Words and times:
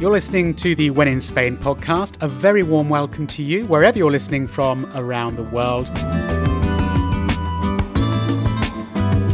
You're 0.00 0.12
listening 0.12 0.54
to 0.54 0.76
the 0.76 0.90
When 0.90 1.08
in 1.08 1.20
Spain 1.20 1.56
podcast. 1.56 2.22
A 2.22 2.28
very 2.28 2.62
warm 2.62 2.88
welcome 2.88 3.26
to 3.26 3.42
you, 3.42 3.66
wherever 3.66 3.98
you're 3.98 4.12
listening 4.12 4.46
from 4.46 4.88
around 4.94 5.34
the 5.34 5.42
world. 5.42 5.90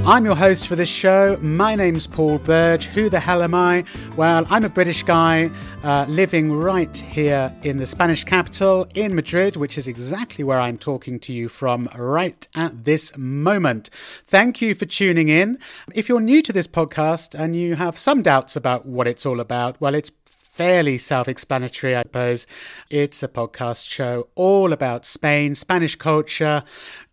I'm 0.06 0.24
your 0.24 0.36
host 0.36 0.66
for 0.66 0.74
this 0.74 0.88
show. 0.88 1.38
My 1.42 1.74
name's 1.74 2.06
Paul 2.06 2.38
Burge. 2.38 2.86
Who 2.86 3.10
the 3.10 3.20
hell 3.20 3.42
am 3.42 3.54
I? 3.54 3.84
Well, 4.16 4.46
I'm 4.48 4.64
a 4.64 4.70
British 4.70 5.02
guy 5.02 5.50
uh, 5.82 6.06
living 6.08 6.50
right 6.50 6.96
here 6.96 7.54
in 7.62 7.76
the 7.76 7.84
Spanish 7.84 8.24
capital, 8.24 8.86
in 8.94 9.14
Madrid, 9.14 9.56
which 9.56 9.76
is 9.76 9.86
exactly 9.86 10.44
where 10.44 10.60
I'm 10.60 10.78
talking 10.78 11.20
to 11.20 11.32
you 11.34 11.50
from 11.50 11.90
right 11.94 12.48
at 12.54 12.84
this 12.84 13.14
moment. 13.18 13.90
Thank 14.26 14.62
you 14.62 14.74
for 14.74 14.86
tuning 14.86 15.28
in. 15.28 15.58
If 15.94 16.08
you're 16.08 16.20
new 16.20 16.40
to 16.40 16.54
this 16.54 16.66
podcast 16.66 17.38
and 17.38 17.54
you 17.54 17.74
have 17.74 17.98
some 17.98 18.22
doubts 18.22 18.56
about 18.56 18.86
what 18.86 19.06
it's 19.06 19.26
all 19.26 19.40
about, 19.40 19.78
well, 19.78 19.94
it's 19.94 20.10
fairly 20.54 20.96
self 20.96 21.26
explanatory, 21.26 21.96
I 21.96 22.02
suppose. 22.02 22.46
It's 22.88 23.24
a 23.24 23.28
podcast 23.28 23.88
show 23.88 24.28
all 24.36 24.72
about 24.72 25.04
Spain, 25.04 25.56
Spanish 25.56 25.96
culture, 25.96 26.62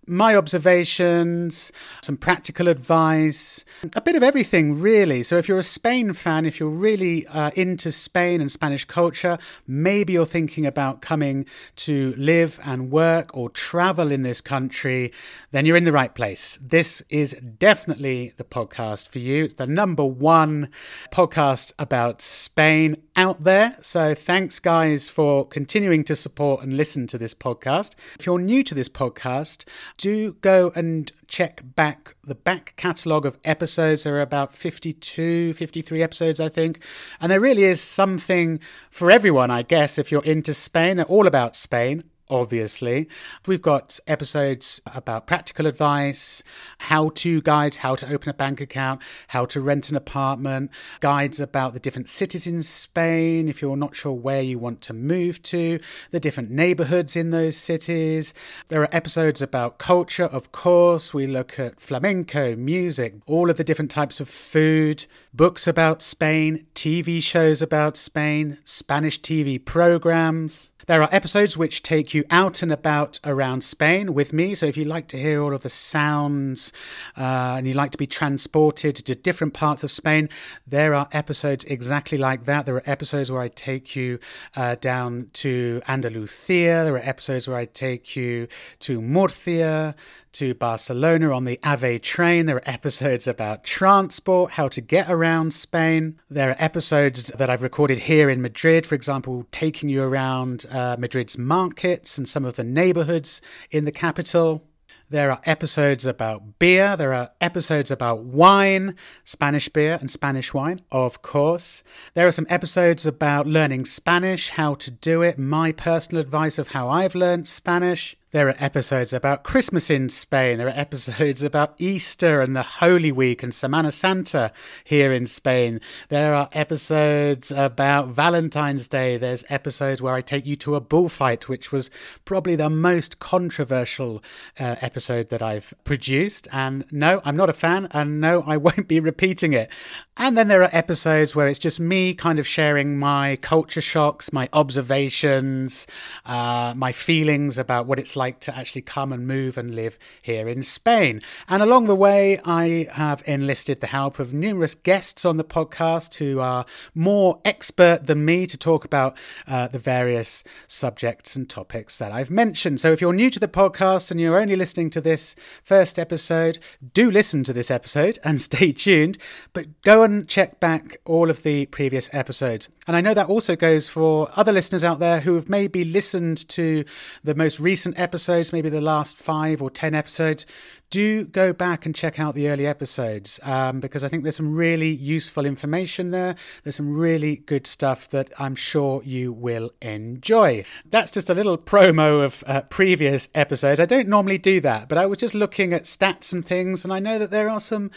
my 0.08 0.36
observations, 0.36 1.72
some 2.02 2.18
practical 2.18 2.68
advice, 2.68 3.64
a 3.96 4.02
bit 4.02 4.16
of 4.16 4.22
everything, 4.22 4.80
really. 4.80 5.24
So, 5.24 5.38
if 5.38 5.48
you're 5.48 5.58
a 5.58 5.64
Spain 5.64 6.14
fan, 6.14 6.46
if 6.46 6.60
you're 6.60 6.70
really 6.70 7.26
uh, 7.28 7.52
into 7.56 7.92
Spain 7.92 8.42
and 8.42 8.52
Spanish 8.52 8.86
culture, 8.86 9.38
maybe 9.66 10.14
you're 10.14 10.26
thinking 10.26 10.66
about 10.66 11.02
coming 11.02 11.46
to 11.78 12.14
live 12.18 12.60
and 12.64 12.92
work 12.92 13.36
or 13.36 13.50
travel 13.50 14.12
in 14.12 14.24
this 14.24 14.42
country, 14.42 15.12
then 15.52 15.66
you're 15.66 15.78
in 15.78 15.86
the 15.86 15.92
right 15.92 16.14
place. 16.14 16.60
This 16.62 17.02
is 17.10 17.34
definitely 17.58 18.34
the 18.38 18.44
podcast 18.44 19.08
for 19.08 19.20
you. 19.20 19.46
It's 19.46 19.56
the 19.56 19.68
number 19.68 20.06
one 20.06 20.70
podcast 21.12 21.74
about 21.80 22.22
Spain 22.22 22.98
out 23.16 23.44
there. 23.44 23.78
So, 23.82 24.16
thanks, 24.16 24.60
guys, 24.60 25.10
for 25.10 25.46
continuing 25.46 26.04
to 26.06 26.16
support 26.16 26.64
and 26.64 26.78
listen 26.78 27.08
to 27.08 27.18
this 27.18 27.34
podcast. 27.34 27.96
If 28.20 28.26
you're 28.26 28.40
new 28.40 28.64
to 28.64 28.74
this 28.74 28.90
podcast, 28.90 29.66
do 29.98 30.34
go 30.42 30.72
and 30.76 31.12
check 31.28 31.62
back 31.64 32.16
the 32.24 32.36
back 32.36 32.74
catalogue 32.78 33.26
of 33.26 33.38
episodes. 33.44 34.04
There 34.04 34.16
are 34.16 34.22
about 34.22 34.54
52, 34.54 35.54
53 35.54 36.04
episodes, 36.04 36.40
I 36.40 36.50
think. 36.50 36.80
And 37.20 37.32
there 37.32 37.40
really 37.40 37.64
is 37.64 37.82
something 37.82 38.60
for 38.90 39.12
everyone, 39.12 39.52
I 39.52 39.64
guess, 39.64 39.98
if 39.98 40.12
you're 40.12 40.24
into 40.24 40.54
Spain. 40.54 41.02
All 41.02 41.28
about 41.28 41.56
Spain 41.56 42.04
obviously. 42.32 43.08
We've 43.46 43.62
got 43.62 44.00
episodes 44.08 44.82
about 44.88 45.28
practical 45.28 45.68
advice, 45.68 46.42
how 46.80 47.10
to 47.10 47.42
guides, 47.42 47.78
how 47.78 47.96
to 47.96 48.12
open 48.12 48.30
a 48.30 48.34
bank 48.34 48.62
account, 48.62 49.02
how 49.28 49.46
to 49.46 49.62
rent 49.62 49.90
an 49.90 49.96
apartment, 49.96 50.72
guides 51.02 51.40
about 51.40 51.74
the 51.74 51.80
different 51.80 52.10
cities 52.10 52.48
in 52.48 52.64
Spain 52.64 53.48
if 53.48 53.62
you're 53.62 53.76
not 53.76 53.96
sure 53.96 54.14
where 54.14 54.42
you 54.42 54.58
want 54.58 54.82
to 54.82 54.94
move 54.94 55.44
to, 55.44 55.80
the 56.12 56.20
different 56.20 56.50
neighborhoods 56.50 57.16
in 57.16 57.32
those 57.32 57.58
cities. 57.58 58.34
There 58.70 58.82
are 58.82 58.96
episodes 58.96 59.42
about 59.42 59.78
culture, 59.78 60.26
of 60.26 60.52
course. 60.52 61.14
We 61.14 61.28
look 61.28 61.60
at 61.60 61.82
flamenco, 61.82 62.56
music, 62.56 63.16
all 63.26 63.50
of 63.50 63.58
the 63.58 63.64
different 63.64 63.92
types 63.92 64.20
of 64.22 64.30
food, 64.30 65.06
books 65.34 65.68
about 65.68 66.02
Spain, 66.02 66.66
TV 66.76 67.22
shows 67.22 67.62
about 67.62 67.98
Spain, 67.98 68.58
Spanish 68.64 69.20
TV 69.20 69.64
programs. 69.64 70.72
There 70.92 71.02
are 71.02 71.08
episodes 71.10 71.56
which 71.56 71.84
take 71.84 72.14
you 72.14 72.26
out 72.30 72.62
and 72.62 72.70
about 72.70 73.22
around 73.24 73.64
Spain 73.64 74.14
with 74.14 74.34
me. 74.34 74.54
So 74.56 74.66
if 74.66 74.76
you 74.76 74.84
like 74.84 75.08
to 75.08 75.18
hear 75.18 75.42
all 75.42 75.54
of 75.54 75.64
the 75.64 75.70
sounds 75.70 76.74
uh, 77.18 77.56
and 77.58 77.66
you 77.66 77.74
like 77.74 77.92
to 77.92 77.98
be 77.98 78.06
transported 78.06 78.98
to 78.98 79.16
different 79.16 79.54
parts 79.54 79.86
of 79.86 79.90
Spain, 79.92 80.28
there 80.68 80.94
are 80.94 81.08
episodes 81.14 81.64
exactly 81.64 82.18
like 82.18 82.44
that. 82.44 82.66
There 82.66 82.76
are 82.76 82.84
episodes 82.86 83.32
where 83.32 83.42
I 83.42 83.48
take 83.48 83.96
you 83.96 84.20
uh, 84.54 84.76
down 84.82 85.30
to 85.36 85.82
Andalusia. 85.88 86.84
There 86.84 86.96
are 86.96 86.98
episodes 86.98 87.48
where 87.48 87.56
I 87.56 87.68
take 87.68 88.18
you 88.18 88.50
to 88.80 89.02
Murcia, 89.02 89.96
to 90.34 90.54
Barcelona 90.54 91.32
on 91.32 91.46
the 91.46 91.60
AVE 91.66 92.02
train. 92.02 92.46
There 92.46 92.58
are 92.58 92.70
episodes 92.70 93.28
about 93.28 93.64
transport, 93.64 94.52
how 94.54 94.68
to 94.70 94.82
get 94.82 95.10
around 95.10 95.54
Spain. 95.54 96.20
There 96.30 96.50
are 96.52 96.56
episodes 96.60 97.28
that 97.30 97.50
I've 97.50 97.64
recorded 97.64 98.00
here 98.00 98.30
in 98.30 98.42
Madrid, 98.42 98.86
for 98.86 98.96
example, 98.96 99.46
taking 99.52 99.90
you 99.90 100.04
around 100.04 100.66
uh, 100.72 100.96
Madrid's 100.98 101.38
markets 101.38 102.18
and 102.18 102.28
some 102.28 102.46
of 102.46 102.56
the 102.56 102.64
neighborhoods 102.64 103.42
in 103.70 103.86
the 103.86 103.92
capital. 103.92 104.64
There 105.12 105.30
are 105.30 105.42
episodes 105.44 106.06
about 106.06 106.58
beer. 106.58 106.96
There 106.96 107.14
are 107.14 107.32
episodes 107.42 107.92
about 107.92 108.24
wine, 108.24 108.96
Spanish 109.26 109.68
beer 109.68 109.98
and 110.00 110.10
Spanish 110.10 110.54
wine, 110.54 110.80
of 110.90 111.22
course. 111.22 111.84
There 112.14 112.28
are 112.28 112.32
some 112.32 112.48
episodes 112.50 113.06
about 113.06 113.46
learning 113.46 113.88
Spanish, 113.88 114.52
how 114.52 114.74
to 114.76 114.90
do 114.90 115.22
it, 115.22 115.38
my 115.38 115.74
personal 115.74 116.22
advice 116.22 116.58
of 116.58 116.70
how 116.70 116.88
I've 116.88 117.14
learned 117.14 117.50
Spanish. 117.50 118.16
There 118.32 118.48
are 118.48 118.56
episodes 118.60 119.12
about 119.12 119.44
Christmas 119.44 119.90
in 119.90 120.08
Spain. 120.08 120.58
There 120.58 120.68
are 120.68 120.70
episodes 120.70 121.44
about 121.44 121.74
Easter 121.78 122.40
and 122.40 122.56
the 122.56 122.64
Holy 122.64 123.12
Week 123.12 123.44
and 123.44 123.52
Semana 123.52 123.92
Santa 123.92 124.54
here 124.86 125.12
in 125.12 125.28
Spain. 125.28 125.82
There 126.08 126.34
are 126.34 126.48
episodes 126.54 127.52
about 127.52 128.08
Valentine's 128.08 128.88
Day. 128.88 129.18
There's 129.18 129.44
episodes 129.50 130.02
where 130.02 130.14
I 130.14 130.22
take 130.22 130.46
you 130.46 130.56
to 130.56 130.76
a 130.76 130.80
bullfight, 130.80 131.50
which 131.50 131.74
was 131.74 131.92
probably 132.24 132.56
the 132.56 132.70
most 132.70 133.20
controversial 133.20 134.24
uh, 134.58 134.78
episode 134.80 135.28
that 135.28 135.42
I've 135.42 135.74
produced. 135.84 136.48
And 136.54 136.86
no, 136.90 137.22
I'm 137.26 137.36
not 137.36 137.50
a 137.50 137.54
fan, 137.54 137.90
and 137.92 138.22
no, 138.22 138.44
I 138.44 138.56
won't 138.72 138.88
be 138.88 139.02
repeating 139.02 139.52
it. 139.52 139.70
And 140.16 140.38
then 140.38 140.48
there 140.48 140.62
are 140.62 140.70
episodes 140.72 141.36
where 141.36 141.50
it's 141.50 141.60
just 141.60 141.82
me 141.82 142.14
kind 142.14 142.40
of 142.40 142.48
sharing 142.48 142.98
my 142.98 143.38
culture 143.42 143.82
shocks, 143.82 144.32
my 144.32 144.48
observations, 144.54 145.86
uh, 146.26 146.74
my 146.78 146.94
feelings 146.94 147.58
about 147.58 147.88
what 147.88 148.00
it's 148.00 148.16
like 148.16 148.21
like 148.22 148.40
to 148.40 148.56
actually 148.56 148.84
come 148.84 149.12
and 149.12 149.26
move 149.26 149.58
and 149.58 149.74
live 149.74 149.98
here 150.22 150.48
in 150.48 150.62
Spain. 150.62 151.24
And 151.50 151.64
along 151.64 151.88
the 151.88 151.96
way, 151.96 152.40
I 152.46 152.88
have 152.92 153.24
enlisted 153.26 153.82
the 153.82 153.88
help 153.88 154.20
of 154.20 154.32
numerous 154.32 154.76
guests 154.76 155.26
on 155.26 155.38
the 155.38 155.44
podcast 155.44 156.16
who 156.16 156.40
are 156.40 156.68
more 156.94 157.42
expert 157.44 158.06
than 158.06 158.24
me 158.24 158.46
to 158.46 158.58
talk 158.58 158.86
about 158.86 159.18
uh, 159.48 159.68
the 159.70 159.80
various 159.80 160.44
subjects 160.68 161.36
and 161.36 161.50
topics 161.50 161.98
that 161.98 162.12
I've 162.12 162.30
mentioned. 162.30 162.80
So 162.80 162.92
if 162.92 163.02
you're 163.02 163.12
new 163.12 163.32
to 163.32 163.40
the 163.40 163.48
podcast 163.48 164.12
and 164.12 164.22
you're 164.22 164.40
only 164.40 164.56
listening 164.56 164.92
to 164.92 165.02
this 165.02 165.36
first 165.64 165.98
episode, 165.98 166.60
do 166.94 167.10
listen 167.10 167.44
to 167.46 167.54
this 167.54 167.72
episode 167.72 168.20
and 168.24 168.40
stay 168.52 168.72
tuned, 168.72 169.18
but 169.52 169.82
go 169.82 170.04
and 170.04 170.28
check 170.28 170.60
back 170.60 171.00
all 171.06 171.32
of 171.32 171.42
the 171.42 171.66
previous 171.68 172.08
episodes. 172.14 172.70
And 172.86 172.96
I 172.96 173.02
know 173.02 173.16
that 173.16 173.30
also 173.30 173.56
goes 173.56 173.90
for 173.90 174.30
other 174.36 174.52
listeners 174.52 174.84
out 174.84 175.00
there 175.00 175.22
who 175.22 175.34
have 175.34 175.50
maybe 175.50 175.84
listened 175.84 176.48
to 176.50 176.86
the 177.24 177.34
most 177.34 177.60
recent 177.60 177.98
episode 177.98 178.11
episodes, 178.12 178.52
maybe 178.52 178.70
the 178.70 178.82
last 178.82 179.18
five 179.18 179.62
or 179.62 179.70
ten 179.70 179.96
episodes, 179.96 180.46
do 180.90 181.24
go 181.24 181.54
back 181.54 181.86
and 181.86 181.96
check 181.96 182.20
out 182.20 182.36
the 182.36 182.50
early 182.50 182.68
episodes 182.68 183.40
um, 183.44 183.80
because 183.80 184.04
I 184.04 184.10
think 184.10 184.24
there's 184.24 184.36
some 184.36 184.54
really 184.54 184.90
useful 184.90 185.46
information 185.46 186.12
there. 186.12 186.36
There's 186.64 186.76
some 186.76 186.94
really 186.94 187.38
good 187.38 187.66
stuff 187.66 188.10
that 188.10 188.30
I'm 188.38 188.56
sure 188.56 189.02
you 189.06 189.32
will 189.32 189.72
enjoy. 189.82 190.66
That's 190.86 191.14
just 191.14 191.30
a 191.30 191.34
little 191.34 191.58
promo 191.58 192.26
of 192.26 192.44
uh, 192.46 192.64
previous 192.64 193.30
episodes. 193.34 193.80
I 193.80 193.86
don't 193.86 194.10
normally 194.10 194.38
do 194.38 194.60
that, 194.60 194.90
but 194.90 194.98
I 194.98 195.06
was 195.06 195.18
just 195.18 195.34
looking 195.34 195.72
at 195.72 195.86
stats 195.86 196.34
and 196.34 196.46
things, 196.46 196.84
and 196.84 196.92
I 196.92 197.00
know 197.00 197.18
that 197.18 197.32
there 197.32 197.50
are 197.50 197.62
some 197.62 197.90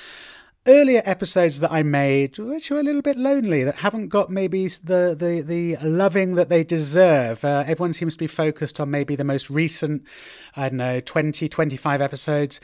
earlier 0.67 1.03
episodes 1.05 1.61
that 1.61 1.71
I 1.71 1.83
made, 1.83 2.39
which 2.39 2.71
were 2.71 2.81
a 2.81 2.83
little 2.83 3.03
bit 3.03 3.19
lonely, 3.19 3.65
that 3.65 3.77
haven't 3.77 4.09
got 4.09 4.31
maybe 4.31 4.69
the 4.69 5.15
the 5.19 5.43
the 5.43 5.77
loving 5.87 6.35
that 6.35 6.49
they 6.49 6.65
deserve. 6.65 7.45
Uh, 7.45 7.65
everyone 7.67 7.93
seems 7.93 8.15
to 8.15 8.19
be 8.19 8.27
focused 8.27 8.81
on 8.81 8.91
maybe 8.91 9.17
the 9.17 9.25
most 9.25 9.51
recent, 9.51 10.05
I 10.57 10.69
don't 10.69 10.79
know, 10.79 11.01
20, 11.01 11.49
25 11.49 12.01
episodes 12.01 12.61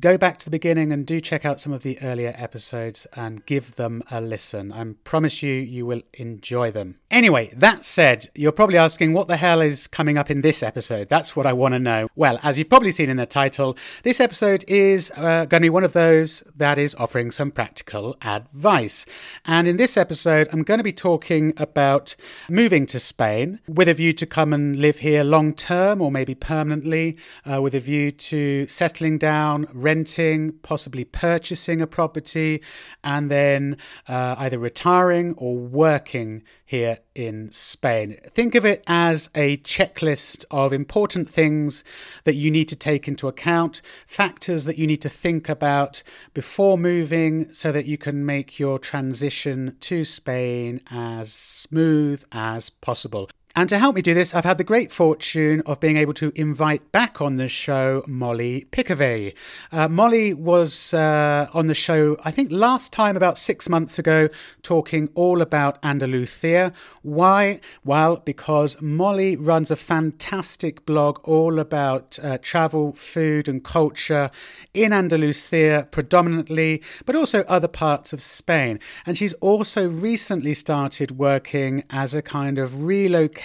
go 0.00 0.16
back 0.16 0.38
to 0.38 0.44
the 0.44 0.50
beginning 0.50 0.92
and 0.92 1.06
do 1.06 1.20
check 1.20 1.44
out 1.44 1.60
some 1.60 1.72
of 1.72 1.82
the 1.82 2.00
earlier 2.02 2.34
episodes 2.36 3.06
and 3.14 3.44
give 3.46 3.76
them 3.76 4.02
a 4.10 4.20
listen. 4.20 4.72
I 4.72 4.84
promise 5.04 5.42
you, 5.42 5.54
you 5.54 5.86
will 5.86 6.02
enjoy 6.14 6.70
them. 6.70 6.96
Anyway, 7.10 7.50
that 7.56 7.84
said, 7.84 8.28
you're 8.34 8.52
probably 8.52 8.76
asking 8.76 9.12
what 9.12 9.28
the 9.28 9.38
hell 9.38 9.60
is 9.60 9.86
coming 9.86 10.18
up 10.18 10.30
in 10.30 10.42
this 10.42 10.62
episode. 10.62 11.08
That's 11.08 11.34
what 11.34 11.46
I 11.46 11.52
want 11.52 11.72
to 11.74 11.78
know. 11.78 12.08
Well, 12.14 12.38
as 12.42 12.58
you've 12.58 12.68
probably 12.68 12.90
seen 12.90 13.08
in 13.08 13.16
the 13.16 13.26
title, 13.26 13.76
this 14.02 14.20
episode 14.20 14.64
is 14.68 15.10
uh, 15.16 15.46
going 15.46 15.62
to 15.62 15.66
be 15.66 15.70
one 15.70 15.84
of 15.84 15.94
those 15.94 16.42
that 16.54 16.78
is 16.78 16.94
offering 16.96 17.30
some 17.30 17.50
practical 17.50 18.16
advice. 18.22 19.06
And 19.46 19.66
in 19.66 19.78
this 19.78 19.96
episode, 19.96 20.48
I'm 20.52 20.62
going 20.62 20.78
to 20.78 20.84
be 20.84 20.92
talking 20.92 21.54
about 21.56 22.14
moving 22.50 22.86
to 22.86 23.00
Spain 23.00 23.60
with 23.66 23.88
a 23.88 23.94
view 23.94 24.12
to 24.12 24.26
come 24.26 24.52
and 24.52 24.76
live 24.76 24.98
here 24.98 25.24
long 25.24 25.54
term 25.54 26.02
or 26.02 26.12
maybe 26.12 26.34
permanently, 26.34 27.16
uh, 27.50 27.62
with 27.62 27.74
a 27.74 27.80
view 27.80 28.12
to 28.12 28.66
settling 28.68 29.16
down 29.16 29.66
renting, 29.88 30.52
possibly 30.72 31.04
purchasing 31.04 31.80
a 31.80 31.86
property, 31.86 32.62
and 33.02 33.30
then 33.30 33.76
uh, 34.06 34.34
either 34.38 34.58
retiring 34.58 35.34
or 35.38 35.56
working 35.56 36.42
here 36.74 36.98
in 37.14 37.50
Spain. 37.50 38.18
Think 38.38 38.54
of 38.54 38.66
it 38.66 38.84
as 38.86 39.30
a 39.34 39.56
checklist 39.58 40.44
of 40.50 40.74
important 40.74 41.30
things 41.30 41.84
that 42.24 42.34
you 42.34 42.50
need 42.50 42.68
to 42.68 42.76
take 42.76 43.08
into 43.08 43.28
account, 43.28 43.80
factors 44.06 44.66
that 44.66 44.76
you 44.76 44.86
need 44.86 45.02
to 45.02 45.08
think 45.08 45.48
about 45.48 46.02
before 46.34 46.76
moving 46.76 47.50
so 47.54 47.72
that 47.72 47.86
you 47.86 47.96
can 47.96 48.26
make 48.26 48.58
your 48.58 48.78
transition 48.78 49.74
to 49.80 50.04
Spain 50.04 50.82
as 50.90 51.32
smooth 51.32 52.22
as 52.30 52.68
possible. 52.68 53.30
And 53.56 53.68
to 53.70 53.78
help 53.78 53.96
me 53.96 54.02
do 54.02 54.14
this, 54.14 54.34
I've 54.34 54.44
had 54.44 54.58
the 54.58 54.62
great 54.62 54.92
fortune 54.92 55.62
of 55.66 55.80
being 55.80 55.96
able 55.96 56.12
to 56.14 56.30
invite 56.36 56.92
back 56.92 57.20
on 57.20 57.36
the 57.36 57.48
show 57.48 58.04
Molly 58.06 58.68
Piccavey. 58.70 59.34
Uh, 59.72 59.88
Molly 59.88 60.32
was 60.32 60.94
uh, 60.94 61.48
on 61.52 61.66
the 61.66 61.74
show, 61.74 62.16
I 62.24 62.30
think, 62.30 62.52
last 62.52 62.92
time 62.92 63.16
about 63.16 63.36
six 63.36 63.68
months 63.68 63.98
ago, 63.98 64.28
talking 64.62 65.08
all 65.14 65.40
about 65.40 65.78
Andalusia. 65.82 66.72
Why? 67.02 67.60
Well, 67.84 68.18
because 68.18 68.80
Molly 68.80 69.34
runs 69.34 69.70
a 69.70 69.76
fantastic 69.76 70.86
blog 70.86 71.18
all 71.24 71.58
about 71.58 72.18
uh, 72.22 72.38
travel, 72.40 72.92
food, 72.92 73.48
and 73.48 73.64
culture 73.64 74.30
in 74.72 74.92
Andalusia 74.92 75.88
predominantly, 75.90 76.82
but 77.06 77.16
also 77.16 77.42
other 77.44 77.68
parts 77.68 78.12
of 78.12 78.22
Spain. 78.22 78.78
And 79.04 79.18
she's 79.18 79.32
also 79.34 79.88
recently 79.88 80.54
started 80.54 81.12
working 81.12 81.82
as 81.90 82.14
a 82.14 82.22
kind 82.22 82.58
of 82.58 82.84
relocation 82.84 83.37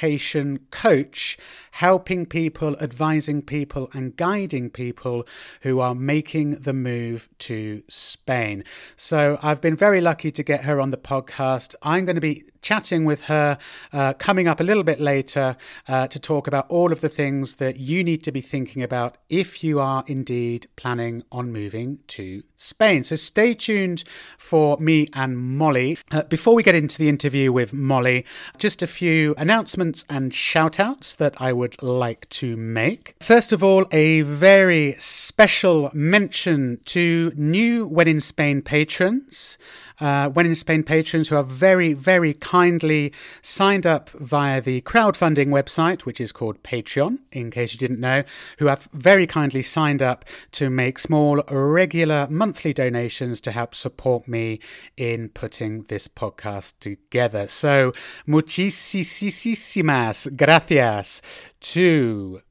coach, 0.71 1.37
helping 1.71 2.25
people, 2.25 2.75
advising 2.79 3.41
people, 3.41 3.89
and 3.93 4.15
guiding 4.15 4.69
people 4.69 5.25
who 5.61 5.79
are 5.79 5.95
making 5.95 6.51
the 6.61 6.73
move 6.73 7.29
to 7.39 7.83
Spain. 7.87 8.63
So 8.95 9.37
I've 9.41 9.61
been 9.61 9.75
very 9.75 10.01
lucky 10.01 10.31
to 10.31 10.43
get 10.43 10.63
her 10.63 10.79
on 10.81 10.89
the 10.89 10.97
podcast. 10.97 11.75
I'm 11.81 12.05
going 12.05 12.15
to 12.15 12.21
be 12.21 12.43
chatting 12.63 13.05
with 13.05 13.23
her 13.23 13.57
uh, 13.91 14.13
coming 14.13 14.47
up 14.47 14.59
a 14.59 14.63
little 14.63 14.83
bit 14.83 14.99
later 14.99 15.55
uh, 15.87 16.07
to 16.07 16.19
talk 16.19 16.47
about 16.47 16.65
all 16.69 16.91
of 16.91 17.01
the 17.01 17.09
things 17.09 17.55
that 17.55 17.77
you 17.77 18.03
need 18.03 18.23
to 18.23 18.31
be 18.31 18.41
thinking 18.41 18.81
about 18.81 19.17
if 19.29 19.63
you 19.63 19.79
are 19.79 20.03
indeed 20.07 20.67
planning 20.75 21.23
on 21.31 21.51
moving 21.51 21.99
to 22.07 22.41
Spain. 22.55 23.03
So 23.03 23.15
stay 23.15 23.53
tuned 23.53 24.03
for 24.37 24.77
me 24.77 25.07
and 25.13 25.37
Molly. 25.37 25.97
Uh, 26.11 26.23
before 26.23 26.55
we 26.55 26.63
get 26.63 26.75
into 26.75 26.97
the 26.97 27.09
interview 27.09 27.51
with 27.51 27.73
Molly, 27.73 28.25
just 28.57 28.81
a 28.81 28.87
few 28.87 29.35
announcements 29.37 30.05
and 30.09 30.33
shout 30.33 30.79
outs 30.79 31.13
that 31.15 31.39
I 31.41 31.53
would 31.53 31.81
like 31.83 32.29
to 32.29 32.55
make. 32.55 33.15
First 33.19 33.51
of 33.51 33.63
all, 33.63 33.85
a 33.91 34.21
very 34.21 34.95
special 34.97 35.91
mention 35.93 36.79
to 36.85 37.33
new 37.35 37.85
When 37.85 38.07
in 38.07 38.21
Spain 38.21 38.61
patrons 38.61 39.57
uh, 39.99 40.29
When 40.29 40.45
in 40.45 40.55
Spain 40.55 40.83
patrons 40.83 41.29
who 41.29 41.35
are 41.35 41.43
very, 41.43 41.93
very 41.93 42.33
kindly 42.53 43.11
signed 43.41 43.87
up 43.87 44.11
via 44.11 44.61
the 44.61 44.79
crowdfunding 44.81 45.47
website, 45.47 46.01
which 46.01 46.21
is 46.21 46.31
called 46.31 46.61
Patreon, 46.61 47.17
in 47.31 47.49
case 47.49 47.73
you 47.73 47.79
didn't 47.79 47.99
know, 47.99 48.23
who 48.59 48.67
have 48.67 48.87
very 48.93 49.25
kindly 49.25 49.63
signed 49.63 50.03
up 50.03 50.23
to 50.51 50.69
make 50.69 50.99
small, 50.99 51.41
regular 51.49 52.27
monthly 52.29 52.71
donations 52.71 53.41
to 53.41 53.49
help 53.49 53.73
support 53.73 54.27
me 54.27 54.59
in 54.97 55.29
putting 55.29 55.81
this 55.85 56.07
podcast 56.07 56.73
together. 56.79 57.47
So, 57.47 57.91
muchísimas 58.27 58.77
gracias 60.37 61.21
to 61.73 62.41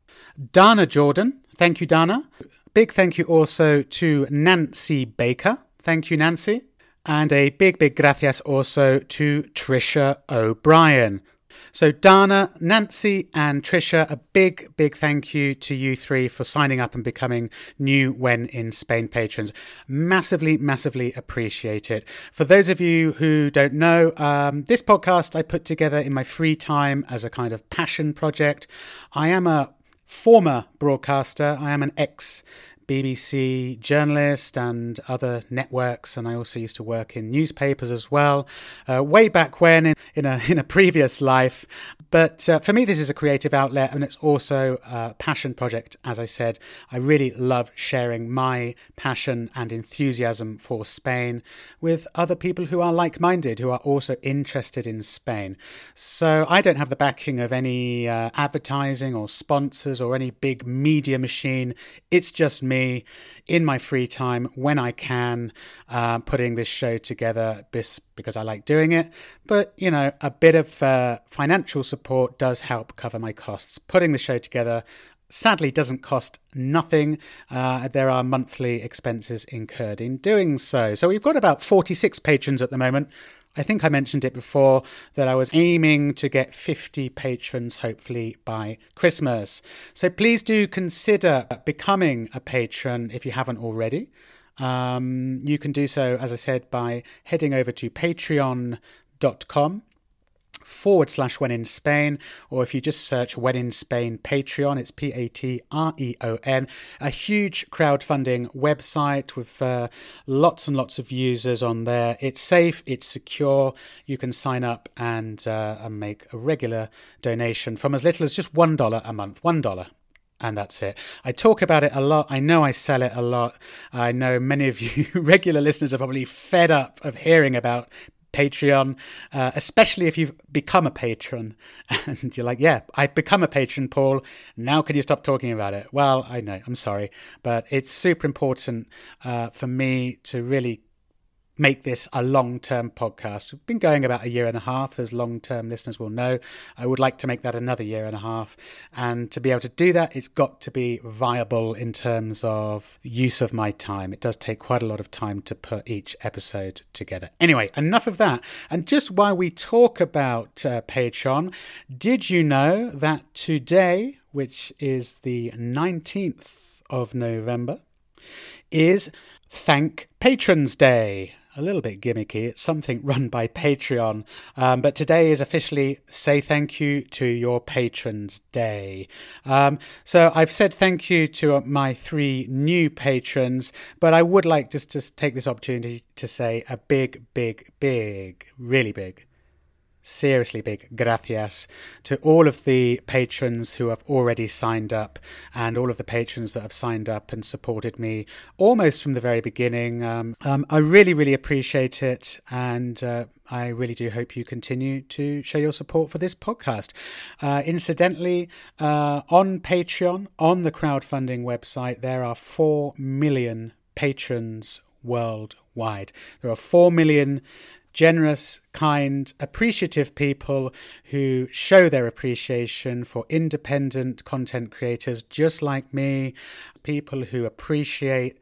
Dana 0.53 0.85
Jordan. 0.85 1.43
Thank 1.57 1.81
you, 1.81 1.87
Dana. 1.87 2.29
Big 2.75 2.93
thank 2.93 3.19
you 3.19 3.25
also 3.27 3.83
to 3.83 4.27
Nancy 4.31 5.05
Baker. 5.05 5.59
Thank 5.81 6.11
you, 6.11 6.17
Nancy. 6.17 6.63
And 7.05 7.33
a 7.33 7.51
big, 7.51 7.79
big 7.79 7.97
gracias 7.97 8.41
also 8.43 9.01
to 9.01 9.43
Trisha 9.55 10.19
O'Brien. 10.29 11.21
So, 11.71 11.91
Dana, 11.93 12.53
Nancy, 12.61 13.29
and 13.35 13.63
Trisha, 13.63 14.11
a 14.11 14.17
big, 14.17 14.77
big 14.77 14.97
thank 14.97 15.35
you 15.35 15.55
to 15.55 15.75
you 15.75 15.97
three 15.97 16.29
for 16.29 16.45
signing 16.45 16.81
up 16.81 16.95
and 16.95 17.03
becoming 17.03 17.51
new 17.79 18.13
When 18.13 18.47
in 18.47 18.73
Spain 18.73 19.09
patrons. 19.09 19.53
Massively, 19.89 20.57
massively 20.59 21.13
appreciate 21.15 21.91
it. 21.91 22.07
For 22.33 22.45
those 22.45 22.69
of 22.69 22.81
you 22.81 23.13
who 23.13 23.51
don't 23.51 23.75
know, 23.75 24.13
um, 24.17 24.65
this 24.65 24.83
podcast 24.83 25.35
I 25.35 25.43
put 25.43 25.65
together 25.65 25.99
in 25.99 26.13
my 26.13 26.25
free 26.25 26.57
time 26.57 27.05
as 27.09 27.25
a 27.25 27.31
kind 27.31 27.53
of 27.53 27.69
passion 27.71 28.13
project. 28.13 28.67
I 29.13 29.29
am 29.29 29.47
a 29.47 29.73
former 30.05 30.67
broadcaster, 30.79 31.57
I 31.59 31.71
am 31.71 31.83
an 31.83 31.93
ex 31.97 32.43
BBC 32.93 33.81
journalist 33.81 34.59
and 34.59 35.01
other 35.09 35.43
networks, 35.49 36.19
and 36.19 36.29
I 36.29 36.35
also 36.35 36.59
used 36.59 36.77
to 36.77 36.83
work 36.83 37.17
in 37.17 37.31
newspapers 37.31 37.91
as 37.91 38.11
well, 38.11 38.47
uh, 38.87 39.03
way 39.03 39.29
back 39.29 39.63
when 39.63 39.87
in, 39.87 39.95
in, 40.15 40.27
a 40.27 40.41
in 40.49 40.59
a 40.59 40.65
previous 40.65 41.23
life. 41.23 41.65
But 42.11 42.47
uh, 42.47 42.59
for 42.59 42.75
me, 42.75 42.85
this 42.85 43.01
is 43.01 43.09
a 43.09 43.15
creative 43.15 43.55
outlet, 43.55 43.95
and 43.95 44.05
it's 44.05 44.17
also 44.17 44.77
a 44.85 45.15
passion 45.15 45.55
project. 45.55 45.97
As 46.05 46.19
I 46.19 46.27
said, 46.27 46.59
I 46.91 46.99
really 46.99 47.31
love 47.31 47.71
sharing 47.75 48.31
my 48.31 48.75
passion 48.97 49.49
and 49.55 49.73
enthusiasm 49.73 50.59
for 50.59 50.85
Spain 50.85 51.43
with 51.81 52.07
other 52.15 52.35
people 52.35 52.67
who 52.67 52.83
are 52.83 52.93
like-minded, 52.93 53.61
who 53.61 53.71
are 53.71 53.79
also 53.79 54.17
interested 54.21 54.87
in 54.87 55.03
Spain. 55.03 55.57
So 55.95 56.45
I 56.51 56.61
don't 56.61 56.77
have 56.77 56.91
the 56.91 56.97
backing 56.97 57.41
of 57.41 57.51
any 57.51 58.07
uh, 58.07 58.29
advertising 58.35 59.15
or 59.15 59.27
sponsors 59.27 60.03
or 60.03 60.15
any 60.15 60.31
big 60.31 60.67
media 60.67 61.19
machine. 61.19 61.75
It's 62.11 62.31
just 62.31 62.63
me 62.63 62.82
in 63.47 63.65
my 63.65 63.79
free 63.79 64.07
time 64.07 64.47
when 64.55 64.79
I 64.79 64.93
can, 64.93 65.53
uh, 65.89 66.19
putting 66.21 66.55
this 66.55 66.69
show 66.69 66.99
together 66.99 67.67
because 67.71 68.37
I 68.37 68.43
like 68.43 68.65
doing 68.65 68.93
it. 68.93 69.11
But, 69.47 69.73
you 69.77 69.91
know, 69.91 70.13
a 70.21 70.31
bit 70.31 70.55
of 70.55 70.83
uh, 70.83 71.19
financial 71.27 71.83
support 71.83 72.39
does 72.39 72.63
help 72.63 72.97
cover 72.97 73.19
my 73.19 73.33
costs. 73.33 73.79
Putting 73.79 74.13
the 74.13 74.19
show 74.19 74.39
together 74.39 74.85
sadly 75.33 75.71
doesn't 75.71 76.03
cost 76.03 76.39
nothing. 76.55 77.19
Uh, 77.51 77.89
there 77.89 78.11
are 78.11 78.23
monthly 78.23 78.83
expenses 78.83 79.45
incurred 79.45 80.01
in 80.01 80.19
doing 80.19 80.59
so. 80.59 80.95
So 80.95 81.09
we've 81.09 81.23
got 81.23 81.37
about 81.37 81.63
46 81.63 82.19
patrons 82.19 82.61
at 82.61 82.71
the 82.71 82.79
moment. 82.79 83.09
I 83.57 83.63
think 83.63 83.85
I 83.85 83.89
mentioned 83.89 84.25
it 84.25 84.33
before 84.33 84.83
that 85.15 85.29
I 85.29 85.35
was 85.35 85.51
aiming 85.53 86.15
to 86.15 86.29
get 86.29 86.55
50 86.55 87.11
patrons 87.11 87.77
hopefully 87.77 88.37
by 88.45 88.79
Christmas. 88.95 89.61
So 89.93 90.09
please 90.09 90.43
do 90.43 90.67
consider 90.67 91.47
becoming 91.65 92.31
a 92.33 92.41
patron 92.41 93.11
if 93.13 93.27
you 93.27 93.33
haven't 93.33 93.59
already. 93.59 94.11
Um, 94.59 95.43
you 95.45 95.59
can 95.59 95.73
do 95.73 95.87
so, 95.87 96.17
as 96.21 96.33
I 96.33 96.37
said, 96.37 96.71
by 96.71 97.03
heading 97.25 97.53
over 97.53 97.73
to 97.73 97.91
patreon.com 97.91 99.83
forward 100.65 101.11
slash 101.11 101.41
when 101.41 101.51
in 101.51 101.65
Spain, 101.65 102.19
or 102.51 102.63
if 102.63 102.75
you 102.75 102.81
just 102.81 103.07
search 103.07 103.37
when 103.37 103.57
in 103.57 103.71
Spain 103.71 104.19
Patreon, 104.19 104.79
it's 104.79 104.91
P 104.91 105.13
A 105.13 105.29
T 105.29 105.61
R 105.71 105.95
E 105.97 106.15
O 106.21 106.39
N, 106.45 106.69
a 107.01 107.11
huge 107.11 107.69
crowdfunding 107.71 108.55
website 108.55 109.37
with 109.37 109.61
uh, 109.61 109.89
lots 110.27 110.69
and 110.69 110.77
lots 110.77 110.99
of 110.99 111.11
users 111.13 111.63
on 111.63 111.85
there. 111.85 112.17
It's 112.21 112.41
safe, 112.41 112.83
it's 112.87 113.07
secure. 113.07 113.75
You 114.07 114.19
can 114.19 114.33
sign 114.33 114.65
up 114.65 114.89
and, 114.97 115.47
uh, 115.47 115.79
and 115.81 115.99
make 115.99 116.27
a 116.33 116.37
regular 116.37 116.89
donation 117.21 117.77
from 117.77 117.95
as 117.95 118.05
little 118.05 118.25
as 118.25 118.35
just 118.35 118.55
$1 118.55 119.03
a 119.05 119.13
month. 119.13 119.43
$1 119.43 119.87
and 120.43 120.59
that's 120.59 120.83
it. 120.83 120.99
I 121.25 121.33
talk 121.33 121.63
about 121.63 121.85
it 121.85 121.93
a 121.95 122.01
lot. 122.01 122.27
I 122.29 122.41
know 122.41 122.65
I 122.65 122.73
sell 122.73 123.03
it 123.03 123.13
a 123.15 123.23
lot. 123.23 123.57
I 123.93 124.13
know 124.13 124.41
many 124.41 124.69
of 124.69 124.81
you 124.81 125.07
regular 125.15 125.61
listeners 125.61 125.95
are 125.95 125.99
probably 125.99 126.25
fed 126.25 126.71
up 126.71 127.03
of 127.05 127.17
hearing 127.17 127.55
about 127.55 127.89
Patreon, 128.33 128.97
uh, 129.33 129.53
especially 129.55 130.07
if 130.07 130.17
you've 130.17 130.33
become 130.51 130.87
a 130.87 130.91
patron 130.91 131.57
and 132.07 132.37
you're 132.37 132.47
like, 132.47 132.61
yeah, 132.61 132.81
I've 132.95 133.15
become 133.15 133.43
a 133.43 133.49
patron, 133.49 133.89
Paul. 133.89 134.25
Now 134.57 134.83
can 134.83 134.97
you 134.97 135.03
stop 135.03 135.23
talking 135.23 135.53
about 135.53 135.75
it? 135.75 135.87
Well, 135.93 136.27
I 136.29 136.41
know, 136.41 136.61
I'm 136.67 136.75
sorry, 136.75 137.11
but 137.43 137.67
it's 137.71 137.91
super 137.91 138.27
important 138.27 138.89
uh, 139.25 139.51
for 139.51 139.67
me 139.67 140.19
to 140.25 140.43
really 140.43 140.83
make 141.59 141.83
this 141.83 142.09
a 142.13 142.23
long 142.23 142.59
term 142.59 142.91
podcast. 142.91 143.53
We've 143.53 143.67
been 143.67 143.79
going 143.79 144.05
about 144.05 144.25
a 144.25 144.31
year 144.31 144.47
and 144.47 144.57
a 144.57 144.61
half, 144.61 144.99
as 144.99 145.13
long 145.13 145.41
term 145.41 145.69
listeners 145.69 145.99
will 145.99 146.11
know. 146.11 146.39
I 146.77 146.87
would 146.87 146.99
like 146.99 147.19
to 147.19 147.27
make 147.27 147.43
that 147.43 147.55
another 147.55 147.83
year 147.83 148.07
and 148.07 148.17
a 148.17 148.21
half. 148.21 148.57
And 148.97 149.31
to 149.33 149.41
be 149.41 149.51
able 149.51 149.61
to 149.61 149.69
do 149.69 149.93
that, 149.93 150.17
it's 150.17 150.29
got 150.29 150.61
to 150.63 150.71
be 150.71 151.01
viable 151.05 151.75
in 151.75 151.93
terms 151.93 152.43
of 152.43 152.99
use 153.03 153.41
of 153.41 153.53
my 153.53 153.71
time. 153.71 154.13
It 154.13 154.21
does 154.21 154.37
take 154.37 154.59
quite 154.59 154.83
a 154.83 154.87
lot 154.87 155.01
of 155.01 155.11
time 155.11 155.43
to 155.43 155.55
put 155.55 155.89
each 155.89 156.17
episode 156.23 156.83
together. 156.93 157.31
Anyway, 157.41 157.71
enough 157.77 158.07
of 158.07 158.17
that. 158.17 158.43
And 158.71 158.87
just 158.87 159.11
while 159.11 159.37
we 159.37 159.51
talk 159.51 160.01
about 160.01 160.65
uh, 160.65 160.83
Patreon, 160.83 161.53
did 161.97 162.31
you 162.31 162.43
know 162.43 162.91
that 162.91 163.35
today, 163.35 164.19
which 164.33 164.73
is 164.79 165.19
the 165.19 165.53
19th 165.57 166.81
of 166.89 167.15
November, 167.15 167.81
is 168.71 169.11
Thank 169.51 170.09
Patrons 170.19 170.75
Day. 170.75 171.35
A 171.57 171.63
little 171.63 171.81
bit 171.81 172.01
gimmicky. 172.01 172.45
It's 172.49 172.63
something 172.63 173.01
run 173.05 173.29
by 173.29 173.49
Patreon. 173.49 174.25
Um, 174.57 174.81
but 174.81 174.95
today 174.95 175.31
is 175.31 175.41
officially 175.41 176.01
Say 176.09 176.41
Thank 176.41 176.81
You 176.81 177.03
to 177.03 177.27
Your 177.27 177.61
Patrons 177.61 178.41
Day. 178.53 179.09
Um, 179.45 179.79
so 180.05 180.33
I've 180.35 180.51
said 180.51 180.73
thank 180.73 181.11
you 181.11 181.27
to 181.29 181.61
my 181.63 181.95
three 181.95 182.47
new 182.49 182.91
patrons, 182.91 183.73
but 184.01 184.15
I 184.15 184.23
would 184.23 184.47
like 184.47 184.71
just 184.71 184.91
to 184.93 185.15
take 185.15 185.35
this 185.35 185.47
opportunity 185.47 186.03
to 186.17 186.27
say 186.27 186.65
a 186.69 186.77
big, 186.77 187.23
big, 187.35 187.71
big, 187.81 188.47
really 188.59 188.93
big 188.93 189.27
seriously 190.03 190.61
big 190.61 190.89
gracias 190.95 191.69
to 192.03 192.17
all 192.17 192.49
of 192.49 192.65
the 192.65 193.01
patrons 193.07 193.75
who 193.75 193.89
have 193.89 194.03
already 194.09 194.49
signed 194.49 194.93
up 194.93 195.19
and 195.55 195.79
all 195.79 195.91
of 195.91 195.97
the 195.97 196.05
patrons 196.05 196.53
that 196.53 196.63
have 196.63 196.73
signed 196.73 197.09
up 197.09 197.33
and 197.33 197.45
supported 197.45 197.99
me 197.99 198.27
almost 198.57 199.03
from 199.03 199.15
the 199.15 199.21
very 199.21 199.41
beginning. 199.41 200.03
Um, 200.03 200.35
um, 200.43 200.67
I 200.69 200.79
really, 200.79 201.15
really 201.15 201.35
appreciate 201.35 202.03
it. 202.03 202.41
And 202.51 203.03
uh, 203.03 203.27
I 203.51 203.69
really 203.69 203.95
do 203.95 204.11
hope 204.11 204.35
you 204.35 204.45
continue 204.45 205.03
to 205.03 205.43
show 205.43 205.59
your 205.59 205.73
support 205.73 206.11
for 206.11 206.19
this 206.19 206.35
podcast. 206.35 206.93
Uh, 207.41 207.63
incidentally, 207.65 208.49
uh, 208.81 209.23
on 209.29 209.61
Patreon, 209.61 210.27
on 210.39 210.63
the 210.63 210.73
crowdfunding 210.73 211.45
website, 211.45 212.01
there 212.01 212.25
are 212.25 212.35
4 212.35 212.95
million 212.97 213.73
patrons 213.95 214.81
worldwide. 215.03 216.13
There 216.41 216.51
are 216.51 216.57
4 216.57 216.91
million 216.91 217.43
generous, 217.93 218.61
kind, 218.73 219.33
appreciative 219.39 220.15
people 220.15 220.73
who 221.05 221.49
show 221.51 221.89
their 221.89 222.07
appreciation 222.07 223.05
for 223.05 223.25
independent 223.29 224.25
content 224.25 224.71
creators 224.71 225.23
just 225.23 225.63
like 225.63 225.93
me, 225.93 226.35
people 226.83 227.25
who 227.25 227.45
appreciate 227.45 228.39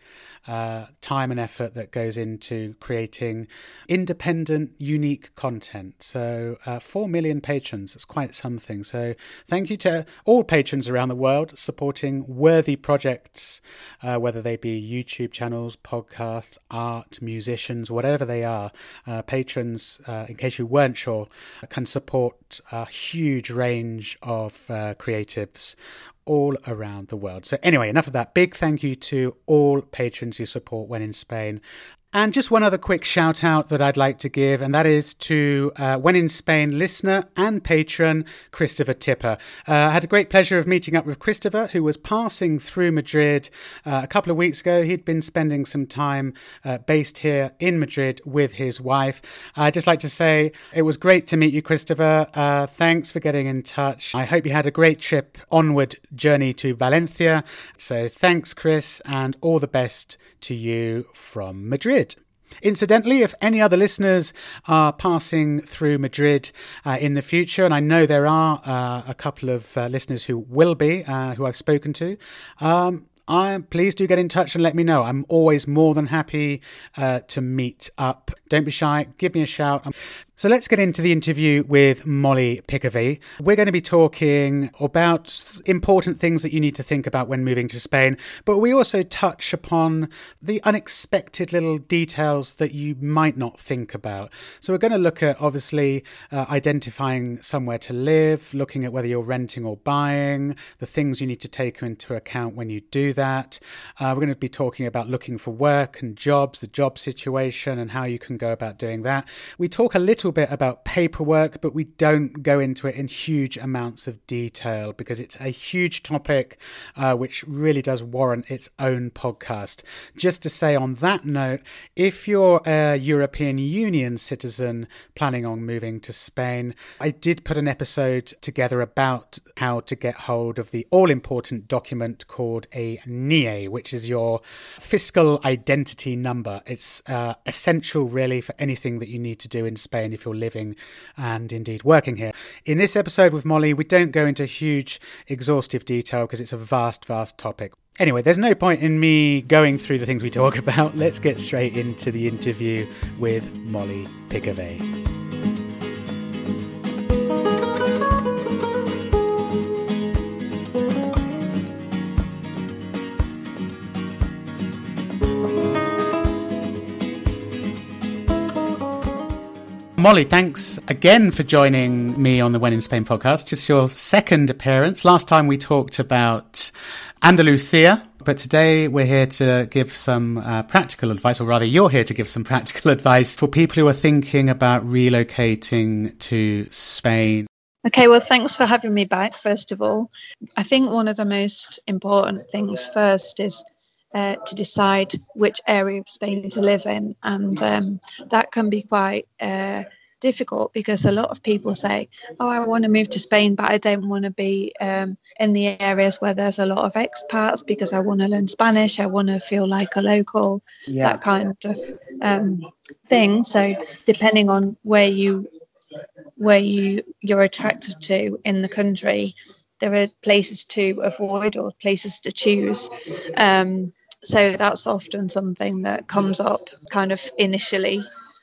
uh, 0.49 0.87
time 1.03 1.31
and 1.31 1.39
effort 1.39 1.75
that 1.75 1.91
goes 1.91 2.17
into 2.17 2.75
creating 2.81 3.47
independent, 3.89 4.73
unique 4.79 5.35
content. 5.35 5.95
So, 6.01 6.57
uh, 6.65 6.79
4 6.79 7.09
million 7.09 7.41
patrons, 7.41 7.95
it's 7.95 8.07
quite 8.07 8.35
something. 8.35 8.83
So, 8.83 9.15
thank 9.47 9.69
you 9.69 9.77
to 9.79 10.07
all 10.25 10.43
patrons 10.43 10.89
around 10.89 11.09
the 11.09 11.15
world 11.15 11.59
supporting 11.59 12.25
worthy 12.27 12.77
projects, 12.77 13.61
uh, 14.03 14.17
whether 14.17 14.41
they 14.41 14.57
be 14.57 14.81
YouTube 14.81 15.31
channels, 15.31 15.77
podcasts, 15.77 16.57
art, 16.71 17.21
musicians, 17.21 17.91
whatever 17.91 18.25
they 18.25 18.43
are. 18.43 18.73
Uh, 19.07 19.23
patrons, 19.23 20.01
uh, 20.21 20.27
in 20.29 20.37
case 20.37 20.59
you 20.59 20.67
weren't 20.67 20.97
sure, 20.97 21.27
can 21.69 21.87
support 21.87 22.61
a 22.73 22.87
huge 22.87 23.51
range 23.51 24.19
of 24.23 24.65
uh, 24.69 24.95
creatives 24.95 25.75
all 26.25 26.57
around 26.67 27.09
the 27.09 27.17
world. 27.17 27.47
So, 27.47 27.57
anyway, 27.63 27.89
enough 27.89 28.07
of 28.07 28.13
that. 28.13 28.35
Big 28.35 28.55
thank 28.55 28.83
you 28.83 28.95
to 28.95 29.37
all 29.47 29.81
patrons 29.81 30.39
who 30.39 30.47
support 30.47 30.89
When 30.89 31.03
in 31.03 31.13
Spain. 31.13 31.61
And 32.13 32.35
just 32.35 32.51
one 32.51 32.65
other 32.65 32.77
quick 32.77 33.05
shout 33.05 33.45
out 33.45 33.69
that 33.69 33.81
I'd 33.81 33.97
like 33.97 34.19
to 34.19 34.29
give, 34.29 34.61
and 34.61 34.75
that 34.75 34.85
is 34.85 35.15
to 35.15 35.71
uh, 35.77 35.97
When 35.97 36.17
in 36.17 36.29
Spain 36.29 36.77
listener 36.77 37.29
and 37.37 37.63
patron 37.63 38.25
Christopher 38.51 38.95
Tipper. 38.95 39.39
Uh, 39.69 39.73
I 39.75 39.91
had 39.91 40.03
a 40.03 40.09
great 40.09 40.29
pleasure 40.29 40.59
of 40.59 40.67
meeting 40.67 40.97
up 40.97 41.07
with 41.07 41.21
Christopher, 41.21 41.69
who 41.69 41.85
was 41.85 41.97
passing 41.97 42.59
through 42.59 42.91
Madrid 42.91 43.49
uh, 43.87 44.01
a 44.03 44.09
couple 44.09 44.33
of 44.33 44.37
weeks 44.37 44.61
ago. 44.61 44.83
He'd 44.83 45.05
been 45.05 45.23
spending 45.23 45.65
some 45.65 45.87
time 45.87 46.35
uh, 46.65 46.79
based 46.79 47.19
here 47.19 47.53
in 47.61 47.79
Madrid 47.79 48.21
with 48.25 48.55
his 48.55 48.81
wife. 48.81 49.23
I'd 49.55 49.75
just 49.75 49.87
like 49.87 50.01
to 50.01 50.09
say 50.09 50.51
it 50.75 50.83
was 50.83 50.97
great 50.97 51.29
to 51.29 51.37
meet 51.37 51.55
you, 51.55 51.63
Christopher. 51.63 52.27
Uh, 52.35 52.67
thanks 52.67 53.13
for 53.13 53.21
getting 53.21 53.47
in 53.47 53.63
touch. 53.63 54.17
I 54.17 54.25
hope 54.25 54.45
you 54.47 54.53
had 54.53 54.67
a 54.67 54.73
great 54.73 54.99
trip 54.99 55.39
onward 55.49 55.95
journey 56.13 56.55
to 56.55 56.75
Valencia. 56.75 57.45
So 57.77 58.09
thanks, 58.09 58.53
Chris, 58.53 59.01
and 59.05 59.37
all 59.41 59.61
the 59.61 59.69
best 59.69 60.17
to 60.41 60.55
you 60.55 61.07
from 61.15 61.69
Madrid. 61.69 62.00
Incidentally, 62.63 63.23
if 63.23 63.35
any 63.41 63.61
other 63.61 63.77
listeners 63.77 64.33
are 64.67 64.93
passing 64.93 65.61
through 65.61 65.99
Madrid 65.99 66.51
uh, 66.85 66.99
in 67.01 67.15
the 67.15 67.23
future, 67.23 67.65
and 67.65 67.73
I 67.73 67.81
know 67.81 68.07
there 68.07 68.27
are 68.27 68.61
uh, 68.65 69.03
a 69.07 69.15
couple 69.15 69.49
of 69.49 69.77
uh, 69.77 69.87
listeners 69.87 70.25
who 70.25 70.39
will 70.39 70.75
be, 70.75 71.05
uh, 71.05 71.35
who 71.35 71.47
I've 71.47 71.57
spoken 71.57 71.93
to, 71.95 72.17
um, 72.61 73.07
I, 73.31 73.63
please 73.71 73.95
do 73.95 74.09
get 74.09 74.19
in 74.19 74.29
touch 74.29 74.57
and 74.57 74.63
let 74.63 74.75
me 74.75 74.83
know. 74.83 75.05
I'm 75.05 75.25
always 75.29 75.69
more 75.69 75.95
than 75.95 76.07
happy 76.07 76.61
uh, 76.97 77.21
to 77.29 77.41
meet 77.41 77.89
up. 77.97 78.33
Don't 78.49 78.65
be 78.65 78.73
shy, 78.73 79.07
give 79.19 79.35
me 79.35 79.43
a 79.43 79.47
shout. 79.47 79.87
So 80.35 80.49
let's 80.49 80.69
get 80.69 80.79
into 80.79 81.03
the 81.03 81.13
interview 81.13 81.65
with 81.69 82.07
Molly 82.07 82.63
Piccavey. 82.67 83.21
We're 83.39 83.57
going 83.57 83.67
to 83.67 83.73
be 83.73 83.83
talking 83.83 84.71
about 84.81 85.61
important 85.67 86.19
things 86.19 86.43
that 86.43 86.53
you 86.53 86.61
need 86.61 86.75
to 86.77 86.83
think 86.83 87.07
about 87.07 87.29
when 87.29 87.45
moving 87.45 87.69
to 87.69 87.79
Spain, 87.79 88.17
but 88.47 88.59
we 88.59 88.73
also 88.73 89.03
touch 89.03 89.53
upon 89.53 90.09
the 90.41 90.63
unexpected 90.65 91.53
little 91.53 91.77
details 91.77 92.55
that 92.55 92.73
you 92.73 92.97
might 93.03 93.37
not 93.37 93.61
think 93.61 93.93
about. 93.95 94.33
So 94.61 94.73
we're 94.73 94.79
going 94.79 94.93
to 94.93 94.99
look 94.99 95.23
at 95.23 95.39
obviously 95.41 96.03
uh, 96.33 96.47
identifying 96.49 97.43
somewhere 97.43 97.79
to 97.79 97.93
live, 97.93 98.55
looking 98.55 98.85
at 98.85 98.95
whether 98.95 99.07
you're 99.07 99.21
renting 99.21 99.67
or 99.67 99.77
buying, 99.77 100.57
the 100.79 100.87
things 100.87 101.21
you 101.21 101.27
need 101.27 101.43
to 101.43 101.49
take 101.49 101.83
into 101.83 102.15
account 102.15 102.57
when 102.57 102.71
you 102.71 102.81
do 102.81 103.13
that. 103.13 103.20
Uh, 103.21 104.13
we're 104.15 104.15
going 104.15 104.29
to 104.29 104.37
be 104.37 104.49
talking 104.49 104.87
about 104.87 105.09
looking 105.09 105.39
for 105.39 105.51
work 105.51 106.01
and 106.01 106.17
jobs, 106.17 106.61
the 106.61 106.67
job 106.67 106.99
situation, 106.99 107.79
and 107.79 107.91
how 107.91 108.05
you 108.05 108.19
can 108.19 108.37
go 108.37 108.53
about 108.53 108.79
doing 108.79 109.03
that. 109.03 109.27
We 109.59 109.69
talk 109.69 109.95
a 109.95 109.99
little 109.99 110.31
little 110.31 110.47
bit 110.47 110.53
about 110.53 110.85
paperwork, 110.85 111.61
but 111.61 111.75
we 111.75 111.85
don't 111.85 112.43
go 112.43 112.61
into 112.61 112.87
it 112.87 112.95
in 112.95 113.09
huge 113.09 113.57
amounts 113.57 114.07
of 114.07 114.25
detail 114.27 114.93
because 114.93 115.19
it's 115.19 115.37
a 115.41 115.49
huge 115.49 116.03
topic 116.03 116.59
uh, 116.97 117.15
which 117.15 117.43
really 117.45 117.83
does 117.83 118.03
warrant 118.03 118.51
its 118.51 118.69
own 118.79 119.11
podcast. 119.11 119.83
Just 120.17 120.43
to 120.43 120.49
say 120.49 120.77
on 120.77 120.95
that 120.97 121.25
note, 121.25 121.63
if 121.97 122.29
you're 122.29 122.61
a 122.65 122.97
European 122.97 123.59
Union 123.59 124.19
citizen 124.19 124.87
planning 125.15 125.45
on 125.45 125.65
moving 125.65 125.99
to 126.01 126.13
Spain, 126.13 126.75
I 127.01 127.11
did 127.11 127.45
put 127.45 127.57
an 127.57 127.67
episode 127.67 128.27
together 128.41 128.81
about 128.81 129.39
how 129.57 129.81
to 129.81 129.97
get 129.97 130.15
hold 130.29 130.59
of 130.59 130.71
the 130.71 130.87
all 130.91 131.11
important 131.11 131.67
document 131.67 132.27
called 132.29 132.67
a 132.73 133.00
NIE, 133.07 133.67
which 133.69 133.93
is 133.93 134.09
your 134.09 134.41
fiscal 134.79 135.41
identity 135.45 136.17
number. 136.17 136.63
It's 136.67 137.03
uh, 137.09 137.35
essential, 137.47 138.05
really, 138.05 138.41
for 138.41 138.55
anything 138.59 138.99
that 138.99 139.09
you 139.09 139.19
need 139.19 139.39
to 139.41 139.49
do 139.49 139.65
in 139.65 139.77
Spain 139.77 140.13
if 140.13 140.25
you're 140.25 140.35
living 140.35 140.77
and 141.17 141.53
indeed 141.53 141.85
working 141.85 142.17
here. 142.17 142.33
In 142.65 142.79
this 142.79 142.97
episode 142.97 143.33
with 143.33 143.45
Molly, 143.45 143.75
we 143.75 143.85
don't 143.85 144.13
go 144.13 144.27
into 144.27 144.47
huge, 144.47 145.01
exhaustive 145.29 145.85
detail 145.85 146.27
because 146.27 146.41
it's 146.41 146.53
a 146.53 146.57
vast, 146.57 147.05
vast 147.05 147.39
topic. 147.39 147.73
Anyway, 147.99 148.23
there's 148.23 148.39
no 148.39 148.55
point 148.55 148.81
in 148.81 148.99
me 148.99 149.43
going 149.43 149.77
through 149.77 149.99
the 149.99 150.07
things 150.07 150.23
we 150.23 150.31
talk 150.31 150.57
about. 150.67 150.97
Let's 150.97 151.19
get 151.19 151.39
straight 151.39 151.77
into 151.77 152.11
the 152.11 152.27
interview 152.27 152.87
with 153.19 153.55
Molly 153.59 154.09
Piccavey. 154.29 155.30
Molly, 170.01 170.25
thanks 170.25 170.79
again 170.89 171.31
for 171.31 171.43
joining 171.43 172.21
me 172.21 172.41
on 172.41 172.53
the 172.53 172.59
When 172.59 172.73
in 172.73 172.81
Spain 172.81 173.05
podcast. 173.05 173.45
Just 173.45 173.69
your 173.69 173.87
second 173.91 174.49
appearance. 174.49 175.05
Last 175.05 175.29
time 175.29 175.47
we 175.47 175.59
talked 175.59 175.99
about 175.99 176.71
Andalusia, 177.23 178.09
but 178.25 178.39
today 178.39 178.89
we're 178.89 179.05
here 179.05 179.27
to 179.27 179.69
give 179.71 179.95
some 179.95 180.39
uh, 180.39 180.63
practical 180.63 181.11
advice, 181.11 181.43
or 181.43 181.45
rather, 181.45 181.67
you're 181.67 181.91
here 181.91 182.05
to 182.05 182.15
give 182.15 182.31
some 182.31 182.45
practical 182.45 182.91
advice 182.93 183.35
for 183.35 183.47
people 183.47 183.75
who 183.75 183.89
are 183.89 183.93
thinking 183.93 184.49
about 184.49 184.87
relocating 184.87 186.19
to 186.21 186.69
Spain. 186.71 187.47
Okay, 187.87 188.09
well, 188.09 188.21
thanks 188.21 188.57
for 188.57 188.65
having 188.65 188.95
me 188.95 189.05
back, 189.05 189.35
first 189.35 189.71
of 189.71 189.83
all. 189.83 190.11
I 190.57 190.63
think 190.63 190.91
one 190.91 191.09
of 191.09 191.17
the 191.19 191.27
most 191.27 191.79
important 191.87 192.41
things 192.51 192.89
first 192.89 193.39
is 193.39 193.67
uh, 194.15 194.37
to 194.37 194.55
decide 194.55 195.13
which 195.35 195.61
area 195.67 196.01
of 196.01 196.09
Spain 196.09 196.51
to 196.51 196.61
live 196.61 196.87
in, 196.87 197.15
and 197.23 197.61
um, 197.63 198.01
that 198.31 198.51
can 198.51 198.71
be 198.71 198.83
quite 198.83 199.27
uh, 199.41 199.85
difficult 200.21 200.73
because 200.73 201.05
a 201.05 201.13
lot 201.13 201.31
of 201.31 201.43
people 201.43 201.75
say, 201.75 202.09
"Oh, 202.39 202.49
I 202.49 202.67
want 202.67 202.85
to 202.85 202.91
move 202.91 203.09
to 203.11 203.19
Spain, 203.19 203.55
but 203.55 203.71
I 203.71 203.79
don't 203.79 204.09
want 204.09 204.25
to 204.25 204.31
be 204.31 204.73
um, 204.81 205.17
in 205.39 205.53
the 205.53 205.81
areas 205.81 206.21
where 206.21 206.35
there's 206.35 206.59
a 206.59 206.67
lot 206.67 206.85
of 206.85 206.95
expats 206.95 207.67
because 207.67 207.93
I 207.93 208.01
want 208.01 208.21
to 208.21 208.29
learn 208.29 208.49
Spanish. 208.49 209.01
I 209.01 209.07
want 209.07 209.29
to 209.29 209.41
feel 209.41 209.67
like 209.67 209.97
a 209.97 210.03
local, 210.03 210.63
yeah. 210.87 211.13
that 211.13 211.21
kind 211.21 211.57
of 211.65 211.79
um, 212.21 212.61
thing." 213.07 213.43
So, 213.43 213.75
depending 214.07 214.51
on 214.51 214.77
where 214.83 215.09
you 215.09 215.49
where 216.37 216.59
you 216.59 217.03
you're 217.21 217.43
attracted 217.43 218.01
to 218.03 218.39
in 218.45 218.63
the 218.63 218.69
country, 218.69 219.35
there 219.81 219.95
are 219.95 220.07
places 220.23 220.65
to 220.65 221.01
avoid 221.03 221.57
or 221.57 221.73
places 221.73 222.21
to 222.21 222.33
choose. 222.33 222.91
Um, 223.37 223.93
so 224.23 224.53
that's 224.53 224.87
often 224.87 225.29
something 225.29 225.83
that 225.83 226.07
comes 226.07 226.41
up 226.41 226.61
kind 226.91 227.13
of 227.13 227.23
initially. 227.39 228.03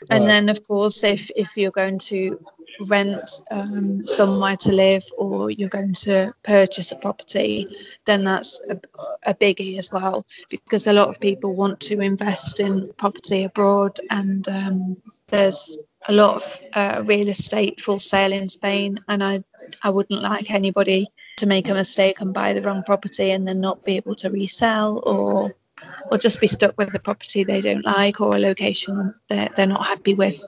And 0.10 0.27
then, 0.27 0.50
of 0.50 0.65
course, 0.67 1.03
if, 1.03 1.31
if 1.36 1.57
you're 1.57 1.72
going 1.72 2.00
to 2.00 2.39
rent 2.88 3.29
um, 3.50 4.05
somewhere 4.05 4.55
to 4.55 4.72
live 4.72 5.03
or 5.17 5.50
you're 5.50 5.69
going 5.69 5.96
to 5.96 6.31
purchase 6.43 6.91
a 6.91 6.96
property, 6.96 7.67
then 8.05 8.24
that's 8.24 8.62
a, 8.69 8.79
a 9.25 9.34
biggie 9.34 9.79
as 9.79 9.91
well 9.91 10.24
because 10.50 10.86
a 10.86 10.93
lot 10.93 11.10
of 11.10 11.19
people 11.19 11.55
want 11.55 11.79
to 11.79 12.00
invest 12.01 12.60
in 12.60 12.93
property 12.96 13.43
abroad 13.43 14.00
and 14.10 14.48
um, 14.48 14.98
there's 15.29 15.79
a 16.07 16.13
lot 16.13 16.36
of 16.36 16.62
uh, 16.74 17.03
real 17.05 17.27
estate 17.27 17.81
for 17.81 18.00
sale 18.00 18.31
in 18.31 18.50
Spain, 18.50 19.00
and 19.07 19.24
I 19.24 19.43
I 19.84 19.89
wouldn't 19.89 20.22
like 20.22 20.51
anybody 20.51 21.07
to 21.38 21.46
make 21.46 21.69
a 21.69 21.74
mistake 21.74 22.22
and 22.22 22.34
buy 22.34 22.53
the 22.53 22.62
wrong 22.62 22.84
property 22.84 23.31
and 23.31 23.48
then 23.48 23.60
not 23.60 23.84
be 23.84 23.98
able 23.98 24.15
to 24.15 24.29
resell 24.29 25.03
or 25.05 25.53
or 26.12 26.18
just 26.18 26.42
be 26.42 26.48
stuck 26.48 26.78
with 26.78 26.94
a 26.96 27.00
property 27.00 27.44
they 27.44 27.62
don't 27.62 27.86
like 27.86 28.22
or 28.22 28.36
a 28.36 28.40
location 28.40 29.14
that 29.30 29.56
they're 29.56 29.68
not 29.68 29.86
happy 29.86 30.14
with. 30.14 30.44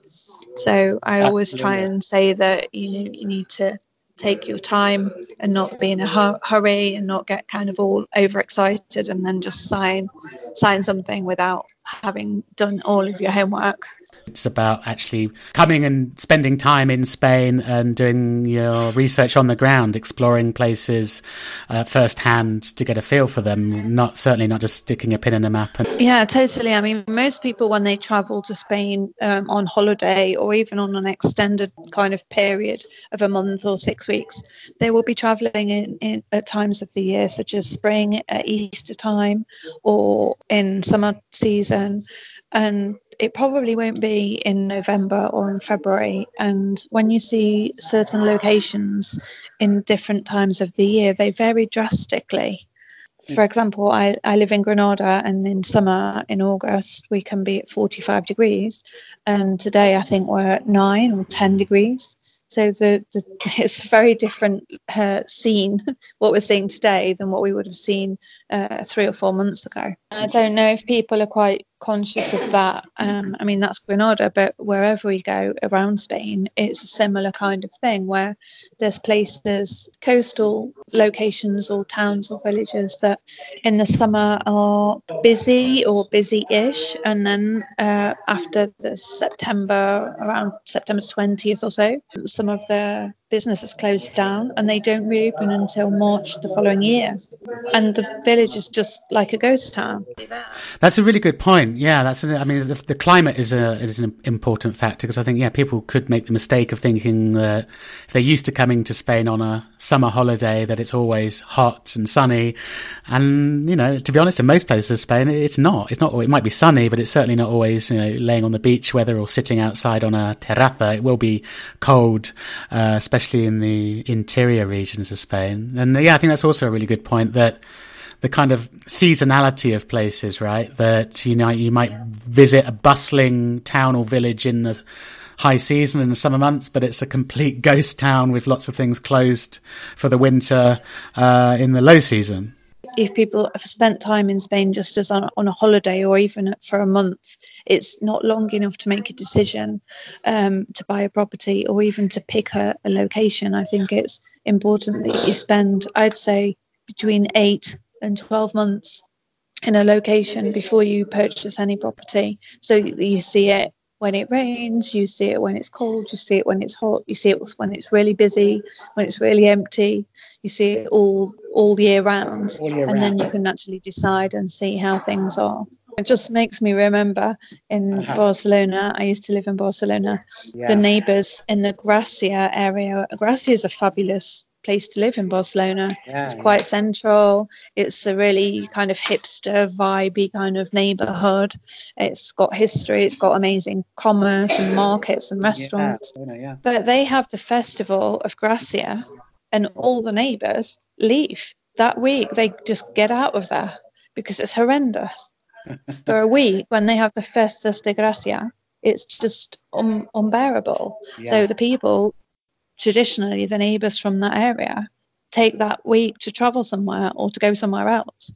So 0.55 0.99
I 1.01 1.21
always 1.21 1.55
try 1.55 1.77
and 1.77 2.03
say 2.03 2.33
that 2.33 2.73
you 2.73 3.03
know 3.03 3.11
you 3.13 3.27
need 3.27 3.49
to 3.49 3.77
take 4.17 4.47
your 4.47 4.57
time 4.57 5.11
and 5.39 5.53
not 5.53 5.79
be 5.79 5.91
in 5.91 6.01
a 6.01 6.39
hurry 6.43 6.95
and 6.95 7.07
not 7.07 7.25
get 7.25 7.47
kind 7.47 7.69
of 7.69 7.79
all 7.79 8.05
overexcited 8.15 9.07
and 9.07 9.25
then 9.25 9.41
just 9.41 9.67
sign 9.67 10.09
sign 10.55 10.83
something 10.83 11.23
without 11.23 11.65
having 12.03 12.43
done 12.55 12.81
all 12.85 13.07
of 13.07 13.19
your 13.19 13.31
homework. 13.31 13.85
It's 14.27 14.45
about 14.45 14.87
actually 14.87 15.31
coming 15.53 15.85
and 15.85 16.19
spending 16.19 16.57
time 16.57 16.89
in 16.89 17.05
Spain 17.05 17.61
and 17.61 17.95
doing 17.95 18.45
your 18.45 18.91
research 18.91 19.37
on 19.37 19.47
the 19.47 19.55
ground, 19.55 19.95
exploring 19.95 20.53
places 20.53 21.21
uh, 21.67 21.83
firsthand 21.83 22.63
to 22.77 22.85
get 22.85 22.97
a 22.97 23.01
feel 23.01 23.27
for 23.27 23.41
them. 23.41 23.95
Not 23.95 24.17
certainly 24.17 24.47
not 24.47 24.61
just 24.61 24.75
sticking 24.75 25.13
a 25.13 25.19
pin 25.19 25.33
in 25.33 25.45
a 25.45 25.49
map. 25.49 25.79
And... 25.79 26.01
Yeah, 26.01 26.25
totally. 26.25 26.73
I 26.73 26.81
mean, 26.81 27.05
most 27.07 27.41
people 27.41 27.69
when 27.69 27.83
they 27.83 27.97
travel 27.97 28.41
to 28.43 28.55
Spain 28.55 29.13
um, 29.21 29.49
on 29.49 29.65
holiday 29.65 30.35
or 30.35 30.53
even 30.53 30.79
on 30.79 30.95
an 30.95 31.07
extended 31.07 31.71
kind 31.91 32.13
of 32.13 32.27
period 32.29 32.83
of 33.11 33.21
a 33.21 33.29
month 33.29 33.65
or 33.65 33.77
six 33.79 34.07
weeks, 34.07 34.71
they 34.79 34.91
will 34.91 35.03
be 35.03 35.15
traveling 35.15 35.69
in, 35.69 35.97
in 36.01 36.23
at 36.31 36.45
times 36.45 36.81
of 36.81 36.91
the 36.93 37.03
year, 37.03 37.27
such 37.27 37.53
as 37.53 37.69
spring, 37.69 38.21
at 38.27 38.47
Easter 38.47 38.93
time, 38.93 39.45
or 39.83 40.35
in 40.49 40.83
summer 40.83 41.19
season 41.31 41.78
and 42.51 42.95
it 43.19 43.33
probably 43.33 43.75
won't 43.75 44.01
be 44.01 44.33
in 44.33 44.67
November 44.67 45.29
or 45.31 45.51
in 45.51 45.59
February. 45.59 46.27
And 46.37 46.81
when 46.89 47.11
you 47.11 47.19
see 47.19 47.73
certain 47.77 48.25
locations 48.25 49.47
in 49.59 49.81
different 49.81 50.25
times 50.25 50.61
of 50.61 50.73
the 50.73 50.85
year, 50.85 51.13
they 51.13 51.31
vary 51.31 51.65
drastically. 51.65 52.67
For 53.35 53.43
example, 53.43 53.91
I, 53.91 54.15
I 54.23 54.37
live 54.37 54.53
in 54.53 54.61
Granada, 54.61 55.21
and 55.23 55.45
in 55.45 55.63
summer, 55.63 56.23
in 56.29 56.41
August, 56.41 57.07
we 57.11 57.21
can 57.21 57.43
be 57.43 57.59
at 57.59 57.69
45 57.69 58.25
degrees. 58.25 58.83
And 59.25 59.59
today, 59.59 59.95
I 59.97 60.01
think 60.01 60.27
we're 60.27 60.39
at 60.39 60.67
9 60.67 61.11
or 61.11 61.25
10 61.25 61.57
degrees. 61.57 62.17
So 62.47 62.71
the, 62.71 63.05
the 63.13 63.23
it's 63.57 63.85
a 63.85 63.89
very 63.89 64.15
different 64.15 64.67
uh, 64.95 65.23
scene 65.27 65.79
what 66.17 66.31
we're 66.31 66.41
seeing 66.41 66.67
today 66.67 67.13
than 67.13 67.29
what 67.29 67.41
we 67.41 67.53
would 67.53 67.67
have 67.67 67.75
seen 67.75 68.17
uh, 68.49 68.83
three 68.83 69.07
or 69.07 69.13
four 69.13 69.33
months 69.33 69.65
ago. 69.65 69.93
I 70.11 70.27
don't 70.27 70.55
know 70.55 70.69
if 70.69 70.85
people 70.85 71.21
are 71.21 71.27
quite 71.27 71.65
conscious 71.79 72.33
of 72.33 72.51
that. 72.51 72.85
Um, 72.97 73.35
I 73.39 73.45
mean, 73.45 73.59
that's 73.59 73.79
Granada, 73.79 74.29
but 74.33 74.55
wherever 74.57 75.07
we 75.07 75.21
go 75.21 75.53
around 75.63 75.99
Spain, 75.99 76.49
it's 76.55 76.83
a 76.83 76.87
similar 76.87 77.31
kind 77.31 77.63
of 77.63 77.71
thing 77.71 78.07
where 78.07 78.37
there's 78.79 78.99
places, 78.99 79.89
coastal 80.01 80.73
locations 80.93 81.69
or 81.69 81.85
towns 81.85 82.31
or 82.31 82.39
villages 82.43 82.99
that 83.01 83.19
in 83.63 83.77
the 83.77 83.85
summer 83.85 84.39
are 84.45 85.01
busy 85.23 85.85
or 85.85 86.05
busy 86.11 86.45
ish. 86.49 86.97
And 87.03 87.25
then 87.25 87.65
uh, 87.77 88.15
after 88.27 88.73
the 88.79 88.97
September, 88.97 90.15
around 90.19 90.53
September 90.65 91.01
20th 91.01 91.63
or 91.63 91.71
so, 91.71 92.01
some 92.25 92.49
of 92.49 92.65
the 92.67 93.13
businesses 93.29 93.75
closed 93.75 94.15
down 94.15 94.53
and 94.57 94.67
they 94.67 94.79
don't 94.79 95.07
reopen 95.07 95.51
until 95.51 95.91
March 95.91 96.39
the 96.41 96.49
following 96.49 96.81
year. 96.81 97.15
And 97.73 97.93
the 97.93 98.21
village 98.25 98.55
is 98.55 98.69
just 98.69 99.03
like 99.11 99.33
a 99.33 99.37
ghost 99.37 99.75
town. 99.75 100.05
That's 100.79 100.97
a 100.97 101.03
really 101.03 101.19
good 101.19 101.37
point. 101.37 101.77
Yeah, 101.77 102.03
that's. 102.03 102.23
I 102.23 102.43
mean, 102.43 102.67
the, 102.67 102.73
the 102.73 102.95
climate 102.95 103.37
is 103.37 103.53
a 103.53 103.73
is 103.73 103.99
an 103.99 104.19
important 104.23 104.77
factor 104.77 105.05
because 105.05 105.17
I 105.17 105.23
think 105.23 105.39
yeah, 105.39 105.49
people 105.49 105.81
could 105.81 106.09
make 106.09 106.25
the 106.25 106.31
mistake 106.31 106.71
of 106.71 106.79
thinking 106.79 107.33
that 107.33 107.67
if 108.07 108.13
they're 108.13 108.21
used 108.21 108.45
to 108.45 108.51
coming 108.51 108.85
to 108.85 108.93
Spain 108.93 109.27
on 109.27 109.41
a 109.41 109.67
summer 109.77 110.09
holiday, 110.09 110.65
that 110.65 110.79
it's 110.79 110.93
always 110.93 111.41
hot 111.41 111.95
and 111.95 112.09
sunny. 112.09 112.55
And 113.05 113.69
you 113.69 113.75
know, 113.75 113.99
to 113.99 114.11
be 114.11 114.19
honest, 114.19 114.39
in 114.39 114.45
most 114.45 114.67
places 114.67 114.91
of 114.91 114.99
Spain, 114.99 115.29
it's 115.29 115.57
not. 115.57 115.91
It's 115.91 116.01
not. 116.01 116.13
It 116.13 116.29
might 116.29 116.43
be 116.43 116.49
sunny, 116.49 116.89
but 116.89 116.99
it's 116.99 117.11
certainly 117.11 117.35
not 117.35 117.49
always 117.49 117.91
you 117.91 117.97
know 117.97 118.09
laying 118.09 118.43
on 118.43 118.51
the 118.51 118.59
beach 118.59 118.93
weather 118.93 119.17
or 119.17 119.27
sitting 119.27 119.59
outside 119.59 120.03
on 120.03 120.15
a 120.15 120.35
terraza. 120.39 120.95
It 120.95 121.03
will 121.03 121.17
be 121.17 121.43
cold, 121.79 122.31
uh, 122.71 122.95
especially 122.97 123.18
especially 123.19 123.45
in 123.45 123.59
the 123.59 124.01
interior 124.09 124.65
regions 124.65 125.11
of 125.11 125.19
Spain. 125.19 125.75
And 125.77 126.01
yeah, 126.01 126.15
I 126.15 126.17
think 126.19 126.31
that's 126.31 126.45
also 126.45 126.67
a 126.67 126.71
really 126.71 126.85
good 126.85 127.03
point 127.03 127.33
that 127.33 127.59
the 128.21 128.29
kind 128.29 128.53
of 128.53 128.71
seasonality 128.87 129.75
of 129.75 129.89
places, 129.89 130.39
right? 130.39 130.75
That 130.77 131.25
you 131.25 131.35
know 131.35 131.49
you 131.49 131.69
might 131.71 131.91
visit 132.05 132.65
a 132.65 132.71
bustling 132.71 133.59
town 133.61 133.97
or 133.97 134.05
village 134.05 134.45
in 134.45 134.63
the 134.63 134.81
high 135.37 135.57
season 135.57 136.01
in 136.01 136.09
the 136.09 136.15
summer 136.15 136.37
months, 136.37 136.69
but 136.69 136.85
it's 136.85 137.01
a 137.01 137.05
complete 137.05 137.61
ghost 137.61 137.99
town 137.99 138.31
with 138.31 138.47
lots 138.47 138.69
of 138.69 138.75
things 138.75 138.99
closed 138.99 139.59
for 139.97 140.07
the 140.07 140.17
winter 140.17 140.79
uh, 141.15 141.57
in 141.59 141.73
the 141.73 141.81
low 141.81 141.99
season 141.99 142.55
if 142.97 143.13
people 143.13 143.49
have 143.53 143.61
spent 143.61 144.01
time 144.01 144.29
in 144.29 144.39
Spain 144.39 144.73
just 144.73 144.97
as 144.97 145.11
on, 145.11 145.29
on, 145.35 145.47
a 145.47 145.51
holiday 145.51 146.05
or 146.05 146.17
even 146.17 146.55
for 146.61 146.79
a 146.79 146.87
month, 146.87 147.37
it's 147.65 148.01
not 148.01 148.25
long 148.25 148.51
enough 148.53 148.77
to 148.77 148.89
make 148.89 149.09
a 149.09 149.13
decision 149.13 149.81
um, 150.25 150.65
to 150.75 150.85
buy 150.85 151.01
a 151.01 151.09
property 151.09 151.67
or 151.67 151.81
even 151.81 152.09
to 152.09 152.21
pick 152.21 152.53
a, 152.55 152.75
a 152.83 152.89
location. 152.89 153.53
I 153.53 153.63
think 153.63 153.91
it's 153.91 154.21
important 154.45 155.05
that 155.05 155.27
you 155.27 155.33
spend, 155.33 155.87
I'd 155.95 156.17
say, 156.17 156.57
between 156.87 157.27
eight 157.35 157.77
and 158.01 158.17
12 158.17 158.53
months 158.53 159.03
in 159.63 159.75
a 159.75 159.83
location 159.83 160.51
before 160.51 160.83
you 160.83 161.05
purchase 161.05 161.59
any 161.59 161.77
property 161.77 162.39
so 162.61 162.79
that 162.79 162.97
you 162.97 163.19
see 163.19 163.49
it 163.49 163.73
when 163.99 164.15
it 164.15 164.31
rains, 164.31 164.95
you 164.95 165.05
see 165.05 165.29
it 165.29 165.41
when 165.41 165.57
it's 165.57 165.69
cold, 165.69 166.07
you 166.11 166.17
see 166.17 166.37
it 166.37 166.45
when 166.45 166.63
it's 166.63 166.75
hot, 166.75 167.03
you 167.05 167.15
see 167.15 167.31
it 167.31 167.53
when 167.57 167.73
it's 167.73 167.91
really 167.91 168.13
busy, 168.13 168.63
when 168.93 169.05
it's 169.05 169.21
really 169.21 169.45
empty, 169.45 170.05
you 170.41 170.49
see 170.49 170.71
it 170.73 170.87
all 170.89 171.33
all 171.53 171.79
year 171.79 172.01
round, 172.01 172.57
all 172.61 172.71
year 172.71 172.89
and 172.89 172.93
round. 172.93 173.03
then 173.03 173.19
you 173.19 173.29
can 173.29 173.45
actually 173.45 173.79
decide 173.79 174.33
and 174.33 174.51
see 174.51 174.77
how 174.77 174.99
things 174.99 175.37
are. 175.37 175.65
It 175.97 176.05
just 176.05 176.31
makes 176.31 176.61
me 176.61 176.71
remember 176.71 177.37
in 177.69 177.93
uh-huh. 177.93 178.15
Barcelona. 178.15 178.93
I 178.95 179.03
used 179.03 179.23
to 179.23 179.33
live 179.33 179.47
in 179.47 179.57
Barcelona. 179.57 180.21
Yeah. 180.53 180.67
The 180.67 180.77
neighbours 180.77 181.43
in 181.49 181.61
the 181.61 181.73
Gracia 181.73 182.49
area. 182.53 183.05
Gracia 183.17 183.51
is 183.51 183.65
a 183.65 183.69
fabulous 183.69 184.47
place 184.63 184.89
to 184.89 184.99
live 184.99 185.17
in 185.17 185.29
Barcelona. 185.29 185.95
Yeah, 186.05 186.25
it's 186.25 186.35
quite 186.35 186.61
yeah. 186.61 186.63
central. 186.63 187.49
It's 187.75 188.05
a 188.05 188.15
really 188.15 188.67
kind 188.67 188.91
of 188.91 188.97
hipster, 188.97 189.67
vibey 189.73 190.31
kind 190.31 190.57
of 190.57 190.73
neighborhood. 190.73 191.53
It's 191.97 192.31
got 192.33 192.53
history. 192.53 193.03
It's 193.03 193.15
got 193.15 193.35
amazing 193.35 193.85
commerce 193.95 194.59
and 194.59 194.75
markets 194.75 195.31
and 195.31 195.43
restaurants. 195.43 196.13
Yeah. 196.17 196.55
But 196.61 196.85
they 196.85 197.05
have 197.05 197.27
the 197.29 197.37
festival 197.37 198.21
of 198.23 198.37
Gracia, 198.37 199.05
and 199.51 199.71
all 199.75 200.01
the 200.01 200.11
neighbors 200.11 200.77
leave 200.99 201.53
that 201.77 201.99
week. 201.99 202.29
They 202.31 202.53
just 202.65 202.93
get 202.93 203.11
out 203.11 203.35
of 203.35 203.49
there 203.49 203.71
because 204.15 204.39
it's 204.39 204.53
horrendous. 204.53 205.31
For 206.05 206.19
a 206.19 206.27
week, 206.27 206.65
when 206.69 206.85
they 206.85 206.97
have 206.97 207.13
the 207.13 207.21
Festas 207.21 207.81
de 207.81 207.93
Gracia, 207.93 208.51
it's 208.81 209.05
just 209.19 209.59
un- 209.73 210.07
unbearable. 210.13 210.99
So 211.25 211.47
the 211.47 211.55
people 211.55 212.15
traditionally 212.79 213.45
the 213.45 213.57
neighbours 213.57 213.99
from 213.99 214.21
that 214.21 214.37
area 214.37 214.89
take 215.31 215.59
that 215.59 215.81
week 215.85 216.17
to 216.19 216.31
travel 216.31 216.63
somewhere 216.63 217.11
or 217.15 217.29
to 217.29 217.39
go 217.39 217.53
somewhere 217.53 217.87
else. 217.87 218.33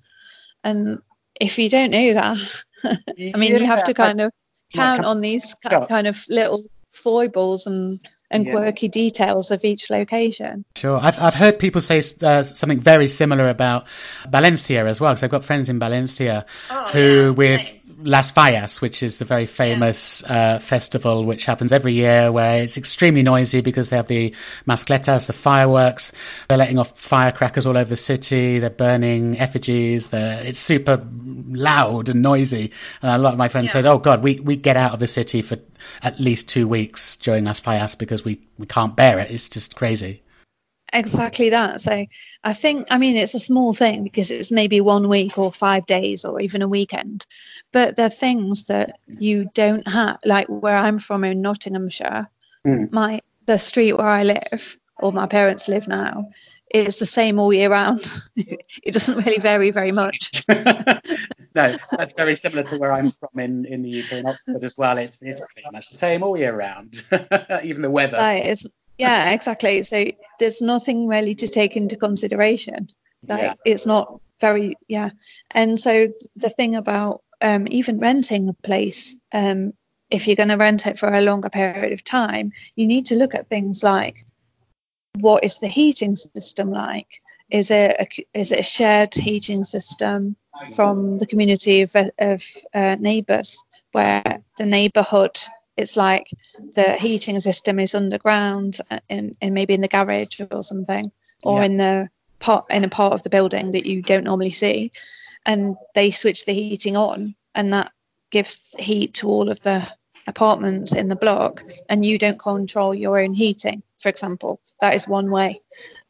And 0.64 1.00
if 1.40 1.58
you 1.58 1.70
don't 1.70 1.92
know 1.92 2.14
that, 2.14 2.38
I 2.84 3.38
mean, 3.38 3.58
you 3.58 3.66
have 3.66 3.86
to 3.86 3.94
kind 3.94 4.22
of 4.22 4.32
count 4.74 5.06
on 5.06 5.22
these 5.22 5.56
kind 5.88 6.08
of 6.08 6.24
little 6.30 6.60
foibles 6.92 7.68
and 7.68 8.00
and 8.32 8.48
quirky 8.52 8.88
details 8.88 9.52
of 9.52 9.64
each 9.64 9.92
location. 9.92 10.66
Sure, 10.76 10.98
I've 11.00 11.20
I've 11.22 11.36
heard 11.36 11.60
people 11.60 11.82
say 11.82 12.02
uh, 12.22 12.42
something 12.44 12.80
very 12.80 13.08
similar 13.08 13.48
about 13.50 13.88
Valencia 14.28 14.88
as 14.88 15.00
well, 15.00 15.12
because 15.12 15.24
I've 15.24 15.30
got 15.30 15.46
friends 15.46 15.70
in 15.70 15.78
Valencia 15.78 16.46
oh, 16.72 16.90
who, 16.92 17.00
yeah, 17.00 17.30
with 17.30 17.76
Las 18.04 18.32
Fallas, 18.32 18.82
which 18.82 19.04
is 19.04 19.18
the 19.18 19.26
very 19.26 19.46
famous 19.46 20.24
uh, 20.24 20.60
festival 20.60 21.24
which 21.24 21.46
happens 21.46 21.72
every 21.72 21.94
year, 21.94 22.32
where 22.32 22.64
it's 22.64 22.78
extremely 22.78 23.24
noisy 23.24 23.62
because 23.62 23.90
they 23.90 23.98
have 23.98 24.08
the 24.08 24.36
mascletas, 24.68 25.28
the 25.28 25.34
fireworks. 25.34 26.12
They're 26.48 26.58
letting 26.58 26.80
off 26.80 27.00
firecrackers 27.00 27.66
all 27.66 27.78
over 27.78 27.90
the 27.90 27.96
city. 27.96 28.60
They're 28.60 28.70
burning 28.70 29.40
effigies. 29.40 30.08
They're, 30.08 30.44
it's 30.44 30.60
super 30.60 31.06
loud 31.14 32.10
and 32.10 32.22
noisy. 32.22 32.72
And 33.02 33.12
a 33.12 33.18
lot 33.18 33.34
of 33.34 33.40
my 33.40 33.48
friends 33.48 33.68
yeah. 33.68 33.74
said, 33.74 33.86
"Oh 33.86 34.00
God, 34.00 34.24
we 34.24 34.40
we 34.40 34.56
get 34.56 34.76
out 34.76 34.94
of 34.94 35.00
the 35.00 35.08
city 35.08 35.42
for 35.42 35.58
at 36.02 36.20
least 36.20 36.50
two 36.50 36.68
weeks 36.68 37.18
during 37.18 37.46
Las 37.46 37.62
Fallas 37.62 37.96
because 37.96 38.26
we 38.26 38.42
we 38.58 38.66
can't 38.66 38.96
bear 38.96 39.20
it. 39.20 39.32
It's 39.32 39.50
just 39.50 39.76
crazy." 39.76 40.23
Exactly 40.94 41.50
that. 41.50 41.82
So 41.82 42.06
I 42.44 42.54
think, 42.54 42.88
I 42.92 42.98
mean, 42.98 43.16
it's 43.16 43.34
a 43.34 43.40
small 43.40 43.74
thing 43.74 44.04
because 44.04 44.32
it's 44.32 44.52
maybe 44.52 44.82
one 44.82 45.10
week 45.10 45.38
or 45.38 45.52
five 45.52 45.86
days 45.86 46.26
or 46.26 46.40
even 46.40 46.62
a 46.62 46.68
weekend, 46.68 47.26
but 47.72 47.96
there 47.96 48.06
are 48.06 48.10
things 48.10 48.66
that 48.66 49.00
you 49.08 49.50
don't 49.54 49.88
have, 49.88 50.20
like 50.24 50.48
where 50.48 50.78
I'm 50.78 51.00
from 51.00 51.24
in 51.24 51.42
Nottinghamshire. 51.42 52.30
Mm. 52.66 52.92
My 52.92 53.22
the 53.46 53.58
street 53.58 53.94
where 53.94 54.08
I 54.08 54.24
live, 54.24 54.78
or 54.98 55.12
my 55.12 55.28
parents 55.28 55.68
live 55.68 55.88
now, 55.88 56.30
is 56.74 56.98
the 56.98 57.06
same 57.06 57.40
all 57.40 57.54
year 57.54 57.70
round. 57.70 58.02
it 58.36 58.94
doesn't 58.94 59.18
really 59.18 59.40
vary 59.40 59.72
very 59.72 59.92
much. 59.92 60.44
no, 60.50 60.64
that's 61.54 62.14
very 62.16 62.36
similar 62.36 62.64
to 62.64 62.78
where 62.78 62.92
I'm 62.92 63.12
from 63.12 63.40
in, 63.40 63.66
in 63.66 63.84
the 63.84 64.02
UK 64.02 64.12
in 64.14 64.26
Oxford 64.28 64.64
as 64.64 64.78
well. 64.78 64.98
It's, 64.98 65.22
it's 65.22 65.40
pretty 65.40 65.70
much 65.72 65.90
the 65.90 65.98
same 65.98 66.24
all 66.24 66.38
year 66.38 66.56
round, 66.56 67.04
even 67.64 67.82
the 67.82 67.92
weather. 67.92 68.18
Right, 68.18 68.46
yeah, 69.04 69.32
exactly. 69.32 69.84
So 69.84 70.06
there's 70.40 70.62
nothing 70.62 71.08
really 71.08 71.36
to 71.36 71.48
take 71.48 71.78
into 71.78 71.96
consideration. 71.96 72.88
Like 73.28 73.42
yeah. 73.42 73.54
it's 73.66 73.86
not 73.86 74.20
very, 74.40 74.76
yeah. 74.88 75.12
And 75.52 75.80
so 75.80 76.08
the 76.36 76.50
thing 76.50 76.76
about 76.76 77.22
um, 77.42 77.68
even 77.70 78.00
renting 78.00 78.50
a 78.50 78.54
place, 78.54 79.18
um, 79.34 79.74
if 80.10 80.28
you're 80.28 80.36
going 80.36 80.50
to 80.50 80.58
rent 80.58 80.88
it 80.88 81.00
for 81.00 81.10
a 81.10 81.22
longer 81.22 81.50
period 81.50 81.92
of 81.94 82.04
time, 82.04 82.52
you 82.76 82.88
need 82.88 83.08
to 83.08 83.16
look 83.16 83.36
at 83.36 83.50
things 83.50 83.84
like 83.84 84.18
what 85.20 85.44
is 85.44 85.60
the 85.60 85.68
heating 85.68 86.16
system 86.16 86.72
like? 86.72 87.22
Is 87.50 87.72
it 87.72 87.96
a, 88.00 88.40
is 88.40 88.52
it 88.52 88.60
a 88.60 88.64
shared 88.64 89.14
heating 89.14 89.64
system 89.64 90.36
from 90.76 91.18
the 91.18 91.26
community 91.26 91.82
of, 91.82 91.96
of 92.18 92.44
uh, 92.74 92.96
neighbours 93.00 93.64
where 93.92 94.44
the 94.58 94.66
neighbourhood 94.66 95.38
it's 95.76 95.98
like 95.98 96.30
the 96.58 96.94
heating 96.94 97.40
system 97.40 97.80
is 97.80 97.96
underground 97.96 98.78
uh, 98.92 99.00
in, 99.10 99.34
in 99.42 99.54
maybe 99.54 99.74
in 99.74 99.82
the 99.82 99.88
garage 99.88 100.40
or 100.52 100.64
something 100.64 101.12
or 101.44 101.60
yeah. 101.60 101.66
in 101.66 101.78
the 101.78 102.10
part 102.40 102.66
in 102.72 102.84
a 102.84 102.90
part 102.90 103.14
of 103.14 103.24
the 103.24 103.30
building 103.30 103.72
that 103.72 103.86
you 103.86 104.02
don't 104.02 104.26
normally 104.26 104.52
see. 104.52 104.92
And 105.46 105.76
they 105.96 106.12
switch 106.12 106.46
the 106.46 106.54
heating 106.54 106.98
on 106.98 107.36
and 107.56 107.74
that 107.74 107.92
gives 108.32 108.76
heat 108.78 109.16
to 109.16 109.30
all 109.30 109.50
of 109.50 109.62
the 109.62 109.88
apartments 110.26 110.94
in 110.96 111.08
the 111.08 111.16
block 111.16 111.64
and 111.90 112.06
you 112.06 112.18
don't 112.18 112.40
control 112.40 112.94
your 112.94 113.20
own 113.20 113.34
heating 113.34 113.84
for 114.04 114.10
example. 114.10 114.60
That 114.82 114.94
is 114.94 115.08
one 115.08 115.32
way. 115.32 115.62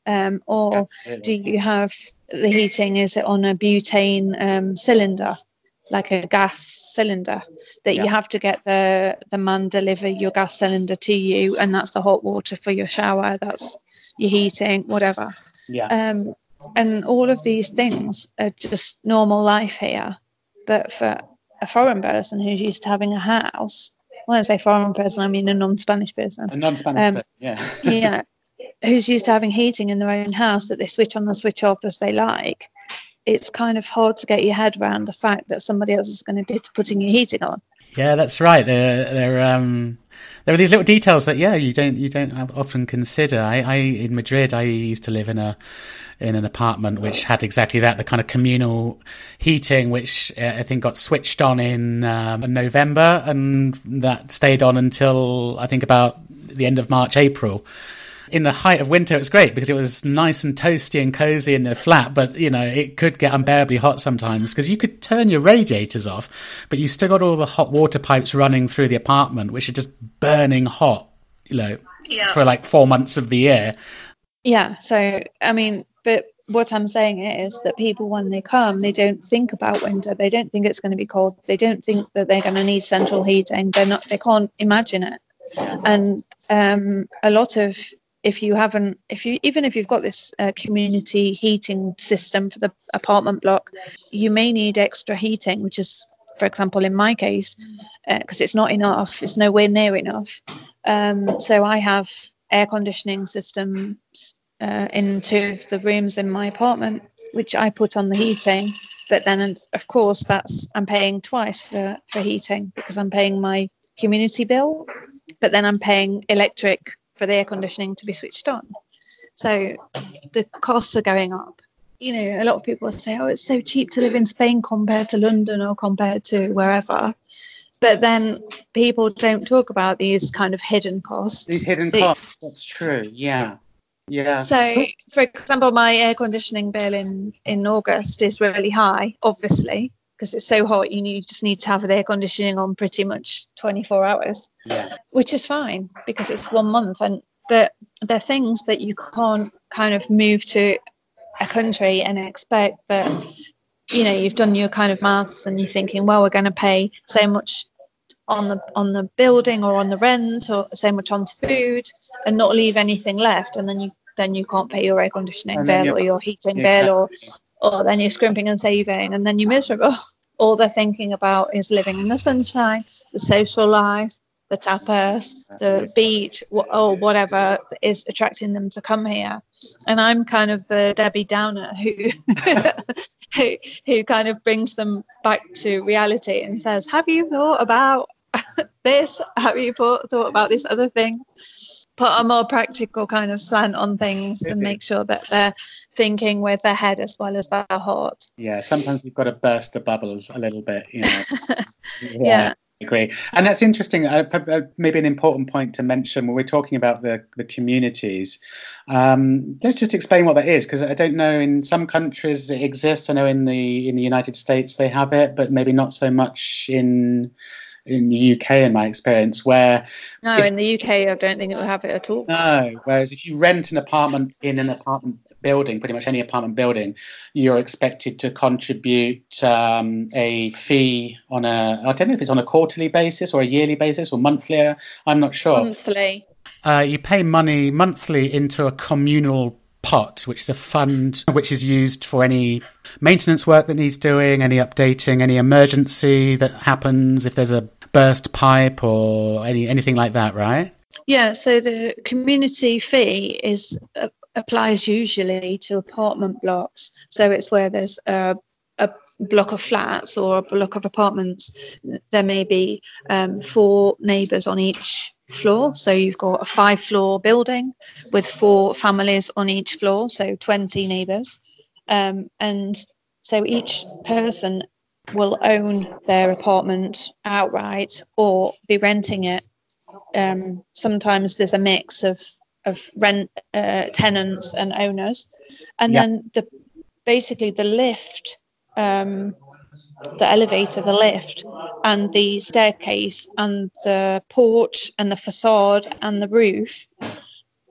Um, 0.05 0.41
or 0.45 0.89
do 1.21 1.33
you 1.33 1.59
have 1.59 1.93
the 2.27 2.49
heating 2.49 2.97
is 2.97 3.15
it 3.15 3.23
on 3.23 3.45
a 3.45 3.55
butane 3.55 4.35
um, 4.37 4.75
cylinder 4.75 5.37
like 5.93 6.11
a 6.11 6.25
gas 6.27 6.57
cylinder 6.95 7.41
that 7.85 7.95
yeah. 7.95 8.03
you 8.03 8.09
have 8.09 8.27
to 8.27 8.39
get 8.39 8.65
the 8.65 9.17
the 9.29 9.37
man 9.37 9.69
deliver 9.69 10.07
your 10.07 10.31
gas 10.31 10.57
cylinder 10.57 10.95
to 10.95 11.13
you 11.13 11.55
and 11.57 11.73
that's 11.73 11.91
the 11.91 12.01
hot 12.01 12.23
water 12.23 12.55
for 12.55 12.71
your 12.71 12.87
shower 12.87 13.37
that's 13.39 13.77
your 14.17 14.29
heating 14.29 14.83
whatever 14.87 15.29
yeah 15.69 16.09
um, 16.09 16.33
and 16.75 17.05
all 17.05 17.29
of 17.29 17.43
these 17.43 17.69
things 17.69 18.27
are 18.39 18.49
just 18.49 18.99
normal 19.03 19.43
life 19.43 19.77
here 19.77 20.17
but 20.65 20.91
for 20.91 21.15
a 21.61 21.67
foreign 21.67 22.01
person 22.01 22.41
who's 22.41 22.61
used 22.61 22.83
to 22.83 22.89
having 22.89 23.13
a 23.13 23.19
house 23.19 23.93
when 24.25 24.37
I 24.37 24.43
say 24.43 24.57
foreign 24.57 24.93
person, 24.93 25.21
I 25.21 25.27
mean 25.27 25.49
a 25.49 25.53
non-Spanish 25.53 26.15
person. 26.15 26.49
A 26.49 26.55
non-Spanish 26.55 27.07
um, 27.07 27.15
person, 27.15 27.33
yeah. 27.39 27.69
yeah, 27.83 28.21
who's 28.83 29.09
used 29.09 29.25
to 29.25 29.31
having 29.31 29.51
heating 29.51 29.89
in 29.89 29.99
their 29.99 30.09
own 30.09 30.31
house 30.31 30.69
that 30.69 30.79
they 30.79 30.85
switch 30.85 31.15
on 31.15 31.27
and 31.27 31.35
switch 31.35 31.63
off 31.63 31.79
as 31.83 31.97
they 31.97 32.13
like. 32.13 32.69
It's 33.25 33.49
kind 33.49 33.77
of 33.77 33.85
hard 33.85 34.17
to 34.17 34.25
get 34.25 34.43
your 34.43 34.53
head 34.53 34.79
around 34.79 35.05
the 35.05 35.13
fact 35.13 35.49
that 35.49 35.61
somebody 35.61 35.93
else 35.93 36.09
is 36.09 36.23
going 36.23 36.43
to 36.43 36.53
be 36.53 36.59
putting 36.73 37.01
your 37.01 37.11
heating 37.11 37.43
on. 37.43 37.61
Yeah, 37.95 38.15
that's 38.15 38.41
right. 38.41 38.65
They're 38.65 39.41
um, 39.41 39.97
there 40.45 40.53
are 40.53 40.57
these 40.57 40.71
little 40.71 40.83
details 40.83 41.25
that 41.25 41.37
yeah 41.37 41.55
you 41.55 41.73
don't 41.73 41.97
you 41.97 42.09
don't 42.09 42.33
often 42.55 42.85
consider. 42.85 43.39
I, 43.39 43.61
I 43.61 43.75
in 43.75 44.15
Madrid 44.15 44.53
I 44.53 44.63
used 44.63 45.05
to 45.05 45.11
live 45.11 45.29
in 45.29 45.37
a 45.37 45.57
in 46.19 46.35
an 46.35 46.45
apartment 46.45 46.99
which 46.99 47.23
had 47.23 47.43
exactly 47.43 47.81
that 47.81 47.97
the 47.97 48.03
kind 48.03 48.19
of 48.19 48.27
communal 48.27 49.01
heating 49.37 49.89
which 49.89 50.31
uh, 50.37 50.41
I 50.41 50.63
think 50.63 50.83
got 50.83 50.97
switched 50.97 51.41
on 51.41 51.59
in 51.59 52.03
um, 52.03 52.53
November 52.53 53.23
and 53.25 53.73
that 53.85 54.31
stayed 54.31 54.63
on 54.63 54.77
until 54.77 55.57
I 55.59 55.67
think 55.67 55.83
about 55.83 56.17
the 56.29 56.65
end 56.65 56.79
of 56.79 56.89
March 56.89 57.17
April 57.17 57.65
in 58.33 58.41
the 58.41 58.51
height 58.51 58.81
of 58.81 58.89
winter, 58.89 59.13
it 59.13 59.19
was 59.19 59.29
great 59.29 59.53
because 59.53 59.69
it 59.69 59.75
was 59.75 60.03
nice 60.03 60.43
and 60.43 60.55
toasty 60.55 60.99
and 60.99 61.13
cozy 61.13 61.53
in 61.53 61.61
the 61.61 61.75
flat, 61.75 62.15
but 62.15 62.35
you 62.35 62.49
know, 62.49 62.65
it 62.65 62.97
could 62.97 63.19
get 63.19 63.31
unbearably 63.31 63.77
hot 63.77 64.01
sometimes 64.01 64.51
because 64.51 64.67
you 64.67 64.75
could 64.75 65.03
turn 65.03 65.29
your 65.29 65.39
radiators 65.39 66.07
off, 66.07 66.29
but 66.69 66.79
you 66.79 66.87
still 66.87 67.09
got 67.09 67.21
all 67.21 67.35
the 67.35 67.45
hot 67.45 67.71
water 67.71 67.99
pipes 67.99 68.33
running 68.33 68.67
through 68.67 68.87
the 68.87 68.95
apartment, 68.95 69.51
which 69.51 69.69
are 69.69 69.73
just 69.73 69.89
burning 70.19 70.65
hot, 70.65 71.09
you 71.45 71.57
know, 71.57 71.77
yeah. 72.05 72.33
for 72.33 72.43
like 72.43 72.65
four 72.65 72.87
months 72.87 73.17
of 73.17 73.29
the 73.29 73.37
year. 73.37 73.75
Yeah. 74.43 74.75
So, 74.75 75.19
I 75.39 75.53
mean, 75.53 75.85
but 76.03 76.25
what 76.47 76.73
I'm 76.73 76.87
saying 76.87 77.23
is 77.23 77.61
that 77.61 77.77
people, 77.77 78.09
when 78.09 78.31
they 78.31 78.41
come, 78.41 78.81
they 78.81 78.91
don't 78.91 79.23
think 79.23 79.53
about 79.53 79.83
winter. 79.83 80.15
They 80.15 80.31
don't 80.31 80.51
think 80.51 80.65
it's 80.65 80.79
going 80.79 80.91
to 80.91 80.97
be 80.97 81.05
cold. 81.05 81.37
They 81.45 81.57
don't 81.57 81.83
think 81.83 82.11
that 82.13 82.27
they're 82.27 82.41
going 82.41 82.55
to 82.55 82.63
need 82.63 82.79
central 82.79 83.23
heating. 83.23 83.69
They're 83.69 83.85
not. 83.85 84.09
They 84.09 84.17
can't 84.17 84.51
imagine 84.57 85.03
it. 85.03 85.21
And 85.85 86.23
um, 86.49 87.07
a 87.21 87.29
lot 87.29 87.57
of 87.57 87.77
if 88.23 88.41
you 88.41 88.55
haven't 88.55 88.99
if 89.09 89.25
you 89.25 89.37
even 89.43 89.65
if 89.65 89.75
you've 89.75 89.87
got 89.87 90.01
this 90.01 90.33
uh, 90.39 90.51
community 90.55 91.33
heating 91.33 91.93
system 91.99 92.49
for 92.49 92.59
the 92.59 92.71
apartment 92.93 93.41
block 93.41 93.71
you 94.11 94.31
may 94.31 94.53
need 94.53 94.77
extra 94.77 95.15
heating 95.15 95.61
which 95.61 95.77
is 95.77 96.05
for 96.39 96.45
example 96.45 96.83
in 96.85 96.95
my 96.95 97.13
case 97.13 97.55
because 98.07 98.41
uh, 98.41 98.43
it's 98.43 98.55
not 98.55 98.71
enough 98.71 99.21
it's 99.21 99.37
nowhere 99.37 99.69
near 99.69 99.95
enough. 99.95 100.41
Um, 100.85 101.39
so 101.39 101.63
i 101.63 101.77
have 101.77 102.09
air 102.49 102.65
conditioning 102.65 103.25
systems 103.25 103.97
uh, 104.61 104.87
in 104.93 105.21
two 105.21 105.53
of 105.53 105.69
the 105.69 105.79
rooms 105.79 106.17
in 106.17 106.29
my 106.29 106.47
apartment 106.47 107.03
which 107.33 107.55
i 107.55 107.69
put 107.69 107.97
on 107.97 108.09
the 108.09 108.15
heating 108.15 108.69
but 109.09 109.25
then 109.25 109.55
of 109.73 109.87
course 109.87 110.23
that's 110.23 110.67
i'm 110.73 110.85
paying 110.85 111.21
twice 111.21 111.61
for 111.61 111.97
for 112.07 112.19
heating 112.19 112.71
because 112.75 112.97
i'm 112.97 113.09
paying 113.09 113.41
my 113.41 113.69
community 113.99 114.45
bill 114.45 114.85
but 115.39 115.51
then 115.51 115.65
i'm 115.65 115.79
paying 115.79 116.23
electric 116.29 116.95
for 117.15 117.25
the 117.25 117.33
air 117.33 117.45
conditioning 117.45 117.95
to 117.95 118.05
be 118.05 118.13
switched 118.13 118.47
on. 118.47 118.67
So 119.35 119.75
the 120.31 120.45
costs 120.61 120.95
are 120.95 121.01
going 121.01 121.33
up. 121.33 121.61
You 121.99 122.13
know, 122.13 122.41
a 122.41 122.43
lot 122.43 122.55
of 122.55 122.63
people 122.63 122.91
say, 122.91 123.17
oh, 123.19 123.27
it's 123.27 123.45
so 123.45 123.61
cheap 123.61 123.91
to 123.91 124.01
live 124.01 124.15
in 124.15 124.25
Spain 124.25 124.61
compared 124.61 125.09
to 125.09 125.17
London 125.17 125.61
or 125.61 125.75
compared 125.75 126.25
to 126.25 126.51
wherever. 126.51 127.13
But 127.79 128.01
then 128.01 128.39
people 128.73 129.09
don't 129.09 129.47
talk 129.47 129.69
about 129.69 129.99
these 129.99 130.31
kind 130.31 130.53
of 130.53 130.61
hidden 130.61 131.01
costs. 131.01 131.45
These 131.45 131.65
hidden 131.65 131.91
costs, 131.91 132.37
that's 132.41 132.63
true. 132.63 133.03
Yeah. 133.11 133.57
Yeah. 134.07 134.41
So, 134.41 134.75
for 135.11 135.23
example, 135.23 135.71
my 135.71 135.95
air 135.95 136.15
conditioning 136.15 136.71
bill 136.71 136.93
in, 136.93 137.33
in 137.45 137.65
August 137.67 138.21
is 138.21 138.41
really 138.41 138.69
high, 138.69 139.15
obviously, 139.23 139.93
because 140.17 140.33
it's 140.33 140.47
so 140.47 140.65
hot. 140.65 140.91
You, 140.91 141.01
need, 141.01 141.15
you 141.15 141.21
just 141.21 141.43
need 141.43 141.59
to 141.61 141.69
have 141.69 141.81
the 141.81 141.95
air 141.95 142.03
conditioning 142.03 142.57
on 142.57 142.75
pretty 142.75 143.03
much 143.03 143.47
24 143.59 144.05
hours, 144.05 144.49
yeah. 144.65 144.95
which 145.09 145.33
is 145.33 145.45
fine 145.45 145.89
because 146.05 146.29
it's 146.29 146.51
one 146.51 146.67
month. 146.67 147.01
And 147.01 147.21
but 147.49 147.73
there 148.01 148.17
are 148.17 148.21
things 148.21 148.65
that 148.67 148.79
you 148.79 148.95
can't 148.95 149.51
kind 149.69 149.93
of 149.93 150.09
move 150.09 150.45
to 150.45 150.77
a 151.41 151.45
country 151.45 152.01
and 152.01 152.17
expect 152.17 152.77
that 152.87 153.05
you 153.91 154.05
know 154.05 154.13
you've 154.13 154.35
done 154.35 154.55
your 154.55 154.69
kind 154.69 154.91
of 154.91 155.01
maths 155.01 155.45
and 155.45 155.59
you're 155.59 155.67
thinking, 155.67 156.05
well, 156.05 156.21
we're 156.21 156.29
going 156.29 156.45
to 156.45 156.51
pay 156.51 156.91
so 157.05 157.27
much 157.27 157.65
on 158.27 158.47
the 158.47 158.61
on 158.75 158.93
the 158.93 159.03
building 159.17 159.63
or 159.65 159.75
on 159.75 159.89
the 159.89 159.97
rent 159.97 160.49
or 160.49 160.67
so 160.73 160.91
much 160.91 161.11
on 161.11 161.25
food 161.25 161.85
and 162.25 162.37
not 162.37 162.55
leave 162.55 162.77
anything 162.77 163.17
left, 163.17 163.57
and 163.57 163.67
then 163.67 163.79
you 163.79 163.91
then 164.15 164.35
you 164.35 164.45
can't 164.45 164.71
pay 164.71 164.85
your 164.85 165.01
air 165.01 165.09
conditioning 165.09 165.63
bill 165.63 165.95
or 165.95 165.99
your 165.99 166.19
heating 166.19 166.61
bill 166.61 166.89
or 166.89 167.09
or 167.63 167.83
then 167.83 167.99
you're 167.99 168.09
scrimping 168.09 168.49
and 168.49 168.59
saving 168.59 169.13
and 169.13 169.25
then 169.25 169.39
you're 169.39 169.49
miserable. 169.49 169.93
All 170.37 170.55
they're 170.55 170.67
thinking 170.67 171.13
about 171.13 171.55
is 171.55 171.71
living 171.71 171.99
in 171.99 172.09
the 172.09 172.17
sunshine, 172.17 172.81
the 173.13 173.19
social 173.19 173.67
life, 173.67 174.13
the 174.49 174.57
tapas, 174.57 175.47
the 175.59 175.89
beach, 175.95 176.43
or 176.51 176.95
whatever 176.95 177.59
is 177.81 178.05
attracting 178.09 178.51
them 178.53 178.69
to 178.71 178.81
come 178.81 179.05
here. 179.05 179.41
And 179.87 180.01
I'm 180.01 180.25
kind 180.25 180.51
of 180.51 180.67
the 180.67 180.93
Debbie 180.95 181.23
Downer 181.23 181.71
who, 181.73 182.09
who, 183.35 183.57
who 183.85 184.03
kind 184.03 184.27
of 184.27 184.43
brings 184.43 184.75
them 184.75 185.03
back 185.23 185.41
to 185.55 185.81
reality 185.81 186.41
and 186.41 186.61
says, 186.61 186.91
"Have 186.91 187.07
you 187.07 187.29
thought 187.29 187.61
about 187.61 188.09
this? 188.83 189.21
Have 189.37 189.57
you 189.57 189.73
thought 189.73 190.11
about 190.11 190.49
this 190.49 190.65
other 190.69 190.89
thing?" 190.89 191.21
Put 191.95 192.11
a 192.19 192.23
more 192.23 192.45
practical 192.45 193.05
kind 193.05 193.31
of 193.31 193.39
slant 193.39 193.75
on 193.75 193.99
things 193.99 194.41
and 194.41 194.59
make 194.59 194.81
sure 194.81 195.03
that 195.03 195.27
they're 195.29 195.53
thinking 195.95 196.41
with 196.41 196.61
their 196.61 196.73
head 196.73 196.99
as 196.99 197.17
well 197.19 197.35
as 197.35 197.47
their 197.47 197.65
heart. 197.69 198.25
Yeah, 198.37 198.61
sometimes 198.61 199.03
you've 199.03 199.13
got 199.13 199.25
to 199.25 199.31
burst 199.31 199.73
the 199.73 199.79
bubble 199.79 200.19
a 200.29 200.39
little 200.39 200.61
bit, 200.61 200.87
you 200.91 201.01
know. 201.01 201.23
yeah. 202.01 202.17
yeah. 202.21 202.53
I 202.81 202.85
agree, 202.85 203.13
and 203.31 203.45
that's 203.45 203.61
interesting. 203.61 204.07
Uh, 204.07 204.27
uh, 204.33 204.61
maybe 204.77 204.99
an 204.99 205.05
important 205.05 205.49
point 205.49 205.75
to 205.75 205.83
mention 205.83 206.27
when 206.27 206.35
we're 206.35 206.43
talking 206.43 206.75
about 206.75 207.01
the 207.01 207.25
the 207.37 207.45
communities. 207.45 208.39
Um, 208.87 209.59
let's 209.63 209.79
just 209.79 209.93
explain 209.93 210.25
what 210.25 210.35
that 210.35 210.47
is, 210.47 210.65
because 210.65 210.81
I 210.81 210.93
don't 210.93 211.15
know. 211.15 211.39
In 211.39 211.63
some 211.63 211.87
countries 211.87 212.49
it 212.49 212.61
exists. 212.61 213.09
I 213.09 213.13
know 213.13 213.25
in 213.25 213.45
the 213.45 213.87
in 213.87 213.95
the 213.95 214.01
United 214.01 214.35
States 214.35 214.75
they 214.75 214.89
have 214.89 215.13
it, 215.13 215.35
but 215.35 215.51
maybe 215.51 215.71
not 215.71 215.93
so 215.93 216.11
much 216.11 216.65
in 216.67 217.31
in 217.85 218.09
the 218.09 218.33
UK, 218.33 218.51
in 218.51 218.73
my 218.73 218.87
experience, 218.87 219.45
where 219.45 219.87
no, 220.21 220.37
if, 220.37 220.45
in 220.45 220.55
the 220.55 220.75
UK, 220.75 220.89
I 221.07 221.15
don't 221.15 221.37
think 221.37 221.51
it 221.51 221.57
will 221.57 221.63
have 221.63 221.85
it 221.85 221.91
at 221.91 222.09
all. 222.09 222.25
No, 222.27 222.79
whereas 222.85 223.11
if 223.11 223.25
you 223.25 223.37
rent 223.37 223.71
an 223.71 223.77
apartment 223.77 224.33
in 224.41 224.59
an 224.59 224.69
apartment 224.69 225.19
building, 225.43 225.79
pretty 225.79 225.93
much 225.93 226.07
any 226.07 226.21
apartment 226.21 226.55
building, 226.55 226.95
you're 227.33 227.59
expected 227.59 228.19
to 228.19 228.31
contribute 228.31 229.43
um, 229.43 230.09
a 230.13 230.49
fee 230.51 231.17
on 231.29 231.45
a, 231.45 231.83
I 231.85 231.93
don't 231.93 232.07
know 232.07 232.15
if 232.15 232.21
it's 232.21 232.31
on 232.31 232.39
a 232.39 232.43
quarterly 232.43 232.87
basis 232.87 233.35
or 233.35 233.41
a 233.41 233.45
yearly 233.45 233.75
basis 233.75 234.11
or 234.11 234.17
monthly. 234.17 234.73
I'm 235.05 235.19
not 235.19 235.35
sure. 235.35 235.57
Monthly. 235.57 236.25
Uh, 236.63 236.85
you 236.87 236.97
pay 236.97 237.21
money 237.21 237.69
monthly 237.69 238.33
into 238.33 238.65
a 238.65 238.71
communal 238.71 239.59
pot, 239.83 240.21
which 240.25 240.41
is 240.41 240.49
a 240.49 240.53
fund 240.53 241.23
which 241.31 241.51
is 241.51 241.63
used 241.63 242.05
for 242.05 242.23
any 242.23 242.61
maintenance 242.99 243.45
work 243.45 243.67
that 243.67 243.75
needs 243.75 243.97
doing, 243.97 244.41
any 244.41 244.55
updating, 244.57 245.21
any 245.21 245.37
emergency 245.37 246.37
that 246.37 246.53
happens 246.53 247.25
if 247.27 247.35
there's 247.35 247.51
a 247.51 247.69
burst 247.91 248.33
pipe 248.33 248.83
or 248.83 249.45
any 249.45 249.67
anything 249.67 249.95
like 249.95 250.13
that, 250.13 250.33
right? 250.33 250.73
Yeah, 251.05 251.33
so 251.33 251.59
the 251.59 251.95
community 252.03 252.79
fee 252.79 253.27
is 253.27 253.77
uh, 253.95 254.07
applies 254.35 254.87
usually 254.87 255.57
to 255.59 255.77
apartment 255.77 256.41
blocks. 256.41 257.07
So 257.09 257.31
it's 257.31 257.51
where 257.51 257.69
there's 257.69 257.99
a, 258.05 258.35
a 258.77 258.89
block 259.19 259.51
of 259.51 259.61
flats 259.61 260.17
or 260.17 260.37
a 260.37 260.41
block 260.41 260.75
of 260.75 260.85
apartments. 260.85 261.77
There 262.11 262.23
may 262.23 262.43
be 262.43 262.81
um, 263.09 263.41
four 263.41 263.95
neighbours 263.99 264.47
on 264.47 264.59
each 264.59 265.13
floor. 265.29 265.75
So 265.75 265.91
you've 265.91 266.17
got 266.17 266.41
a 266.41 266.45
five 266.45 266.79
floor 266.79 267.19
building 267.19 267.73
with 268.11 268.25
four 268.25 268.73
families 268.73 269.31
on 269.35 269.49
each 269.49 269.75
floor, 269.75 270.09
so 270.09 270.35
20 270.35 270.87
neighbours. 270.87 271.39
Um, 271.87 272.29
and 272.39 272.75
so 273.21 273.43
each 273.45 273.83
person 274.05 274.63
will 275.13 275.37
own 275.41 275.99
their 276.05 276.31
apartment 276.31 277.09
outright 277.25 278.03
or 278.17 278.53
be 278.67 278.77
renting 278.77 279.25
it. 279.25 279.43
Um, 280.15 280.63
sometimes 280.73 281.35
there's 281.35 281.53
a 281.53 281.59
mix 281.59 282.03
of 282.03 282.19
of 282.65 282.89
rent 282.97 283.29
uh, 283.53 283.85
tenants 283.93 284.53
and 284.53 284.73
owners, 284.73 285.27
and 285.79 285.95
then 285.95 286.31
the 286.33 286.47
basically 287.05 287.51
the 287.51 287.63
lift, 287.63 288.37
um, 288.77 289.35
the 290.17 290.27
elevator, 290.29 290.81
the 290.81 290.93
lift, 290.93 291.45
and 291.83 292.13
the 292.13 292.39
staircase, 292.39 293.27
and 293.37 293.71
the 293.83 294.23
porch, 294.29 294.91
and 294.97 295.11
the 295.11 295.17
facade, 295.17 295.85
and 296.01 296.21
the 296.21 296.27
roof. 296.29 296.87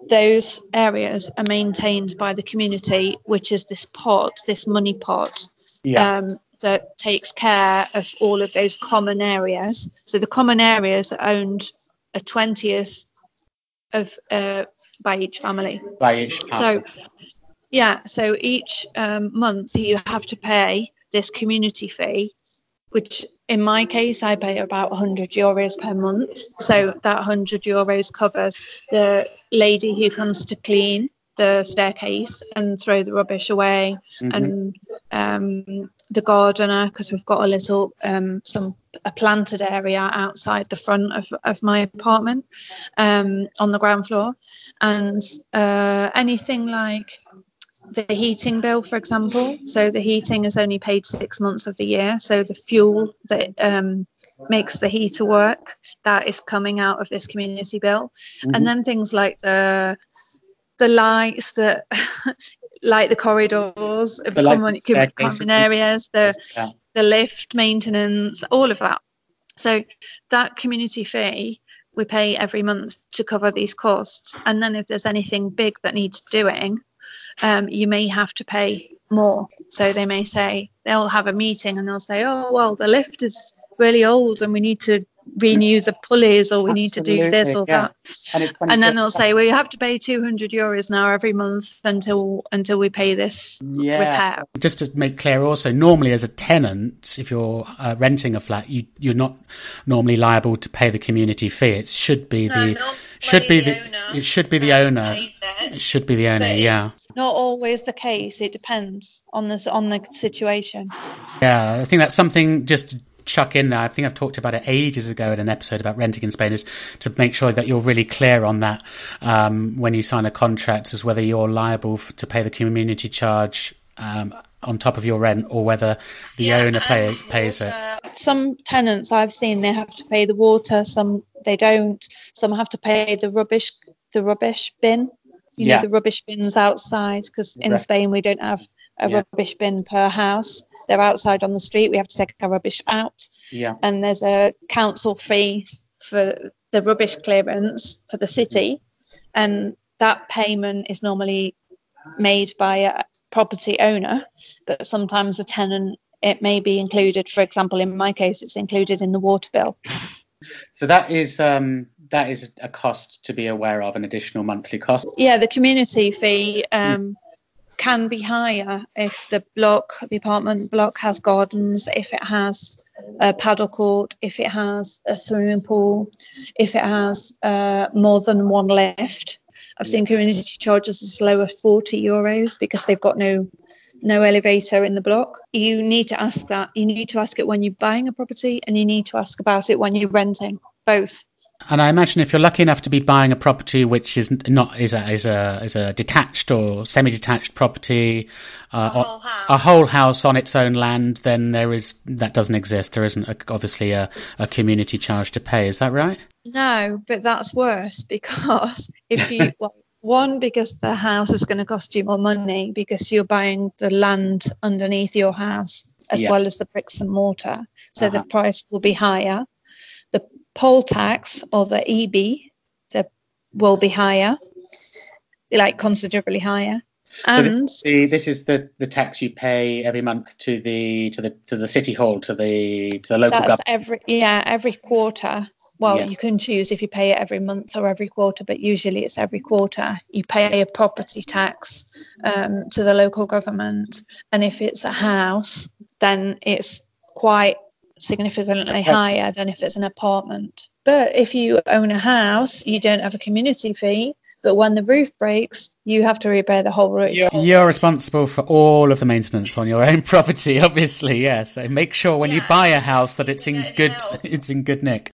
Those 0.08 0.60
areas 0.74 1.30
are 1.38 1.44
maintained 1.48 2.16
by 2.18 2.34
the 2.34 2.42
community, 2.42 3.16
which 3.24 3.52
is 3.52 3.66
this 3.66 3.86
pot, 3.86 4.32
this 4.46 4.66
money 4.66 4.94
pot, 4.94 5.48
Yeah. 5.84 6.18
um, 6.18 6.38
that 6.60 6.96
takes 6.96 7.32
care 7.32 7.86
of 7.94 8.08
all 8.20 8.42
of 8.42 8.52
those 8.52 8.76
common 8.76 9.20
areas. 9.22 9.88
So 10.06 10.18
the 10.18 10.26
common 10.26 10.60
areas 10.60 11.12
are 11.12 11.30
owned 11.30 11.62
a 12.14 12.20
twentieth 12.20 13.06
of 13.92 14.16
uh, 14.30 14.64
by 15.02 15.16
each 15.18 15.40
family. 15.40 15.80
by 15.98 16.16
each 16.16 16.40
So 16.52 16.82
yeah, 17.70 18.04
so 18.04 18.36
each 18.38 18.86
um, 18.96 19.30
month 19.32 19.76
you 19.76 19.98
have 20.06 20.26
to 20.26 20.36
pay 20.36 20.92
this 21.10 21.30
community 21.30 21.88
fee, 21.88 22.32
which 22.90 23.24
in 23.48 23.62
my 23.62 23.86
case 23.86 24.22
I 24.22 24.36
pay 24.36 24.58
about 24.58 24.90
100 24.90 25.30
euros 25.30 25.78
per 25.78 25.94
month. 25.94 26.36
So 26.60 26.92
that 27.02 27.16
100 27.16 27.62
euros 27.62 28.12
covers 28.12 28.60
the 28.90 29.28
lady 29.50 29.94
who 29.94 30.10
comes 30.10 30.46
to 30.46 30.56
clean 30.56 31.08
the 31.36 31.64
staircase 31.64 32.42
and 32.54 32.78
throw 32.80 33.02
the 33.02 33.12
rubbish 33.12 33.50
away 33.50 33.96
Mhm. 34.20 34.34
and 34.34 34.76
um, 35.10 35.90
the 36.10 36.20
gardener 36.22 36.86
because 36.86 37.10
we've 37.12 37.24
got 37.24 37.42
a 37.42 37.46
little 37.46 37.92
um, 38.04 38.40
some 38.44 38.76
a 39.04 39.10
planted 39.12 39.62
area 39.62 40.00
outside 40.12 40.68
the 40.68 40.76
front 40.76 41.12
of, 41.14 41.26
of 41.44 41.62
my 41.62 41.78
apartment 41.80 42.44
um, 42.98 43.48
on 43.58 43.70
the 43.70 43.78
ground 43.78 44.06
floor 44.06 44.34
and 44.80 45.22
uh, 45.54 46.10
anything 46.14 46.66
like 46.66 47.10
the 47.90 48.14
heating 48.14 48.60
bill 48.60 48.82
for 48.82 48.96
example 48.96 49.58
so 49.64 49.90
the 49.90 50.00
heating 50.00 50.44
is 50.44 50.56
only 50.56 50.78
paid 50.78 51.04
six 51.04 51.40
months 51.40 51.66
of 51.66 51.76
the 51.76 51.86
year 51.86 52.20
so 52.20 52.42
the 52.42 52.54
fuel 52.54 53.12
that 53.28 53.48
um, 53.60 54.06
makes 54.48 54.78
the 54.80 54.88
heater 54.88 55.24
work 55.24 55.76
that 56.04 56.26
is 56.28 56.40
coming 56.40 56.78
out 56.80 57.00
of 57.00 57.08
this 57.08 57.26
community 57.26 57.78
bill 57.78 58.12
Mhm. 58.44 58.56
and 58.56 58.66
then 58.66 58.84
things 58.84 59.12
like 59.12 59.38
the 59.40 59.96
the 60.78 60.88
lights 60.88 61.52
that 61.54 61.86
like 62.82 63.08
the 63.08 63.16
corridors 63.16 64.18
of 64.18 64.34
The 64.34 64.42
the 64.42 64.42
common, 64.42 64.80
common 65.16 65.50
areas 65.50 66.10
the 66.12 66.34
Yeah. 66.56 66.68
the 66.94 67.02
lift 67.02 67.54
maintenance 67.54 68.42
all 68.50 68.70
of 68.70 68.78
that. 68.80 69.00
So 69.56 69.84
that 70.30 70.56
community 70.56 71.04
fee 71.04 71.60
we 71.94 72.04
pay 72.04 72.36
every 72.36 72.62
month 72.62 72.96
to 73.12 73.24
cover 73.24 73.50
these 73.50 73.74
costs. 73.74 74.40
And 74.46 74.62
then 74.62 74.76
if 74.76 74.86
there's 74.86 75.04
anything 75.04 75.50
big 75.50 75.74
that 75.82 75.94
needs 75.94 76.22
doing 76.22 76.80
um, 77.42 77.68
you 77.68 77.86
may 77.88 78.08
have 78.08 78.32
to 78.34 78.44
pay 78.44 78.90
more. 79.10 79.48
So 79.68 79.92
they 79.92 80.06
may 80.06 80.24
say 80.24 80.70
they'll 80.84 81.08
have 81.08 81.26
a 81.26 81.32
meeting 81.32 81.78
and 81.78 81.86
they'll 81.86 82.00
say 82.00 82.24
oh 82.24 82.50
well 82.52 82.76
the 82.76 82.88
lift 82.88 83.22
is 83.22 83.54
really 83.78 84.04
old 84.04 84.42
and 84.42 84.52
we 84.52 84.60
need 84.60 84.80
to 84.80 85.04
renew 85.36 85.80
the 85.80 85.94
pulleys 86.02 86.52
or 86.52 86.62
we 86.62 86.72
need 86.72 86.94
to 86.94 87.00
do 87.00 87.30
this 87.30 87.54
or 87.54 87.64
yeah. 87.68 87.80
that 87.82 87.94
And, 88.34 88.42
it's 88.44 88.54
and 88.60 88.82
then 88.82 88.96
they'll 88.96 89.10
say 89.10 89.34
well 89.34 89.44
you 89.44 89.52
have 89.52 89.68
to 89.70 89.78
pay 89.78 89.98
200 89.98 90.50
euros 90.50 90.90
now 90.90 91.10
every 91.10 91.32
month 91.32 91.80
until 91.84 92.44
until 92.52 92.78
we 92.78 92.90
pay 92.90 93.14
this 93.14 93.60
yeah. 93.64 93.98
repair 93.98 94.44
Just 94.58 94.80
to 94.80 94.90
make 94.94 95.18
clear, 95.18 95.42
also, 95.42 95.72
normally 95.72 96.12
as 96.12 96.24
a 96.24 96.28
tenant, 96.28 97.16
if 97.18 97.30
you're 97.30 97.66
uh, 97.78 97.94
renting 97.98 98.34
a 98.34 98.40
flat, 98.40 98.68
you, 98.68 98.86
you're 98.98 99.14
not 99.14 99.36
normally 99.86 100.16
liable 100.16 100.56
to 100.56 100.68
pay 100.68 100.90
the 100.90 100.98
community 100.98 101.48
fee. 101.48 101.70
It 101.70 101.88
should 101.88 102.28
be 102.28 102.48
the 102.48 102.94
should 103.20 103.46
be 103.46 103.60
the, 103.60 104.16
it 104.16 104.24
should 104.24 104.50
be 104.50 104.58
the 104.58 104.72
owner. 104.72 105.14
It 105.16 105.76
should 105.76 106.06
be 106.06 106.16
the 106.16 106.28
owner. 106.28 106.46
But 106.48 106.58
Yeah, 106.58 106.90
not 107.14 107.34
always 107.34 107.82
the 107.82 107.92
case. 107.92 108.40
It 108.40 108.52
depends 108.52 109.22
on 109.32 109.48
the 109.48 109.68
on 109.70 109.88
the 109.88 110.04
situation. 110.10 110.88
yeah. 111.40 111.78
I 111.80 111.84
think 111.84 112.02
that's 112.02 112.16
something 112.16 112.66
just 112.66 112.90
to 112.90 113.00
chuck 113.24 113.56
in 113.56 113.70
there. 113.70 113.80
I 113.80 113.88
think 113.88 114.06
I've 114.06 114.14
talked 114.14 114.38
about 114.38 114.54
it 114.54 114.64
ages 114.66 115.08
ago 115.08 115.32
in 115.32 115.40
an 115.40 115.48
episode 115.48 115.80
about 115.80 115.96
renting 115.96 116.22
in 116.22 116.30
Spain. 116.30 116.52
Is 116.52 116.64
to 117.00 117.12
make 117.16 117.34
sure 117.34 117.52
that 117.52 117.66
you're 117.66 117.80
really 117.80 118.04
clear 118.04 118.44
on 118.44 118.60
that 118.60 118.82
um, 119.20 119.78
when 119.78 119.94
you 119.94 120.02
sign 120.02 120.26
a 120.26 120.30
contract, 120.30 120.94
as 120.94 121.04
whether 121.04 121.20
you're 121.20 121.48
liable 121.48 121.94
f- 121.94 122.14
to 122.16 122.26
pay 122.26 122.42
the 122.42 122.50
community 122.50 123.08
charge. 123.08 123.74
Um, 123.98 124.34
on 124.62 124.78
top 124.78 124.96
of 124.96 125.04
your 125.04 125.18
rent, 125.18 125.46
or 125.50 125.64
whether 125.64 125.98
the 126.36 126.52
owner 126.52 126.78
pay, 126.78 127.10
pays 127.28 127.60
it. 127.60 127.74
Some 128.14 128.56
tenants 128.56 129.10
I've 129.10 129.32
seen 129.32 129.60
they 129.60 129.72
have 129.72 129.94
to 129.96 130.04
pay 130.04 130.24
the 130.24 130.36
water. 130.36 130.84
Some 130.84 131.24
they 131.44 131.56
don't. 131.56 132.02
Some 132.34 132.52
have 132.52 132.68
to 132.70 132.78
pay 132.78 133.16
the 133.16 133.30
rubbish 133.30 133.72
the 134.12 134.22
rubbish 134.22 134.72
bin. 134.80 135.10
You 135.56 135.66
Yeah. 135.66 135.76
know 135.76 135.82
the 135.82 135.88
rubbish 135.90 136.22
bins 136.24 136.56
outside 136.56 137.24
because 137.24 137.56
in 137.56 137.72
Right. 137.72 137.80
Spain 137.80 138.10
we 138.10 138.20
don't 138.20 138.40
have 138.40 138.60
a 138.98 139.08
Yeah. 139.08 139.22
rubbish 139.32 139.54
bin 139.54 139.84
per 139.84 140.08
house. 140.08 140.62
They're 140.88 141.00
outside 141.00 141.44
on 141.44 141.52
the 141.52 141.60
street. 141.60 141.90
We 141.90 141.98
have 141.98 142.08
to 142.08 142.16
take 142.16 142.34
our 142.40 142.48
rubbish 142.48 142.80
out. 142.86 143.26
Yeah, 143.50 143.74
and 143.82 144.02
there's 144.02 144.22
a 144.22 144.52
council 144.68 145.14
fee 145.14 145.66
for 146.00 146.34
the 146.72 146.82
rubbish 146.82 147.16
clearance 147.16 148.02
for 148.10 148.16
the 148.16 148.26
city 148.26 148.80
and 149.34 149.76
that 149.98 150.28
payment 150.28 150.86
is 150.90 151.02
normally 151.02 151.54
made 152.18 152.52
by 152.58 152.76
a 152.78 153.02
property 153.30 153.76
owner 153.78 154.26
but 154.66 154.86
sometimes 154.86 155.36
the 155.36 155.44
tenant 155.44 155.98
it 156.22 156.42
may 156.42 156.60
be 156.60 156.78
included 156.80 157.28
for 157.28 157.42
example 157.42 157.80
in 157.80 157.96
my 157.96 158.12
case 158.12 158.42
it's 158.42 158.56
included 158.56 159.00
in 159.00 159.12
the 159.12 159.20
water 159.20 159.48
bill 159.52 159.76
so 160.76 160.86
that 160.86 161.10
is 161.10 161.38
um, 161.40 161.86
that 162.12 162.30
is 162.30 162.52
a 162.60 162.68
cost 162.68 163.24
to 163.24 163.32
be 163.32 163.48
aware 163.48 163.82
of, 163.82 163.96
an 163.96 164.04
additional 164.04 164.44
monthly 164.44 164.78
cost. 164.78 165.06
yeah 165.18 165.38
the 165.38 165.48
community 165.48 166.10
fee 166.12 166.64
um, 166.70 167.16
can 167.76 168.08
be 168.08 168.22
higher 168.22 168.84
if 168.94 169.28
the 169.30 169.44
block 169.56 169.94
the 170.08 170.16
apartment 170.16 170.70
block 170.70 170.98
has 170.98 171.20
gardens 171.20 171.88
if 171.88 172.12
it 172.12 172.22
has 172.22 172.82
a 173.20 173.32
paddle 173.32 173.68
court 173.68 174.14
if 174.20 174.40
it 174.40 174.46
has 174.46 175.00
a 175.06 175.16
swimming 175.16 175.62
pool 175.62 176.10
if 176.54 176.76
it 176.76 176.84
has 176.84 177.32
uh, 177.42 177.88
more 177.94 178.20
than 178.20 178.48
one 178.48 178.68
lift. 178.68 179.40
I've 179.78 179.86
seen 179.86 180.06
community 180.06 180.42
charges 180.42 181.02
as 181.02 181.20
low 181.20 181.40
as 181.40 181.60
40 181.60 182.02
euros 182.02 182.58
because 182.58 182.84
they've 182.84 183.00
got 183.00 183.16
no 183.16 183.48
no 184.02 184.22
elevator 184.22 184.84
in 184.84 184.94
the 184.94 185.00
block. 185.00 185.38
You 185.52 185.82
need 185.82 186.08
to 186.08 186.20
ask 186.20 186.48
that 186.48 186.70
you 186.74 186.86
need 186.86 187.10
to 187.10 187.20
ask 187.20 187.38
it 187.38 187.46
when 187.46 187.62
you're 187.62 187.72
buying 187.72 188.08
a 188.08 188.12
property 188.12 188.60
and 188.66 188.76
you 188.76 188.84
need 188.84 189.06
to 189.06 189.18
ask 189.18 189.40
about 189.40 189.70
it 189.70 189.78
when 189.78 189.94
you're 189.94 190.10
renting 190.10 190.58
both 190.84 191.24
And 191.70 191.80
I 191.80 191.88
imagine 191.88 192.22
if 192.22 192.32
you're 192.32 192.40
lucky 192.40 192.62
enough 192.62 192.82
to 192.82 192.90
be 192.90 193.00
buying 193.00 193.32
a 193.32 193.36
property 193.36 193.84
which 193.84 194.16
is 194.18 194.30
not 194.48 194.78
is 194.80 194.94
a 194.94 195.10
is 195.10 195.26
a 195.26 195.60
is 195.64 195.76
a 195.76 195.92
detached 195.92 196.50
or 196.50 196.86
semi-detached 196.86 197.54
property, 197.54 198.28
uh, 198.72 198.90
A 198.92 199.02
whole 199.02 199.20
house. 199.20 199.46
a 199.48 199.58
whole 199.58 199.86
house 199.86 200.24
on 200.24 200.36
its 200.36 200.54
own 200.56 200.74
land, 200.74 201.18
then 201.18 201.52
there 201.52 201.72
is 201.72 201.94
that 202.06 202.34
doesn't 202.34 202.54
exist. 202.54 202.92
There 202.94 203.04
isn't 203.04 203.28
a, 203.28 203.36
obviously 203.48 203.92
a, 203.92 204.10
a 204.38 204.46
community 204.46 204.98
charge 204.98 205.32
to 205.32 205.40
pay. 205.40 205.68
Is 205.68 205.78
that 205.78 205.92
right? 205.92 206.18
No, 206.46 207.00
but 207.06 207.22
that's 207.22 207.54
worse 207.54 208.04
because 208.08 208.90
if 209.08 209.30
you 209.30 209.52
well, 209.58 209.74
one 210.00 210.40
because 210.40 210.78
the 210.78 210.94
house 210.94 211.30
is 211.30 211.44
going 211.44 211.58
to 211.58 211.64
cost 211.64 211.94
you 211.94 212.04
more 212.04 212.18
money 212.18 212.72
because 212.74 213.12
you're 213.12 213.24
buying 213.24 213.70
the 213.78 213.90
land 213.90 214.44
underneath 214.62 215.14
your 215.14 215.32
house 215.32 215.88
as 216.10 216.22
Yeah. 216.24 216.30
well 216.30 216.44
as 216.46 216.56
the 216.58 216.66
bricks 216.66 217.00
and 217.00 217.08
mortar, 217.10 217.58
so 217.94 218.06
Uh-huh. 218.06 218.18
the 218.18 218.24
price 218.28 218.64
will 218.70 218.80
be 218.80 218.92
higher. 218.92 219.44
Poll 220.54 220.82
tax 220.82 221.44
or 221.52 221.66
the 221.66 221.78
IBI, 221.80 222.52
the 222.90 223.08
will 223.52 223.76
be 223.76 223.88
higher, 223.88 224.36
like 225.50 225.78
considerably 225.78 226.38
higher. 226.38 226.82
And 227.24 227.68
so 227.68 227.88
this, 227.88 228.10
this, 228.10 228.28
is 228.28 228.44
the, 228.44 228.70
the 228.78 228.86
tax 228.86 229.20
you 229.20 229.30
pay 229.30 229.84
every 229.84 230.00
month 230.02 230.38
to 230.38 230.60
the 230.60 231.10
to 231.10 231.22
the 231.22 231.30
to 231.46 231.56
the 231.56 231.68
city 231.68 231.92
hall 231.92 232.20
to 232.20 232.34
the 232.34 233.00
to 233.00 233.08
the 233.08 233.18
local 233.18 233.38
that's 233.38 233.62
government. 233.62 233.62
every 233.66 234.00
yeah 234.06 234.42
every 234.44 234.72
quarter. 234.72 235.46
Well, 235.78 235.98
yeah. 235.98 236.06
you 236.06 236.16
can 236.16 236.38
choose 236.38 236.70
if 236.70 236.80
you 236.80 236.86
pay 236.86 237.10
it 237.10 237.18
every 237.18 237.40
month 237.40 237.76
or 237.76 237.88
every 237.88 238.06
quarter, 238.06 238.44
but 238.44 238.60
usually 238.60 239.04
it's 239.04 239.18
every 239.18 239.40
quarter. 239.40 239.96
You 240.10 240.22
pay 240.22 240.60
a 240.60 240.66
property 240.66 241.22
tax 241.22 241.98
um, 242.22 242.70
to 242.70 242.84
the 242.84 242.94
local 242.94 243.26
government, 243.26 244.04
and 244.30 244.44
if 244.44 244.62
it's 244.62 244.84
a 244.84 244.92
house, 244.92 245.68
then 245.98 246.38
it's 246.42 246.82
quite 247.08 247.56
significantly 248.02 248.82
higher 248.82 249.32
than 249.32 249.48
if 249.48 249.62
it's 249.62 249.76
an 249.76 249.84
apartment. 249.84 250.68
But 250.84 251.16
if 251.16 251.34
you 251.34 251.60
own 251.66 251.90
a 251.90 251.98
house, 251.98 252.66
you 252.66 252.80
don't 252.80 253.00
have 253.00 253.14
a 253.14 253.18
community 253.18 253.72
fee. 253.74 254.14
But 254.42 254.56
when 254.56 254.74
the 254.74 254.82
roof 254.82 255.16
breaks, 255.18 255.70
you 255.84 256.02
have 256.02 256.18
to 256.20 256.28
repair 256.28 256.64
the 256.64 256.72
whole 256.72 256.90
roof. 256.90 257.12
You're, 257.12 257.30
you're 257.32 257.66
responsible 257.66 258.26
for 258.26 258.42
all 258.42 258.90
of 258.90 258.98
the 258.98 259.04
maintenance 259.04 259.56
on 259.56 259.68
your 259.68 259.84
own 259.84 260.02
property, 260.12 260.60
obviously. 260.60 261.22
Yeah. 261.22 261.44
So 261.44 261.68
make 261.68 261.94
sure 261.94 262.18
when 262.18 262.30
yeah. 262.30 262.36
you 262.36 262.42
buy 262.48 262.68
a 262.68 262.80
house 262.80 263.14
that 263.14 263.28
it's 263.28 263.46
in 263.46 263.64
good 263.76 263.94
it's 264.24 264.50
in 264.50 264.64
good 264.64 264.82
nick. 264.82 265.12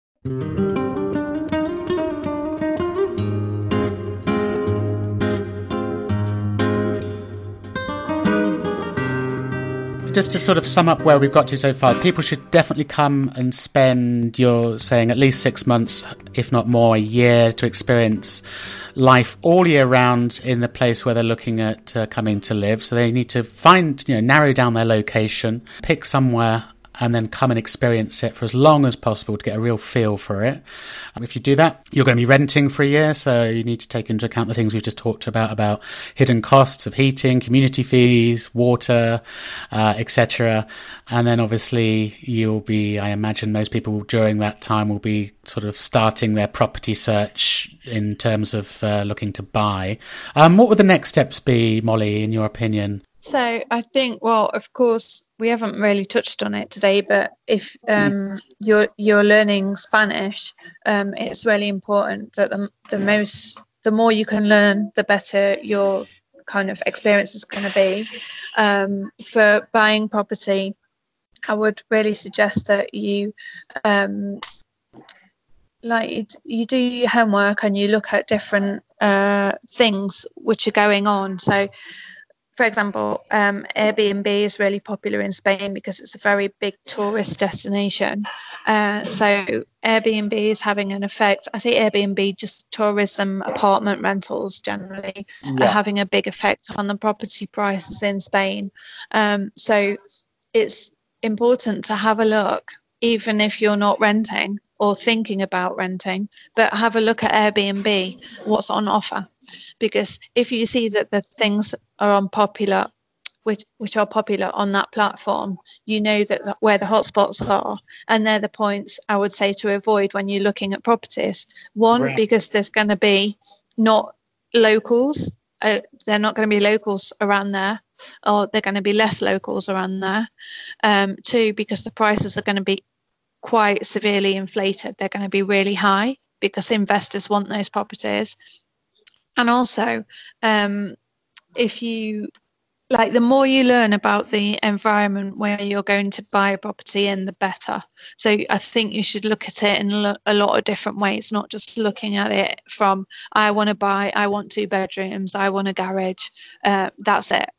Just 10.17 10.31
to 10.31 10.39
sort 10.39 10.57
of 10.57 10.65
sum 10.65 10.89
up 10.89 11.03
where 11.03 11.19
we've 11.19 11.31
got 11.31 11.49
to 11.49 11.57
so 11.57 11.75
far, 11.75 11.93
people 11.93 12.23
should 12.23 12.49
definitely 12.49 12.85
come 12.85 13.31
and 13.35 13.53
spend, 13.53 14.39
you're 14.39 14.79
saying, 14.79 15.11
at 15.11 15.17
least 15.19 15.43
six 15.43 15.67
months, 15.67 16.05
if 16.33 16.51
not 16.51 16.67
more, 16.67 16.95
a 16.95 16.99
year 16.99 17.51
to 17.51 17.67
experience 17.67 18.41
life 18.95 19.37
all 19.43 19.67
year 19.67 19.85
round 19.85 20.41
in 20.43 20.59
the 20.59 20.67
place 20.67 21.05
where 21.05 21.13
they're 21.13 21.23
looking 21.23 21.59
at 21.59 21.95
uh, 21.95 22.07
coming 22.07 22.41
to 22.41 22.55
live. 22.55 22.83
So 22.83 22.95
they 22.95 23.11
need 23.11 23.29
to 23.29 23.43
find, 23.43 24.03
you 24.09 24.15
know, 24.15 24.21
narrow 24.21 24.53
down 24.53 24.73
their 24.73 24.85
location, 24.85 25.61
pick 25.83 26.03
somewhere 26.03 26.65
and 26.99 27.13
then 27.13 27.27
come 27.27 27.51
and 27.51 27.57
experience 27.57 28.23
it 28.23 28.35
for 28.35 28.45
as 28.45 28.53
long 28.53 28.85
as 28.85 28.95
possible 28.95 29.37
to 29.37 29.43
get 29.43 29.55
a 29.55 29.59
real 29.59 29.77
feel 29.77 30.17
for 30.17 30.45
it. 30.45 30.63
If 31.21 31.35
you 31.35 31.41
do 31.41 31.55
that, 31.55 31.87
you're 31.91 32.05
going 32.05 32.17
to 32.17 32.21
be 32.21 32.25
renting 32.25 32.69
for 32.69 32.83
a 32.83 32.87
year, 32.87 33.13
so 33.13 33.45
you 33.45 33.63
need 33.63 33.81
to 33.81 33.87
take 33.87 34.09
into 34.09 34.25
account 34.25 34.47
the 34.47 34.53
things 34.53 34.73
we've 34.73 34.83
just 34.83 34.97
talked 34.97 35.27
about 35.27 35.51
about 35.51 35.81
hidden 36.15 36.41
costs 36.41 36.87
of 36.87 36.93
heating, 36.93 37.39
community 37.39 37.83
fees, 37.83 38.53
water, 38.53 39.21
uh, 39.71 39.93
etc. 39.97 40.67
And 41.09 41.25
then 41.25 41.39
obviously 41.39 42.15
you'll 42.19 42.61
be, 42.61 42.99
I 42.99 43.09
imagine, 43.09 43.51
most 43.51 43.71
people 43.71 44.01
during 44.01 44.39
that 44.39 44.61
time 44.61 44.89
will 44.89 44.99
be 44.99 45.31
sort 45.43 45.65
of 45.65 45.77
starting 45.77 46.33
their 46.33 46.47
property 46.47 46.93
search 46.93 47.75
in 47.85 48.15
terms 48.15 48.53
of 48.53 48.83
uh, 48.83 49.03
looking 49.03 49.33
to 49.33 49.43
buy. 49.43 49.99
Um, 50.35 50.57
what 50.57 50.69
would 50.69 50.77
the 50.77 50.83
next 50.83 51.09
steps 51.09 51.39
be, 51.39 51.81
Molly, 51.81 52.23
in 52.23 52.31
your 52.31 52.45
opinion? 52.45 53.01
So 53.27 53.61
I 53.69 53.81
think, 53.81 54.23
well, 54.23 54.45
of 54.45 54.71
course, 54.71 55.25
we 55.37 55.49
haven't 55.49 55.79
really 55.79 56.05
touched 56.05 56.43
on 56.43 56.53
it 56.55 56.69
today, 56.69 57.01
but 57.01 57.33
if 57.45 57.75
um, 57.85 58.37
you're 58.59 58.87
you're 58.95 59.23
learning 59.23 59.75
Spanish, 59.75 60.53
um, 60.85 61.13
it's 61.13 61.45
really 61.45 61.67
important 61.67 62.33
that 62.37 62.51
the, 62.51 62.69
the 62.89 62.99
most 62.99 63.59
the 63.83 63.91
more 63.91 64.13
you 64.13 64.25
can 64.25 64.47
learn, 64.47 64.91
the 64.95 65.03
better 65.03 65.57
your 65.61 66.05
kind 66.45 66.71
of 66.71 66.81
experience 66.85 67.35
is 67.35 67.43
going 67.43 67.67
to 67.67 67.73
be. 67.73 68.05
Um, 68.57 69.11
for 69.21 69.67
buying 69.73 70.07
property, 70.07 70.75
I 71.49 71.53
would 71.53 71.81
really 71.91 72.13
suggest 72.13 72.67
that 72.67 72.93
you 72.93 73.33
um, 73.83 74.39
like 75.83 76.29
you 76.43 76.65
do 76.65 76.77
your 76.77 77.09
homework 77.09 77.63
and 77.63 77.77
you 77.77 77.89
look 77.89 78.13
at 78.13 78.27
different 78.27 78.83
uh, 79.01 79.51
things 79.69 80.25
which 80.35 80.67
are 80.67 80.71
going 80.71 81.07
on. 81.07 81.39
So 81.39 81.67
for 82.57 82.65
example, 82.65 83.23
um, 83.29 83.65
Airbnb 83.75 84.25
is 84.25 84.57
really 84.57 84.79
popular 84.79 85.21
in 85.21 85.31
Spain 85.31 85.75
because 85.75 85.99
it's 85.99 86.15
a 86.15 86.17
very 86.19 86.47
big 86.47 86.73
tourist 86.85 87.39
destination. 87.39 88.25
Uh, 88.65 89.03
so 89.03 89.63
Airbnb 89.85 90.33
is 90.33 90.59
having 90.59 90.91
an 90.91 91.03
effect. 91.03 91.49
I 91.53 91.59
say 91.59 91.75
Airbnb, 91.79 92.35
just 92.35 92.71
tourism 92.71 93.43
apartment 93.43 94.01
rentals 94.01 94.61
generally 94.61 95.27
yeah. 95.43 95.65
are 95.65 95.71
having 95.71 95.99
a 95.99 96.07
big 96.07 96.25
effect 96.25 96.71
on 96.75 96.87
the 96.87 96.97
property 96.97 97.45
prices 97.45 98.01
in 98.01 98.19
Spain. 98.19 98.71
Um, 99.11 99.51
so 99.55 99.95
it's 100.51 100.91
important 101.21 101.85
to 101.85 101.95
have 101.95 102.19
a 102.19 102.25
look, 102.25 102.71
even 103.01 103.41
if 103.41 103.61
you're 103.61 103.77
not 103.77 103.99
renting 103.99 104.59
or 104.79 104.95
thinking 104.95 105.41
about 105.41 105.75
renting, 105.75 106.29
but 106.55 106.73
have 106.73 106.95
a 106.95 107.01
look 107.01 107.23
at 107.23 107.31
Airbnb, 107.31 108.47
what's 108.47 108.69
on 108.69 108.87
offer. 108.87 109.27
Because 109.79 110.19
if 110.35 110.51
you 110.51 110.65
see 110.65 110.89
that 110.89 111.11
the 111.11 111.21
things 111.21 111.75
are 111.99 112.17
unpopular, 112.17 112.87
which, 113.43 113.63
which 113.77 113.97
are 113.97 114.05
popular 114.05 114.51
on 114.53 114.73
that 114.73 114.91
platform, 114.91 115.57
you 115.85 116.01
know 116.01 116.23
that, 116.23 116.43
that 116.43 116.57
where 116.59 116.77
the 116.77 116.85
hotspots 116.85 117.47
are, 117.49 117.77
and 118.07 118.25
they're 118.25 118.39
the 118.39 118.49
points 118.49 118.99
I 119.07 119.17
would 119.17 119.31
say 119.31 119.53
to 119.53 119.73
avoid 119.73 120.13
when 120.13 120.27
you're 120.27 120.43
looking 120.43 120.73
at 120.73 120.83
properties. 120.83 121.69
One, 121.73 122.01
right. 122.01 122.15
because 122.15 122.49
there's 122.49 122.71
going 122.71 122.89
to 122.89 122.97
be 122.97 123.37
not 123.77 124.15
locals, 124.53 125.31
uh, 125.61 125.79
they're 126.05 126.19
not 126.19 126.35
going 126.35 126.49
to 126.49 126.55
be 126.55 126.63
locals 126.63 127.13
around 127.21 127.51
there, 127.51 127.79
or 128.25 128.47
they're 128.47 128.61
going 128.61 128.75
to 128.75 128.81
be 128.81 128.93
less 128.93 129.21
locals 129.21 129.69
around 129.69 129.99
there. 129.99 130.27
Um, 130.83 131.17
two, 131.23 131.53
because 131.53 131.83
the 131.83 131.91
prices 131.91 132.37
are 132.37 132.43
going 132.43 132.57
to 132.57 132.63
be 132.63 132.83
quite 133.41 133.85
severely 133.85 134.35
inflated. 134.35 134.95
They're 134.97 135.09
going 135.09 135.25
to 135.25 135.29
be 135.29 135.43
really 135.43 135.73
high 135.73 136.17
because 136.39 136.71
investors 136.71 137.29
want 137.29 137.49
those 137.49 137.69
properties. 137.69 138.37
And 139.35 139.49
also, 139.49 140.03
um, 140.41 140.95
if 141.55 141.81
you 141.81 142.29
like, 142.89 143.11
the 143.11 143.19
more 143.19 143.45
you 143.45 143.65
learn 143.65 143.91
about 143.91 144.29
the 144.29 144.57
environment 144.63 145.37
where 145.37 145.61
you're 145.61 145.83
going 145.83 146.11
to 146.11 146.25
buy 146.31 146.51
a 146.51 146.57
property 146.57 147.07
in, 147.07 147.25
the 147.25 147.33
better. 147.33 147.81
So 148.17 148.29
I 148.49 148.57
think 148.57 148.93
you 148.93 149.03
should 149.03 149.25
look 149.25 149.47
at 149.47 149.61
it 149.61 149.81
in 149.81 149.91
a 149.91 150.33
lot 150.33 150.57
of 150.57 150.63
different 150.63 150.97
ways, 150.97 151.33
not 151.33 151.49
just 151.49 151.77
looking 151.77 152.15
at 152.15 152.31
it 152.31 152.61
from 152.69 153.05
I 153.31 153.51
want 153.51 153.67
to 153.67 153.75
buy, 153.75 154.13
I 154.15 154.27
want 154.27 154.53
two 154.53 154.67
bedrooms, 154.67 155.35
I 155.35 155.49
want 155.49 155.67
a 155.67 155.73
garage. 155.73 156.29
Uh, 156.63 156.91
that's 156.97 157.31
it. 157.31 157.49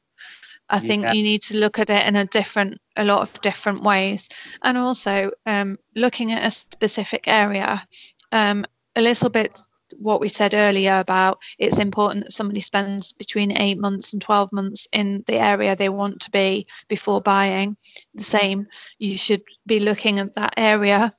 I 0.68 0.78
think 0.78 1.04
yeah. 1.04 1.12
you 1.12 1.22
need 1.22 1.42
to 1.42 1.58
look 1.58 1.78
at 1.78 1.90
it 1.90 2.06
in 2.06 2.16
a 2.16 2.24
different, 2.24 2.78
a 2.96 3.04
lot 3.04 3.22
of 3.22 3.40
different 3.40 3.82
ways, 3.82 4.28
and 4.62 4.76
also 4.76 5.30
um, 5.46 5.78
looking 5.94 6.32
at 6.32 6.44
a 6.44 6.50
specific 6.50 7.26
area. 7.26 7.82
Um, 8.32 8.66
a 8.94 9.00
little 9.00 9.30
bit 9.30 9.58
what 9.96 10.20
we 10.20 10.28
said 10.28 10.54
earlier 10.54 10.98
about 10.98 11.38
it's 11.58 11.78
important 11.78 12.24
that 12.24 12.32
somebody 12.32 12.60
spends 12.60 13.14
between 13.14 13.58
eight 13.58 13.78
months 13.78 14.12
and 14.12 14.20
12 14.20 14.52
months 14.52 14.88
in 14.92 15.24
the 15.26 15.38
area 15.38 15.76
they 15.76 15.88
want 15.88 16.22
to 16.22 16.30
be 16.30 16.66
before 16.88 17.20
buying. 17.20 17.76
The 18.14 18.24
same, 18.24 18.66
you 18.98 19.16
should 19.16 19.42
be 19.66 19.80
looking 19.80 20.18
at 20.18 20.34
that 20.34 20.54
area 20.56 21.12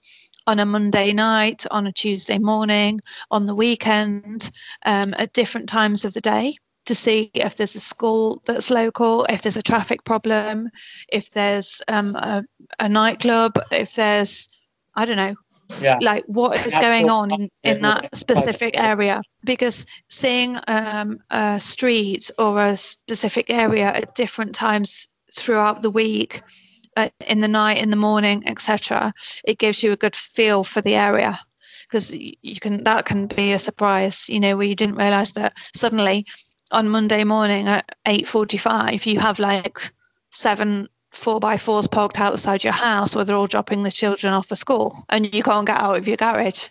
on 0.45 0.59
a 0.59 0.65
Monday 0.65 1.13
night, 1.13 1.65
on 1.69 1.87
a 1.87 1.91
Tuesday 1.91 2.37
morning, 2.37 2.99
on 3.29 3.45
the 3.45 3.55
weekend, 3.55 4.49
um, 4.85 5.13
at 5.17 5.33
different 5.33 5.69
times 5.69 6.05
of 6.05 6.13
the 6.13 6.21
day 6.21 6.57
to 6.89 6.95
see 6.95 7.29
if 7.35 7.55
there's 7.55 7.75
a 7.75 7.79
school 7.79 8.41
that's 8.45 8.71
local, 8.71 9.23
if 9.25 9.43
there's 9.43 9.57
a 9.57 9.61
traffic 9.61 10.03
problem, 10.03 10.69
if 11.07 11.29
there's 11.29 11.83
um, 11.87 12.15
a, 12.15 12.43
a, 12.79 12.89
nightclub, 12.89 13.59
if 13.71 13.93
there's, 13.93 14.47
I 14.95 15.05
don't 15.05 15.17
know, 15.17 15.35
yeah. 15.79 15.99
like 16.01 16.23
what 16.25 16.65
is 16.65 16.75
going 16.75 17.07
on 17.07 17.31
in, 17.31 17.49
in 17.61 17.81
that 17.83 18.17
specific 18.17 18.79
area. 18.79 19.21
Because 19.43 19.85
seeing 20.09 20.57
um, 20.67 21.19
a 21.29 21.59
street 21.59 22.31
or 22.39 22.65
a 22.65 22.75
specific 22.75 23.51
area 23.51 23.85
at 23.85 24.15
different 24.15 24.55
times 24.55 25.09
throughout 25.31 25.83
the 25.83 25.91
week, 25.91 26.41
uh, 26.97 27.09
in 27.27 27.39
the 27.39 27.47
night, 27.47 27.83
in 27.83 27.91
the 27.91 27.97
morning, 27.97 28.45
etc., 28.47 29.13
it 29.43 29.59
gives 29.59 29.83
you 29.83 29.91
a 29.91 29.95
good 29.95 30.15
feel 30.15 30.63
for 30.63 30.81
the 30.81 30.95
area 30.95 31.37
because 31.83 32.15
you 32.15 32.59
can 32.59 32.83
that 32.83 33.05
can 33.05 33.27
be 33.27 33.51
a 33.53 33.59
surprise 33.59 34.27
you 34.27 34.39
know 34.39 34.57
where 34.57 34.67
you 34.67 34.75
didn't 34.75 34.95
realize 34.95 35.33
that 35.33 35.53
suddenly 35.57 36.25
on 36.71 36.89
Monday 36.89 37.23
morning 37.23 37.67
at 37.67 37.95
8:45 38.05 39.05
you 39.05 39.19
have 39.19 39.39
like 39.39 39.79
seven 40.29 40.87
four 41.11 41.39
by 41.39 41.57
fours 41.57 41.87
parked 41.87 42.19
outside 42.19 42.63
your 42.63 42.73
house 42.73 43.15
where 43.15 43.25
they're 43.25 43.35
all 43.35 43.47
dropping 43.47 43.83
the 43.83 43.91
children 43.91 44.33
off 44.33 44.47
for 44.47 44.55
school 44.55 44.95
and 45.09 45.33
you 45.33 45.41
can't 45.41 45.65
get 45.67 45.77
out 45.77 45.97
of 45.97 46.07
your 46.07 46.17
garage 46.17 46.69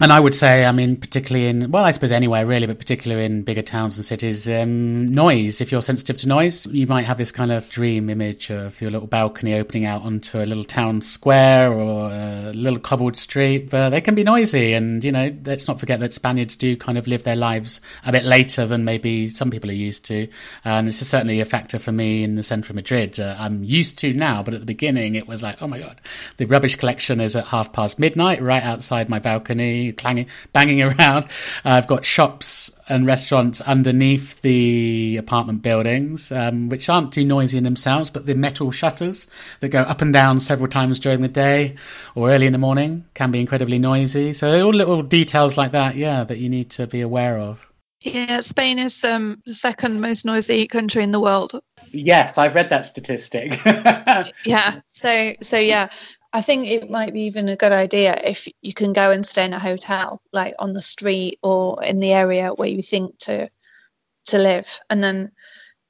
and 0.00 0.12
I 0.12 0.20
would 0.20 0.34
say, 0.34 0.64
I 0.64 0.72
mean, 0.72 0.96
particularly 0.96 1.48
in, 1.48 1.70
well, 1.70 1.84
I 1.84 1.90
suppose 1.90 2.12
anywhere 2.12 2.46
really, 2.46 2.66
but 2.66 2.78
particularly 2.78 3.24
in 3.24 3.42
bigger 3.42 3.62
towns 3.62 3.96
and 3.96 4.04
cities, 4.04 4.48
um, 4.48 5.06
noise. 5.06 5.60
If 5.60 5.72
you're 5.72 5.82
sensitive 5.82 6.18
to 6.18 6.28
noise, 6.28 6.66
you 6.66 6.86
might 6.86 7.06
have 7.06 7.18
this 7.18 7.32
kind 7.32 7.50
of 7.50 7.68
dream 7.70 8.08
image 8.08 8.50
of 8.50 8.80
your 8.80 8.90
little 8.90 9.08
balcony 9.08 9.54
opening 9.54 9.86
out 9.86 10.02
onto 10.02 10.38
a 10.38 10.46
little 10.46 10.64
town 10.64 11.02
square 11.02 11.72
or 11.72 12.10
a 12.10 12.52
little 12.54 12.78
cobbled 12.78 13.16
street, 13.16 13.70
but 13.70 13.90
they 13.90 14.00
can 14.00 14.14
be 14.14 14.24
noisy. 14.24 14.74
And, 14.74 15.02
you 15.02 15.12
know, 15.12 15.34
let's 15.44 15.66
not 15.66 15.80
forget 15.80 16.00
that 16.00 16.14
Spaniards 16.14 16.56
do 16.56 16.76
kind 16.76 16.96
of 16.98 17.06
live 17.06 17.24
their 17.24 17.36
lives 17.36 17.80
a 18.04 18.12
bit 18.12 18.24
later 18.24 18.66
than 18.66 18.84
maybe 18.84 19.30
some 19.30 19.50
people 19.50 19.70
are 19.70 19.74
used 19.74 20.04
to. 20.06 20.28
And 20.64 20.86
this 20.86 21.02
is 21.02 21.08
certainly 21.08 21.40
a 21.40 21.44
factor 21.44 21.78
for 21.78 21.90
me 21.90 22.22
in 22.22 22.36
the 22.36 22.42
centre 22.42 22.70
of 22.70 22.76
Madrid. 22.76 23.18
Uh, 23.18 23.34
I'm 23.38 23.64
used 23.64 23.98
to 23.98 24.12
now, 24.12 24.42
but 24.42 24.54
at 24.54 24.60
the 24.60 24.66
beginning 24.66 25.16
it 25.16 25.26
was 25.26 25.42
like, 25.42 25.60
oh 25.62 25.66
my 25.66 25.78
God, 25.78 26.00
the 26.36 26.46
rubbish 26.46 26.76
collection 26.76 27.20
is 27.20 27.36
at 27.36 27.46
half 27.46 27.72
past 27.72 27.98
midnight 27.98 28.42
right 28.42 28.62
outside 28.62 29.08
my 29.08 29.18
balcony, 29.18 29.87
clanging, 29.92 30.26
banging 30.52 30.82
around. 30.82 31.24
Uh, 31.64 31.70
I've 31.70 31.86
got 31.86 32.04
shops 32.04 32.72
and 32.88 33.06
restaurants 33.06 33.60
underneath 33.60 34.40
the 34.42 35.16
apartment 35.18 35.62
buildings, 35.62 36.32
um, 36.32 36.68
which 36.68 36.88
aren't 36.88 37.12
too 37.12 37.24
noisy 37.24 37.58
in 37.58 37.64
themselves, 37.64 38.10
but 38.10 38.26
the 38.26 38.34
metal 38.34 38.70
shutters 38.70 39.28
that 39.60 39.68
go 39.68 39.80
up 39.80 40.02
and 40.02 40.12
down 40.12 40.40
several 40.40 40.68
times 40.68 41.00
during 41.00 41.20
the 41.20 41.28
day 41.28 41.76
or 42.14 42.30
early 42.30 42.46
in 42.46 42.52
the 42.52 42.58
morning 42.58 43.04
can 43.14 43.30
be 43.30 43.40
incredibly 43.40 43.78
noisy. 43.78 44.32
So 44.32 44.64
all 44.64 44.72
little 44.72 45.02
details 45.02 45.56
like 45.56 45.72
that, 45.72 45.96
yeah, 45.96 46.24
that 46.24 46.38
you 46.38 46.48
need 46.48 46.70
to 46.70 46.86
be 46.86 47.00
aware 47.02 47.38
of. 47.38 47.64
Yeah, 48.00 48.40
Spain 48.40 48.78
is 48.78 49.02
um, 49.02 49.42
the 49.44 49.54
second 49.54 50.00
most 50.00 50.24
noisy 50.24 50.68
country 50.68 51.02
in 51.02 51.10
the 51.10 51.20
world. 51.20 51.58
Yes, 51.90 52.38
I've 52.38 52.54
read 52.54 52.70
that 52.70 52.86
statistic. 52.86 53.60
yeah, 54.44 54.80
so 54.88 55.32
so 55.40 55.58
yeah, 55.58 55.88
I 56.32 56.42
think 56.42 56.66
it 56.66 56.90
might 56.90 57.14
be 57.14 57.22
even 57.22 57.48
a 57.48 57.56
good 57.56 57.72
idea 57.72 58.18
if 58.22 58.48
you 58.60 58.74
can 58.74 58.92
go 58.92 59.10
and 59.10 59.24
stay 59.24 59.44
in 59.46 59.54
a 59.54 59.58
hotel, 59.58 60.20
like 60.32 60.54
on 60.58 60.74
the 60.74 60.82
street 60.82 61.38
or 61.42 61.82
in 61.82 62.00
the 62.00 62.12
area 62.12 62.50
where 62.50 62.68
you 62.68 62.82
think 62.82 63.18
to 63.20 63.48
to 64.26 64.38
live, 64.38 64.80
and 64.90 65.02
then 65.02 65.32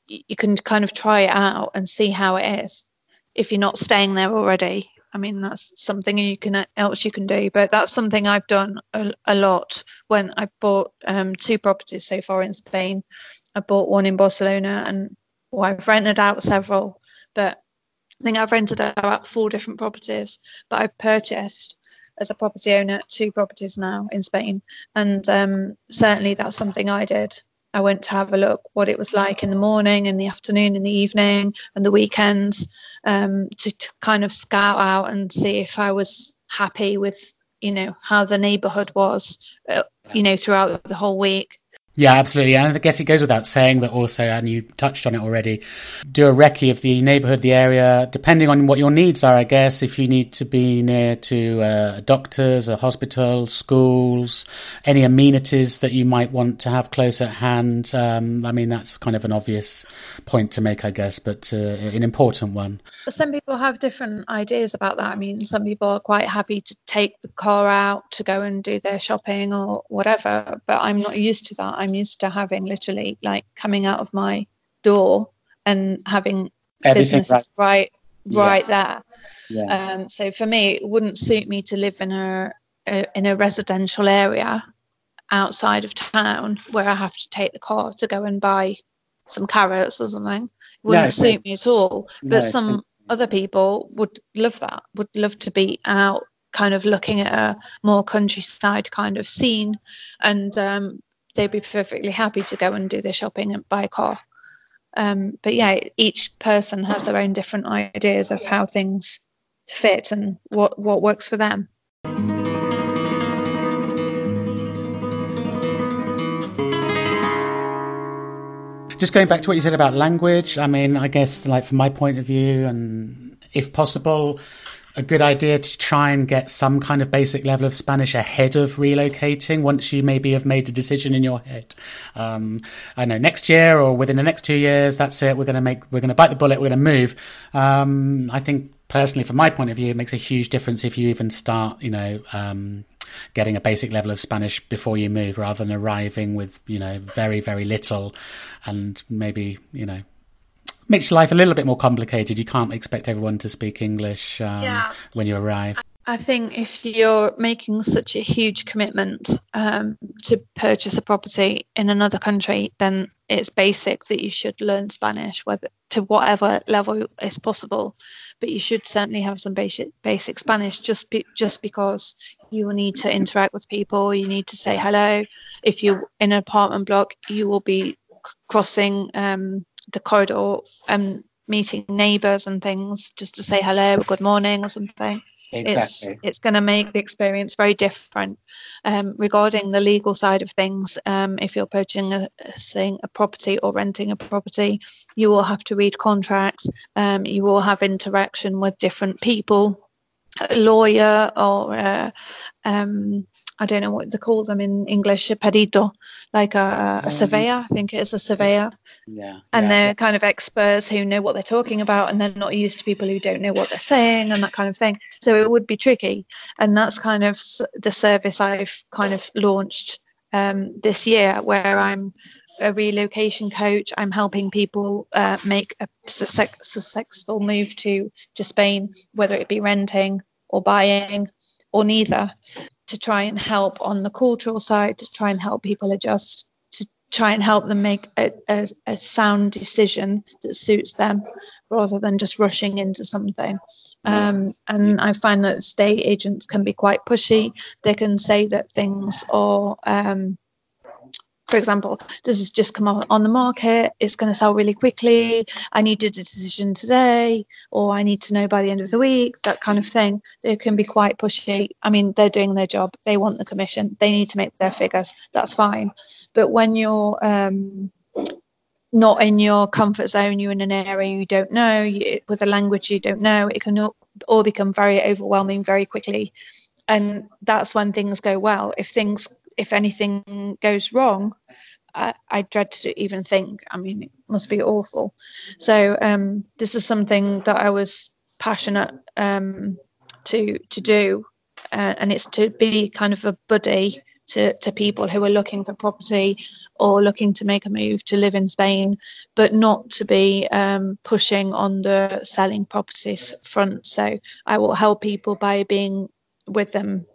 you 0.06 0.36
can 0.36 0.56
kind 0.56 0.84
of 0.84 0.92
try 0.92 1.22
it 1.22 1.30
out 1.30 1.72
and 1.74 1.88
see 1.88 2.10
how 2.10 2.36
it 2.36 2.64
is. 2.64 2.86
If 3.34 3.52
you're 3.52 3.60
not 3.60 3.78
staying 3.78 4.14
there 4.14 4.32
already, 4.32 4.90
I 5.12 5.18
mean 5.18 5.40
that's 5.40 5.72
something 5.76 6.16
you 6.16 6.38
can 6.38 6.64
else 6.76 7.04
you 7.04 7.10
can 7.10 7.26
do. 7.26 7.50
But 7.50 7.72
that's 7.72 7.92
something 7.92 8.28
I've 8.28 8.46
done 8.46 8.80
a, 8.94 9.12
a 9.26 9.34
lot 9.34 9.82
when 10.06 10.32
I 10.36 10.48
bought 10.60 10.92
um, 11.04 11.34
two 11.34 11.58
properties 11.58 12.06
so 12.06 12.20
far 12.20 12.42
in 12.42 12.54
Spain. 12.54 13.02
I 13.56 13.60
bought 13.60 13.90
one 13.90 14.06
in 14.06 14.16
Barcelona, 14.16 14.84
and 14.86 15.16
well, 15.50 15.64
I've 15.64 15.88
rented 15.88 16.20
out 16.20 16.42
several, 16.44 17.00
but 17.34 17.58
I 18.20 18.24
think 18.24 18.38
I've 18.38 18.52
rented 18.52 18.80
out 18.80 19.26
four 19.26 19.48
different 19.48 19.78
properties, 19.78 20.40
but 20.68 20.80
I've 20.80 20.98
purchased 20.98 21.76
as 22.18 22.30
a 22.30 22.34
property 22.34 22.72
owner 22.72 23.00
two 23.08 23.30
properties 23.30 23.78
now 23.78 24.08
in 24.10 24.22
Spain, 24.22 24.62
and 24.94 25.28
um, 25.28 25.76
certainly 25.90 26.34
that's 26.34 26.56
something 26.56 26.90
I 26.90 27.04
did. 27.04 27.40
I 27.72 27.80
went 27.80 28.02
to 28.04 28.12
have 28.12 28.32
a 28.32 28.38
look 28.38 28.62
what 28.72 28.88
it 28.88 28.98
was 28.98 29.14
like 29.14 29.42
in 29.42 29.50
the 29.50 29.56
morning, 29.56 30.06
in 30.06 30.16
the 30.16 30.28
afternoon, 30.28 30.74
in 30.74 30.82
the 30.82 30.98
evening, 30.98 31.54
and 31.76 31.84
the 31.84 31.92
weekends 31.92 32.76
um, 33.04 33.50
to, 33.56 33.70
to 33.70 33.92
kind 34.00 34.24
of 34.24 34.32
scout 34.32 34.78
out 34.78 35.10
and 35.10 35.30
see 35.30 35.58
if 35.58 35.78
I 35.78 35.92
was 35.92 36.34
happy 36.48 36.96
with 36.96 37.34
you 37.60 37.72
know 37.72 37.96
how 38.00 38.24
the 38.24 38.38
neighborhood 38.38 38.92
was, 38.94 39.58
uh, 39.68 39.82
you 40.12 40.22
know, 40.22 40.36
throughout 40.36 40.82
the 40.84 40.94
whole 40.94 41.18
week. 41.18 41.60
Yeah, 41.98 42.14
absolutely. 42.14 42.54
And 42.54 42.76
I 42.76 42.78
guess 42.78 43.00
it 43.00 43.06
goes 43.06 43.22
without 43.22 43.44
saying 43.44 43.80
that 43.80 43.90
also, 43.90 44.22
and 44.22 44.48
you 44.48 44.62
touched 44.62 45.08
on 45.08 45.16
it 45.16 45.20
already, 45.20 45.62
do 46.08 46.28
a 46.28 46.32
recce 46.32 46.70
of 46.70 46.80
the 46.80 47.00
neighbourhood, 47.00 47.42
the 47.42 47.54
area, 47.54 48.08
depending 48.08 48.48
on 48.48 48.68
what 48.68 48.78
your 48.78 48.92
needs 48.92 49.24
are, 49.24 49.36
I 49.36 49.42
guess. 49.42 49.82
If 49.82 49.98
you 49.98 50.06
need 50.06 50.34
to 50.34 50.44
be 50.44 50.82
near 50.82 51.16
to 51.16 51.60
uh, 51.60 52.00
doctors, 52.00 52.68
a 52.68 52.76
hospital, 52.76 53.48
schools, 53.48 54.46
any 54.84 55.02
amenities 55.02 55.78
that 55.78 55.90
you 55.90 56.04
might 56.04 56.30
want 56.30 56.60
to 56.60 56.70
have 56.70 56.92
close 56.92 57.20
at 57.20 57.30
hand. 57.30 57.90
Um, 57.92 58.46
I 58.46 58.52
mean, 58.52 58.68
that's 58.68 58.98
kind 58.98 59.16
of 59.16 59.24
an 59.24 59.32
obvious 59.32 59.84
point 60.24 60.52
to 60.52 60.60
make, 60.60 60.84
I 60.84 60.92
guess, 60.92 61.18
but 61.18 61.52
uh, 61.52 61.56
an 61.56 62.04
important 62.04 62.52
one. 62.52 62.80
Some 63.08 63.32
people 63.32 63.56
have 63.56 63.80
different 63.80 64.28
ideas 64.28 64.74
about 64.74 64.98
that. 64.98 65.12
I 65.12 65.16
mean, 65.16 65.44
some 65.44 65.64
people 65.64 65.88
are 65.88 65.98
quite 65.98 66.28
happy 66.28 66.60
to 66.60 66.76
take 66.86 67.20
the 67.22 67.28
car 67.28 67.66
out 67.66 68.08
to 68.12 68.22
go 68.22 68.42
and 68.42 68.62
do 68.62 68.78
their 68.78 69.00
shopping 69.00 69.52
or 69.52 69.82
whatever, 69.88 70.60
but 70.64 70.80
I'm 70.80 71.00
not 71.00 71.18
used 71.18 71.46
to 71.46 71.56
that. 71.56 71.74
I'm 71.76 71.87
used 71.94 72.20
to 72.20 72.30
having 72.30 72.64
literally 72.64 73.18
like 73.22 73.44
coming 73.54 73.86
out 73.86 74.00
of 74.00 74.12
my 74.12 74.46
door 74.82 75.30
and 75.66 76.00
having 76.06 76.50
Everything 76.84 77.20
business 77.20 77.50
right 77.56 77.90
right, 78.36 78.64
yeah. 78.68 78.84
there. 78.84 79.02
Yeah. 79.50 79.92
Um, 79.92 80.08
so 80.08 80.30
for 80.30 80.46
me, 80.46 80.76
it 80.76 80.88
wouldn't 80.88 81.18
suit 81.18 81.48
me 81.48 81.62
to 81.62 81.76
live 81.76 81.96
in 82.00 82.12
a, 82.12 82.52
a 82.86 83.06
in 83.16 83.26
a 83.26 83.36
residential 83.36 84.08
area 84.08 84.64
outside 85.30 85.84
of 85.84 85.94
town 85.94 86.58
where 86.70 86.88
I 86.88 86.94
have 86.94 87.14
to 87.14 87.28
take 87.28 87.52
the 87.52 87.58
car 87.58 87.92
to 87.98 88.06
go 88.06 88.24
and 88.24 88.40
buy 88.40 88.76
some 89.26 89.46
carrots 89.46 90.00
or 90.00 90.08
something. 90.08 90.44
It 90.44 90.50
wouldn't 90.82 91.06
no, 91.06 91.10
suit 91.10 91.44
me 91.44 91.52
at 91.54 91.66
all. 91.66 92.08
But 92.22 92.36
no, 92.36 92.40
some 92.40 92.82
other 93.08 93.26
people 93.26 93.90
would 93.96 94.18
love 94.34 94.60
that, 94.60 94.82
would 94.94 95.08
love 95.14 95.38
to 95.40 95.50
be 95.50 95.80
out 95.84 96.24
kind 96.50 96.72
of 96.72 96.84
looking 96.84 97.20
at 97.20 97.32
a 97.32 97.56
more 97.82 98.02
countryside 98.02 98.90
kind 98.90 99.18
of 99.18 99.26
scene 99.26 99.74
and 100.20 100.56
um, 100.56 101.02
they'd 101.38 101.50
be 101.52 101.60
perfectly 101.60 102.10
happy 102.10 102.42
to 102.42 102.56
go 102.56 102.72
and 102.72 102.90
do 102.90 103.00
their 103.00 103.12
shopping 103.12 103.54
and 103.54 103.66
buy 103.68 103.86
car. 103.86 104.18
Um, 104.96 105.38
but 105.40 105.54
yeah, 105.54 105.78
each 105.96 106.36
person 106.40 106.82
has 106.82 107.04
their 107.04 107.16
own 107.16 107.32
different 107.32 107.66
ideas 107.66 108.32
of 108.32 108.44
how 108.44 108.66
things 108.66 109.20
fit 109.68 110.10
and 110.10 110.38
what, 110.50 110.80
what 110.80 111.00
works 111.00 111.28
for 111.28 111.36
them. 111.36 111.68
Just 118.98 119.12
going 119.12 119.28
back 119.28 119.42
to 119.42 119.48
what 119.48 119.54
you 119.54 119.60
said 119.60 119.74
about 119.74 119.94
language, 119.94 120.58
I 120.58 120.66
mean, 120.66 120.96
I 120.96 121.06
guess, 121.06 121.46
like 121.46 121.66
from 121.66 121.76
my 121.76 121.88
point 121.88 122.18
of 122.18 122.24
view, 122.24 122.66
and 122.66 123.36
if 123.52 123.72
possible, 123.72 124.40
a 124.98 125.02
good 125.02 125.22
idea 125.22 125.60
to 125.60 125.78
try 125.78 126.10
and 126.10 126.26
get 126.26 126.50
some 126.50 126.80
kind 126.80 127.02
of 127.02 127.10
basic 127.10 127.46
level 127.46 127.66
of 127.66 127.74
Spanish 127.74 128.16
ahead 128.16 128.56
of 128.56 128.72
relocating 128.76 129.62
once 129.62 129.92
you 129.92 130.02
maybe 130.02 130.32
have 130.32 130.44
made 130.44 130.68
a 130.68 130.72
decision 130.72 131.14
in 131.14 131.22
your 131.22 131.38
head. 131.38 131.72
Um, 132.16 132.62
I 132.96 133.04
know 133.04 133.16
next 133.16 133.48
year 133.48 133.78
or 133.78 133.96
within 133.96 134.16
the 134.16 134.24
next 134.24 134.42
two 134.42 134.56
years, 134.56 134.96
that's 134.96 135.22
it. 135.22 135.36
We're 135.36 135.44
going 135.44 135.54
to 135.54 135.60
make, 135.60 135.84
we're 135.92 136.00
going 136.00 136.08
to 136.08 136.16
bite 136.16 136.30
the 136.30 136.36
bullet. 136.36 136.60
We're 136.60 136.68
going 136.68 136.84
to 136.84 136.90
move. 136.90 137.14
Um, 137.54 138.28
I 138.32 138.40
think 138.40 138.72
personally, 138.88 139.22
from 139.22 139.36
my 139.36 139.50
point 139.50 139.70
of 139.70 139.76
view, 139.76 139.90
it 139.90 139.96
makes 139.96 140.14
a 140.14 140.16
huge 140.16 140.48
difference 140.48 140.84
if 140.84 140.98
you 140.98 141.10
even 141.10 141.30
start, 141.30 141.80
you 141.80 141.92
know, 141.92 142.20
um, 142.32 142.84
getting 143.34 143.54
a 143.54 143.60
basic 143.60 143.92
level 143.92 144.10
of 144.10 144.18
Spanish 144.18 144.68
before 144.68 144.96
you 144.96 145.10
move 145.10 145.38
rather 145.38 145.64
than 145.64 145.72
arriving 145.72 146.34
with, 146.34 146.60
you 146.66 146.80
know, 146.80 146.98
very, 146.98 147.38
very 147.38 147.64
little 147.64 148.16
and 148.66 149.00
maybe, 149.08 149.58
you 149.72 149.86
know, 149.86 150.02
makes 150.88 151.10
life 151.10 151.32
a 151.32 151.34
little 151.34 151.54
bit 151.54 151.66
more 151.66 151.76
complicated. 151.76 152.38
You 152.38 152.44
can't 152.44 152.72
expect 152.72 153.08
everyone 153.08 153.38
to 153.38 153.48
speak 153.48 153.82
English 153.82 154.40
um, 154.40 154.62
yeah. 154.62 154.92
when 155.14 155.26
you 155.26 155.36
arrive. 155.36 155.80
I 156.08 156.16
think 156.16 156.56
if 156.56 156.86
you're 156.86 157.34
making 157.36 157.82
such 157.82 158.16
a 158.16 158.20
huge 158.20 158.64
commitment 158.64 159.28
um, 159.52 159.98
to 160.24 160.40
purchase 160.56 160.96
a 160.96 161.02
property 161.02 161.66
in 161.76 161.90
another 161.90 162.18
country, 162.18 162.72
then 162.78 163.10
it's 163.28 163.50
basic 163.50 164.06
that 164.06 164.22
you 164.22 164.30
should 164.30 164.62
learn 164.62 164.88
Spanish, 164.88 165.44
whether 165.44 165.68
to 165.90 166.02
whatever 166.02 166.60
level 166.66 167.08
is 167.20 167.38
possible. 167.38 167.94
But 168.40 168.48
you 168.48 168.58
should 168.58 168.86
certainly 168.86 169.20
have 169.20 169.38
some 169.38 169.52
basic 169.52 169.90
basic 170.00 170.38
Spanish, 170.38 170.80
just 170.80 171.10
be, 171.10 171.26
just 171.36 171.60
because 171.60 172.16
you 172.50 172.66
will 172.66 172.74
need 172.74 172.96
to 172.96 173.14
interact 173.14 173.52
with 173.52 173.68
people. 173.68 174.14
You 174.14 174.28
need 174.28 174.46
to 174.46 174.56
say 174.56 174.78
hello. 174.78 175.24
If 175.62 175.82
you're 175.82 176.08
in 176.18 176.32
an 176.32 176.38
apartment 176.38 176.86
block, 176.86 177.16
you 177.28 177.48
will 177.48 177.60
be 177.60 177.98
crossing 178.48 179.10
um, 179.12 179.66
the 179.92 180.00
corridor 180.00 180.56
and 180.88 181.24
meeting 181.46 181.84
neighbours 181.88 182.46
and 182.46 182.62
things 182.62 183.12
just 183.14 183.36
to 183.36 183.42
say 183.42 183.60
hello 183.62 183.96
or 183.96 184.04
good 184.04 184.20
morning 184.20 184.64
or 184.64 184.68
something. 184.68 185.22
Exactly. 185.50 185.72
It's 185.72 186.10
it's 186.22 186.38
going 186.40 186.54
to 186.54 186.60
make 186.60 186.92
the 186.92 186.98
experience 186.98 187.56
very 187.56 187.72
different. 187.72 188.38
Um, 188.84 189.14
regarding 189.16 189.70
the 189.70 189.80
legal 189.80 190.14
side 190.14 190.42
of 190.42 190.50
things, 190.50 190.98
um, 191.06 191.38
if 191.40 191.56
you're 191.56 191.66
purchasing 191.66 192.12
a, 192.12 192.28
a 192.76 193.08
property 193.08 193.58
or 193.58 193.72
renting 193.72 194.10
a 194.10 194.16
property, 194.16 194.80
you 195.16 195.30
will 195.30 195.42
have 195.42 195.64
to 195.64 195.76
read 195.76 195.96
contracts. 195.96 196.68
Um, 196.94 197.24
you 197.24 197.42
will 197.42 197.60
have 197.60 197.82
interaction 197.82 198.60
with 198.60 198.78
different 198.78 199.22
people, 199.22 199.88
a 200.38 200.56
lawyer 200.56 201.32
or 201.34 201.74
uh, 201.74 202.10
um, 202.66 203.26
I 203.58 203.66
don't 203.66 203.82
know 203.82 203.90
what 203.90 204.10
they 204.10 204.18
call 204.18 204.44
them 204.44 204.60
in 204.60 204.86
English, 204.86 205.30
a 205.30 205.36
perito, 205.36 205.92
like 206.32 206.54
a, 206.54 207.02
a 207.04 207.10
surveyor. 207.10 207.54
I 207.54 207.66
think 207.66 207.92
it 207.92 208.00
is 208.00 208.12
a 208.12 208.18
surveyor. 208.18 208.70
Yeah. 209.06 209.40
And 209.52 209.64
yeah. 209.64 209.68
they're 209.68 209.94
kind 209.94 210.14
of 210.14 210.22
experts 210.22 210.88
who 210.88 211.04
know 211.04 211.22
what 211.22 211.32
they're 211.32 211.42
talking 211.42 211.80
about 211.80 212.10
and 212.10 212.20
they're 212.20 212.30
not 212.30 212.56
used 212.56 212.78
to 212.78 212.84
people 212.84 213.08
who 213.08 213.18
don't 213.18 213.42
know 213.42 213.52
what 213.52 213.68
they're 213.68 213.78
saying 213.78 214.30
and 214.30 214.42
that 214.42 214.52
kind 214.52 214.68
of 214.68 214.76
thing. 214.76 215.00
So 215.20 215.34
it 215.34 215.50
would 215.50 215.66
be 215.66 215.76
tricky. 215.76 216.26
And 216.58 216.76
that's 216.76 217.00
kind 217.00 217.24
of 217.24 217.40
the 217.74 217.90
service 217.90 218.40
I've 218.40 218.84
kind 218.92 219.12
of 219.12 219.28
launched 219.34 220.00
um, 220.32 220.78
this 220.80 221.06
year, 221.06 221.34
where 221.42 221.78
I'm 221.78 222.12
a 222.60 222.72
relocation 222.72 223.50
coach. 223.50 223.92
I'm 223.96 224.12
helping 224.12 224.50
people 224.50 225.08
uh, 225.12 225.38
make 225.44 225.74
a 225.80 225.88
successful 226.06 227.40
move 227.40 227.74
to, 227.76 228.12
to 228.36 228.44
Spain, 228.44 228.92
whether 229.14 229.34
it 229.34 229.48
be 229.48 229.60
renting 229.60 230.20
or 230.48 230.62
buying 230.62 231.28
or 231.72 231.84
neither 231.84 232.30
to 232.88 232.98
try 232.98 233.22
and 233.22 233.38
help 233.38 233.80
on 233.80 234.02
the 234.02 234.10
cultural 234.10 234.60
side 234.60 234.98
to 234.98 235.06
try 235.12 235.30
and 235.30 235.40
help 235.40 235.62
people 235.62 235.92
adjust 235.92 236.46
to, 236.72 236.86
try 237.10 237.32
and 237.32 237.42
help 237.42 237.66
them 237.66 237.82
make 237.82 238.06
a, 238.18 238.32
a, 238.48 238.68
a, 238.86 238.96
sound 238.96 239.52
decision 239.52 240.24
that 240.42 240.54
suits 240.54 240.94
them 240.94 241.22
rather 241.70 241.98
than 241.98 242.18
just 242.18 242.38
rushing 242.38 242.78
into 242.78 243.04
something. 243.04 243.58
Um, 244.04 244.52
and 244.66 245.00
I 245.00 245.12
find 245.12 245.44
that 245.44 245.62
state 245.62 246.02
agents 246.04 246.46
can 246.46 246.64
be 246.64 246.72
quite 246.72 247.00
pushy. 247.06 247.52
They 247.82 247.94
can 247.94 248.18
say 248.18 248.48
that 248.48 248.72
things 248.72 249.24
are 249.32 249.76
um, 249.86 250.38
for 251.48 251.56
example, 251.56 251.98
this 252.24 252.38
has 252.38 252.50
just 252.50 252.74
come 252.74 252.86
on 252.88 253.22
the 253.22 253.28
market, 253.28 253.92
it's 253.98 254.16
going 254.16 254.30
to 254.30 254.38
sell 254.38 254.54
really 254.54 254.74
quickly, 254.74 255.46
I 255.72 255.82
need 255.82 256.04
a 256.04 256.10
decision 256.10 256.74
today, 256.74 257.46
or 257.70 257.90
I 257.90 258.02
need 258.02 258.22
to 258.22 258.34
know 258.34 258.48
by 258.48 258.62
the 258.62 258.70
end 258.70 258.80
of 258.80 258.90
the 258.90 258.98
week, 258.98 259.40
that 259.42 259.60
kind 259.60 259.78
of 259.78 259.86
thing. 259.86 260.22
They 260.42 260.56
can 260.56 260.76
be 260.76 260.84
quite 260.84 261.16
pushy. 261.16 261.70
I 261.82 261.90
mean, 261.90 262.12
they're 262.12 262.28
doing 262.28 262.54
their 262.54 262.66
job, 262.66 262.94
they 263.04 263.16
want 263.16 263.38
the 263.38 263.46
commission, 263.46 263.96
they 263.98 264.10
need 264.10 264.30
to 264.30 264.36
make 264.36 264.56
their 264.58 264.70
figures, 264.70 265.14
that's 265.32 265.54
fine. 265.54 265.92
But 266.34 266.50
when 266.50 266.76
you're 266.76 267.18
um, 267.22 267.90
not 268.92 269.22
in 269.22 269.38
your 269.38 269.68
comfort 269.68 270.08
zone, 270.08 270.38
you're 270.38 270.52
in 270.52 270.60
an 270.60 270.72
area 270.72 271.16
you 271.16 271.24
don't 271.24 271.50
know, 271.50 271.82
you, 271.82 272.20
with 272.28 272.42
a 272.42 272.46
language 272.46 272.90
you 272.90 273.00
don't 273.00 273.22
know, 273.22 273.48
it 273.48 273.62
can 273.62 273.78
all 274.26 274.42
become 274.42 274.74
very 274.74 275.02
overwhelming 275.02 275.64
very 275.64 275.86
quickly. 275.86 276.32
And 276.86 277.28
that's 277.42 277.74
when 277.74 277.92
things 277.92 278.20
go 278.20 278.38
well. 278.38 278.72
If 278.76 278.88
things 278.88 279.28
if 279.58 279.72
anything 279.72 280.56
goes 280.60 280.92
wrong, 280.92 281.34
I, 281.94 282.14
I, 282.30 282.42
dread 282.42 282.72
to 282.72 283.00
even 283.00 283.24
think. 283.24 283.62
I 283.70 283.78
mean, 283.78 284.04
it 284.04 284.10
must 284.28 284.50
be 284.50 284.62
awful. 284.62 285.14
So 285.58 285.96
um, 286.00 286.44
this 286.58 286.74
is 286.74 286.84
something 286.86 287.40
that 287.40 287.56
I 287.56 287.70
was 287.70 288.10
passionate 288.38 288.94
um, 289.16 289.78
to 290.24 290.58
to 290.58 290.80
do, 290.80 291.24
uh, 291.72 291.94
and 291.98 292.12
it's 292.12 292.26
to 292.30 292.50
be 292.50 292.88
kind 292.90 293.12
of 293.12 293.24
a 293.24 293.36
buddy 293.48 294.02
to, 294.28 294.56
to 294.58 294.72
people 294.72 295.08
who 295.08 295.24
are 295.24 295.30
looking 295.30 295.64
for 295.64 295.74
property 295.74 296.36
or 296.78 297.02
looking 297.02 297.32
to 297.34 297.44
make 297.44 297.66
a 297.66 297.70
move 297.70 298.04
to 298.04 298.16
live 298.16 298.34
in 298.34 298.46
Spain, 298.46 298.96
but 299.34 299.52
not 299.52 299.90
to 299.90 300.04
be 300.04 300.46
um, 300.50 300.98
pushing 301.02 301.54
on 301.54 301.82
the 301.82 302.20
selling 302.24 302.64
properties 302.64 303.34
front. 303.42 303.86
So 303.86 304.18
I 304.46 304.58
will 304.58 304.74
help 304.74 305.00
people 305.00 305.34
by 305.34 305.64
being 305.64 306.08
with 306.46 306.72
them 306.72 307.06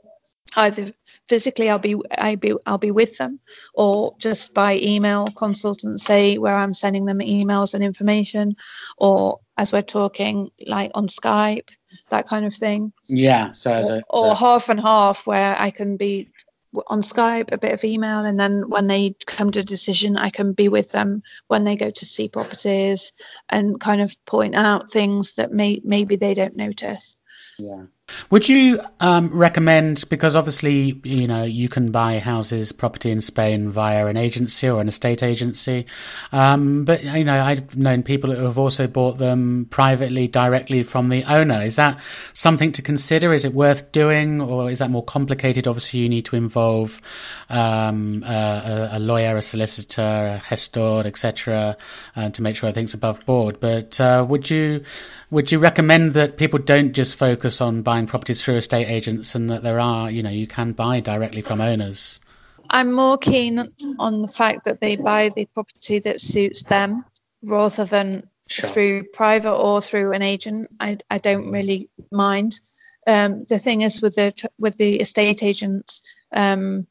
either 0.56 0.92
physically 1.28 1.70
I'll 1.70 1.80
be 1.80 1.96
I 2.16 2.36
be 2.36 2.54
I'll 2.66 2.78
be 2.78 2.92
with 2.92 3.18
them 3.18 3.40
or 3.74 4.16
just 4.20 4.54
by 4.54 4.78
email. 4.82 5.28
Consultancy 5.28 6.38
where 6.38 6.56
I'm 6.56 6.74
sending 6.74 7.06
them 7.06 7.20
emails 7.20 7.74
and 7.74 7.84
information 7.84 8.56
or 8.98 9.40
as 9.58 9.72
we're 9.72 9.82
talking 9.82 10.52
like 10.66 10.92
on 10.96 11.08
Skype 11.08 11.70
that 12.10 12.28
kind 12.28 12.46
of 12.46 12.54
thing. 12.54 12.94
Yeah 13.08 13.54
so 13.54 13.72
or, 13.72 13.98
a, 13.98 14.04
or 14.10 14.36
half 14.36 14.70
and 14.70 14.80
half 14.80 15.26
where 15.28 15.56
I 15.58 15.72
can 15.72 15.98
be 15.98 16.30
on 16.88 17.02
Skype 17.02 17.52
a 17.52 17.58
bit 17.58 17.74
of 17.74 17.84
email 17.84 18.26
and 18.26 18.40
then 18.40 18.68
when 18.68 18.88
they 18.88 19.16
come 19.26 19.52
to 19.52 19.60
a 19.60 19.64
decision 19.64 20.18
I 20.18 20.32
can 20.32 20.54
be 20.54 20.70
with 20.70 20.92
them 20.92 21.22
when 21.48 21.64
they 21.64 21.76
go 21.76 21.90
to 21.90 22.06
see 22.06 22.30
properties 22.30 23.14
and 23.48 23.80
kind 23.80 24.02
of 24.02 24.14
point 24.26 24.56
out 24.56 24.90
things 24.90 25.36
that 25.36 25.52
may 25.52 25.80
maybe 25.84 26.16
they 26.16 26.34
don't 26.34 26.56
notice. 26.56 27.18
Yeah 27.60 27.84
would 28.30 28.50
you 28.50 28.80
um, 29.00 29.30
recommend, 29.30 30.06
because 30.10 30.36
obviously, 30.36 31.00
you 31.04 31.28
know, 31.28 31.44
you 31.44 31.70
can 31.70 31.92
buy 31.92 32.18
houses, 32.18 32.72
property 32.72 33.12
in 33.12 33.22
Spain 33.22 33.70
via 33.70 34.08
an 34.08 34.18
agency 34.18 34.70
or 34.70 34.82
an 34.82 34.88
estate 34.88 35.22
agency, 35.22 35.86
um, 36.32 36.84
but, 36.84 37.04
you 37.04 37.26
know, 37.26 37.40
I've 37.40 37.78
known 37.78 38.02
people 38.02 38.34
who 38.34 38.44
have 38.46 38.58
also 38.58 38.88
bought 38.88 39.20
them 39.20 39.68
privately, 39.70 40.28
directly 40.28 40.82
from 40.82 41.10
the 41.10 41.26
owner. 41.26 41.62
Is 41.62 41.76
that 41.76 42.02
something 42.34 42.72
to 42.72 42.82
consider? 42.82 43.34
Is 43.34 43.46
it 43.46 43.54
worth 43.54 43.92
doing, 43.92 44.42
or 44.42 44.72
is 44.72 44.80
that 44.80 44.90
more 44.90 45.04
complicated? 45.04 45.68
Obviously, 45.68 46.00
you 46.00 46.10
need 46.10 46.26
to 46.26 46.36
involve 46.36 47.00
um, 47.52 48.24
a, 48.24 48.90
a, 48.94 49.00
lawyer, 49.00 49.38
a 49.38 49.44
solicitor, 49.44 50.02
a 50.02 50.42
gestor, 50.44 51.06
etc., 51.06 51.78
uh, 52.16 52.30
to 52.32 52.42
make 52.42 52.56
sure 52.56 52.68
everything's 52.68 52.96
above 52.96 53.26
board. 53.28 53.60
But 53.60 54.02
uh, 54.02 54.26
would 54.28 54.50
you 54.50 54.86
would 55.34 55.52
you 55.52 55.58
recommend 55.58 56.14
that 56.14 56.38
people 56.38 56.60
don't 56.60 56.94
just 56.94 57.16
focus 57.18 57.60
on 57.60 57.82
buying 57.82 57.93
properties 58.08 58.44
through 58.44 58.58
estate 58.58 58.88
agents 58.88 59.36
and 59.36 59.50
that 59.50 59.64
there 59.64 59.80
are, 59.80 60.10
you 60.10 60.24
know, 60.24 60.30
you 60.30 60.48
can 60.48 60.74
buy 60.74 61.00
directly 61.00 61.42
from 61.42 61.62
owners? 61.62 62.20
I'm 62.70 62.94
more 62.94 63.18
keen 63.18 63.72
on 64.00 64.22
the 64.22 64.28
fact 64.28 64.66
that 64.66 64.80
they 64.80 64.96
buy 64.96 65.30
the 65.30 65.46
property 65.46 66.00
that 66.00 66.22
suits 66.22 66.64
them 66.64 67.06
rather 67.44 67.86
than 67.86 68.30
sure. 68.48 68.70
through 68.70 69.04
private 69.14 69.54
or 69.54 69.82
through 69.82 70.14
an 70.14 70.22
agent. 70.22 70.70
I, 70.80 70.98
I 71.10 71.18
don't 71.18 71.52
really 71.52 71.90
mind. 72.12 72.60
Um, 73.06 73.44
the 73.48 73.60
thing 73.60 73.82
is 73.82 74.02
with 74.02 74.16
the 74.16 74.34
with 74.58 74.78
the 74.78 74.96
estate 75.02 75.44
agents, 75.44 76.08
um, 76.32 76.88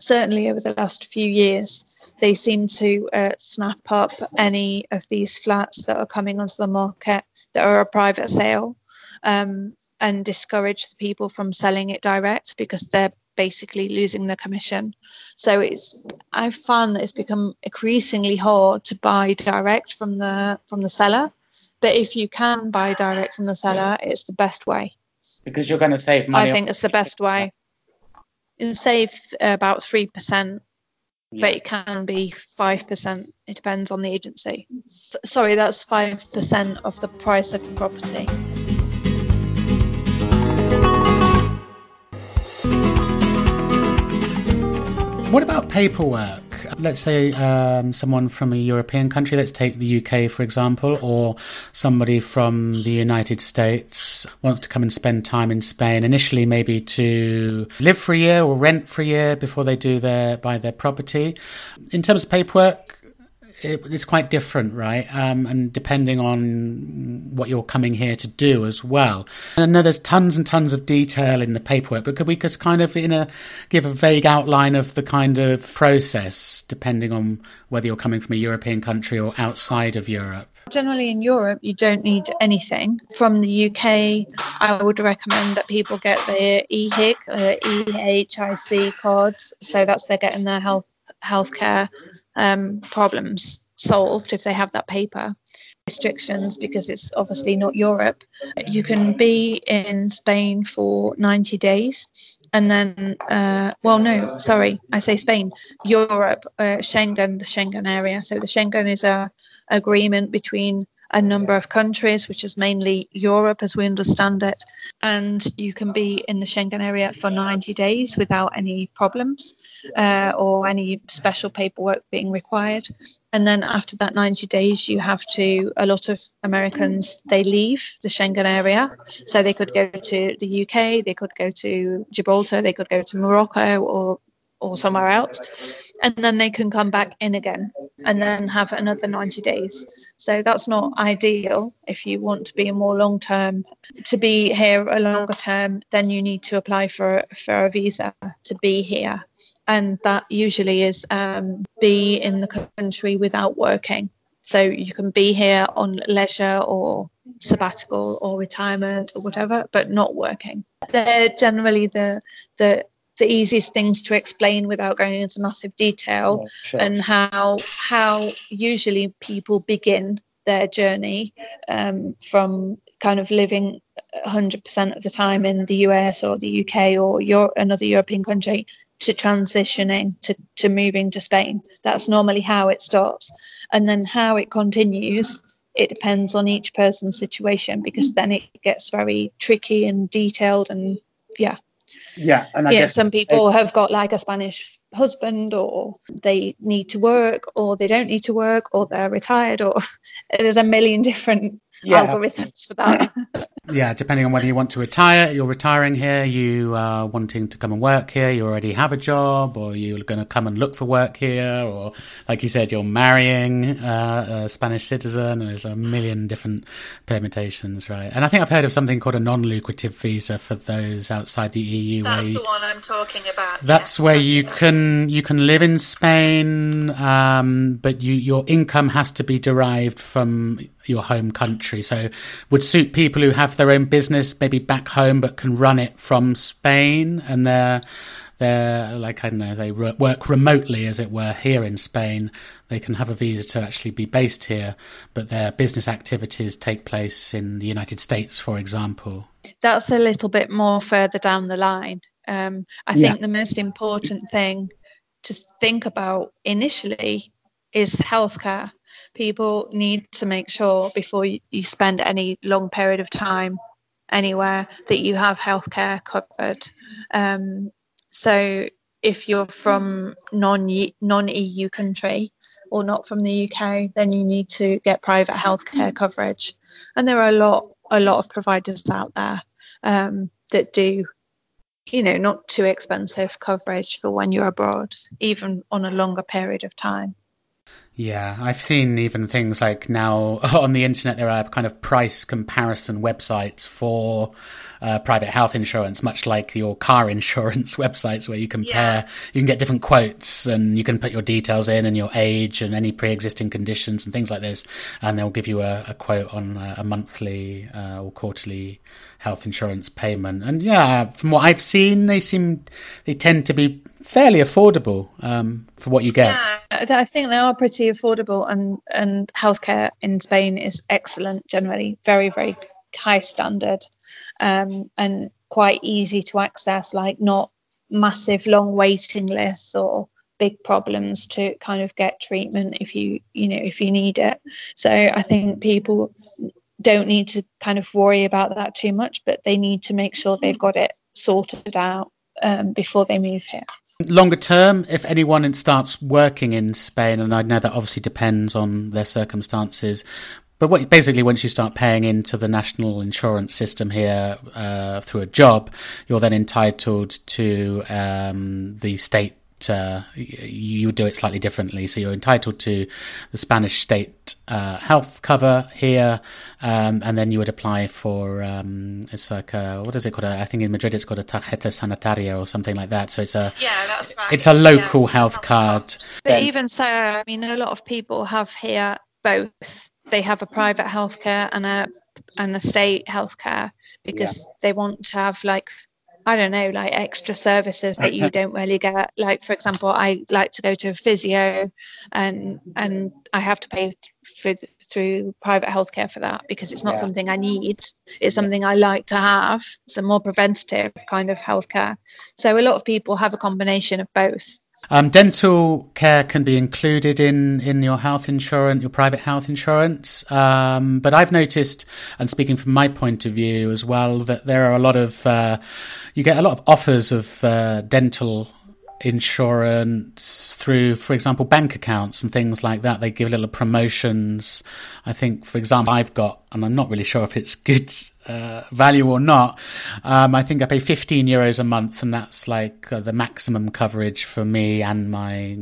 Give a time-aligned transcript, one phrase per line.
[0.00, 5.38] certainly over the last few years, they seem to uh, snap up any of these
[5.38, 8.76] flats that are coming onto the market that are a private sale
[9.22, 9.74] um,
[10.04, 14.94] and discourage the people from selling it direct because they're basically losing the commission.
[15.36, 15.96] So it's
[16.30, 21.32] I've found that it's become increasingly hard to buy direct from the from the seller.
[21.80, 24.92] But if you can buy direct from the seller, it's the best way.
[25.44, 26.50] Because you're going to save money.
[26.50, 27.52] I think it's the best way
[28.58, 30.60] it saves about 3%,
[31.30, 31.40] yeah.
[31.40, 33.24] but it can be 5%.
[33.46, 34.66] It depends on the agency.
[34.86, 38.63] Sorry, that's 5% of the price of the property.
[45.34, 46.42] What about paperwork?
[46.78, 51.34] let's say um, someone from a European country, let's take the UK for example, or
[51.72, 56.82] somebody from the United States wants to come and spend time in Spain, initially maybe
[56.82, 60.58] to live for a year or rent for a year before they do their buy
[60.58, 61.36] their property.
[61.90, 62.86] In terms of paperwork,
[63.64, 65.06] it, it's quite different, right?
[65.12, 69.26] Um, and depending on what you're coming here to do as well.
[69.56, 72.60] I know there's tons and tons of detail in the paperwork, but could we just
[72.60, 73.28] kind of in a
[73.68, 78.34] give a vague outline of the kind of process, depending on whether you're coming from
[78.34, 80.48] a European country or outside of Europe?
[80.70, 82.98] Generally, in Europe, you don't need anything.
[83.16, 84.26] From the UK,
[84.60, 89.52] I would recommend that people get their EHIC, uh, EHIC cards.
[89.62, 90.86] So that's they're getting their health
[91.22, 91.88] healthcare
[92.36, 95.34] um, problems solved if they have that paper
[95.86, 98.22] restrictions because it's obviously not Europe.
[98.66, 105.00] You can be in Spain for 90 days and then, uh, well, no, sorry, I
[105.00, 105.50] say Spain,
[105.84, 108.22] Europe, uh, Schengen, the Schengen area.
[108.22, 109.30] So the Schengen is a
[109.68, 114.62] agreement between a number of countries, which is mainly Europe as we understand it.
[115.02, 120.32] And you can be in the Schengen area for 90 days without any problems uh,
[120.36, 122.86] or any special paperwork being required.
[123.32, 127.96] And then after that 90 days, you have to, a lot of Americans, they leave
[128.02, 128.96] the Schengen area.
[129.26, 133.02] So they could go to the UK, they could go to Gibraltar, they could go
[133.02, 134.18] to Morocco or
[134.64, 137.72] or somewhere else, and then they can come back in again
[138.04, 140.12] and then have another 90 days.
[140.16, 143.64] So that's not ideal if you want to be a more long term.
[144.06, 148.14] To be here a longer term, then you need to apply for for a visa
[148.44, 149.22] to be here,
[149.66, 154.10] and that usually is um, be in the country without working.
[154.40, 157.08] So you can be here on leisure or
[157.40, 160.64] sabbatical or retirement or whatever, but not working.
[160.90, 162.20] They're generally the
[162.58, 162.84] the
[163.18, 166.80] the easiest things to explain without going into massive detail yeah, sure.
[166.82, 171.32] and how how usually people begin their journey
[171.68, 173.80] um, from kind of living
[174.26, 178.66] 100% of the time in the US or the UK or your, another European country
[179.00, 181.62] to transitioning to, to moving to Spain.
[181.82, 183.30] That's normally how it starts.
[183.72, 185.42] And then how it continues,
[185.74, 190.98] it depends on each person's situation because then it gets very tricky and detailed and
[191.38, 191.56] yeah.
[192.16, 192.46] Yeah.
[192.54, 196.90] And I yeah, some people it, have got like a Spanish husband or they need
[196.90, 199.74] to work or they don't need to work or they're retired or
[200.38, 202.06] there's a million different yeah.
[202.06, 203.48] algorithms for that.
[203.72, 207.58] yeah, depending on whether you want to retire, you're retiring here, you are wanting to
[207.58, 210.58] come and work here, you already have a job, or you're going to come and
[210.58, 211.92] look for work here, or
[212.28, 216.64] like you said, you're marrying uh, a Spanish citizen, and there's a million different
[217.06, 218.10] permutations, right?
[218.12, 221.60] And I think I've heard of something called a non-lucrative visa for those outside the
[221.60, 222.02] EU.
[222.02, 223.62] That's the one I'm talking about.
[223.62, 224.36] That's yeah, where exactly.
[224.36, 229.38] you can you can live in Spain, um, but you your income has to be
[229.38, 231.82] derived from your home country.
[231.82, 232.10] So
[232.50, 235.98] would suit people who have their own business maybe back home but can run it
[235.98, 237.80] from Spain and they're
[238.38, 242.32] they're like I don't know they re- work remotely as it were here in Spain.
[242.68, 244.76] They can have a visa to actually be based here,
[245.12, 249.28] but their business activities take place in the United States, for example.
[249.62, 252.00] That's a little bit more further down the line.
[252.26, 254.70] Um, I think the most important thing
[255.24, 257.32] to think about initially
[257.72, 258.70] is healthcare
[259.14, 263.58] people need to make sure before you, spend any long period of time
[264.10, 266.66] anywhere that you have healthcare covered.
[267.12, 267.70] Um,
[268.10, 268.66] so
[269.02, 270.68] if you're from non
[271.00, 272.32] non EU country
[272.70, 276.54] or not from the UK, then you need to get private healthcare coverage.
[276.96, 279.40] And there are a lot a lot of providers out there
[279.82, 281.04] um, that do
[281.90, 286.64] you know not too expensive coverage for when you're abroad even on a longer period
[286.64, 287.14] of time
[287.96, 292.24] yeah, I've seen even things like now on the internet there are kind of price
[292.24, 294.32] comparison websites for
[294.82, 299.08] uh, private health insurance, much like your car insurance websites where you compare, yeah.
[299.32, 302.62] you can get different quotes and you can put your details in and your age
[302.62, 304.64] and any pre-existing conditions and things like this,
[305.00, 308.80] and they'll give you a, a quote on a, a monthly uh, or quarterly
[309.24, 310.44] health insurance payment.
[310.44, 312.66] And yeah, from what I've seen, they seem
[313.06, 316.26] they tend to be fairly affordable um, for what you get.
[316.26, 321.96] Yeah, I think they are pretty affordable, and and healthcare in Spain is excellent generally,
[322.04, 322.54] very very
[322.94, 323.80] high standard,
[324.40, 326.92] um, and quite easy to access.
[326.92, 327.50] Like not
[327.88, 330.08] massive long waiting lists or
[330.38, 334.40] big problems to kind of get treatment if you you know if you need it
[334.74, 336.12] so i think people
[336.84, 340.14] don't need to kind of worry about that too much, but they need to make
[340.14, 342.12] sure they've got it sorted out
[342.42, 343.62] um, before they move here.
[344.00, 348.90] Longer term, if anyone starts working in Spain, and I know that obviously depends on
[348.90, 350.04] their circumstances,
[350.58, 355.22] but what, basically, once you start paying into the national insurance system here uh, through
[355.22, 355.70] a job,
[356.06, 359.34] you're then entitled to um, the state
[359.70, 361.86] uh, you would do it slightly differently.
[361.86, 362.86] So you're entitled to
[363.30, 366.20] the Spanish state uh, health cover here,
[366.60, 370.24] um, and then you would apply for um, it's like a, what is it called?
[370.24, 373.10] I think in Madrid it's called a tarjeta sanitaria or something like that.
[373.10, 374.32] So it's a yeah, that's right.
[374.32, 375.84] It's a local yeah, health card.
[376.22, 379.90] But then, even so, I mean, a lot of people have here both.
[380.10, 381.88] They have a private healthcare and a
[382.38, 383.72] and a state healthcare
[384.04, 384.52] because yeah.
[384.62, 385.70] they want to have like
[386.26, 389.12] I don't know, like extra services that you don't really get.
[389.18, 391.70] Like, for example, I like to go to physio,
[392.12, 393.92] and and I have to pay
[394.40, 394.54] for,
[394.90, 397.00] through private healthcare for that because it's not yeah.
[397.00, 397.80] something I need.
[398.20, 399.62] It's something I like to have.
[399.86, 401.96] It's a more preventative kind of healthcare.
[402.38, 404.58] So a lot of people have a combination of both.
[404.90, 410.30] Um, dental care can be included in, in your health insurance, your private health insurance.
[410.30, 411.86] Um, but I've noticed,
[412.18, 415.26] and speaking from my point of view as well, that there are a lot of,
[415.26, 415.58] uh,
[416.14, 418.48] you get a lot of offers of uh, dental
[419.00, 423.00] insurance through, for example, bank accounts and things like that.
[423.00, 424.62] They give little promotions.
[425.04, 427.92] I think, for example, I've got, and I'm not really sure if it's good
[428.26, 429.58] uh, value or not.
[430.02, 433.70] Um, I think I pay 15 euros a month, and that's like uh, the maximum
[433.70, 435.58] coverage for me and my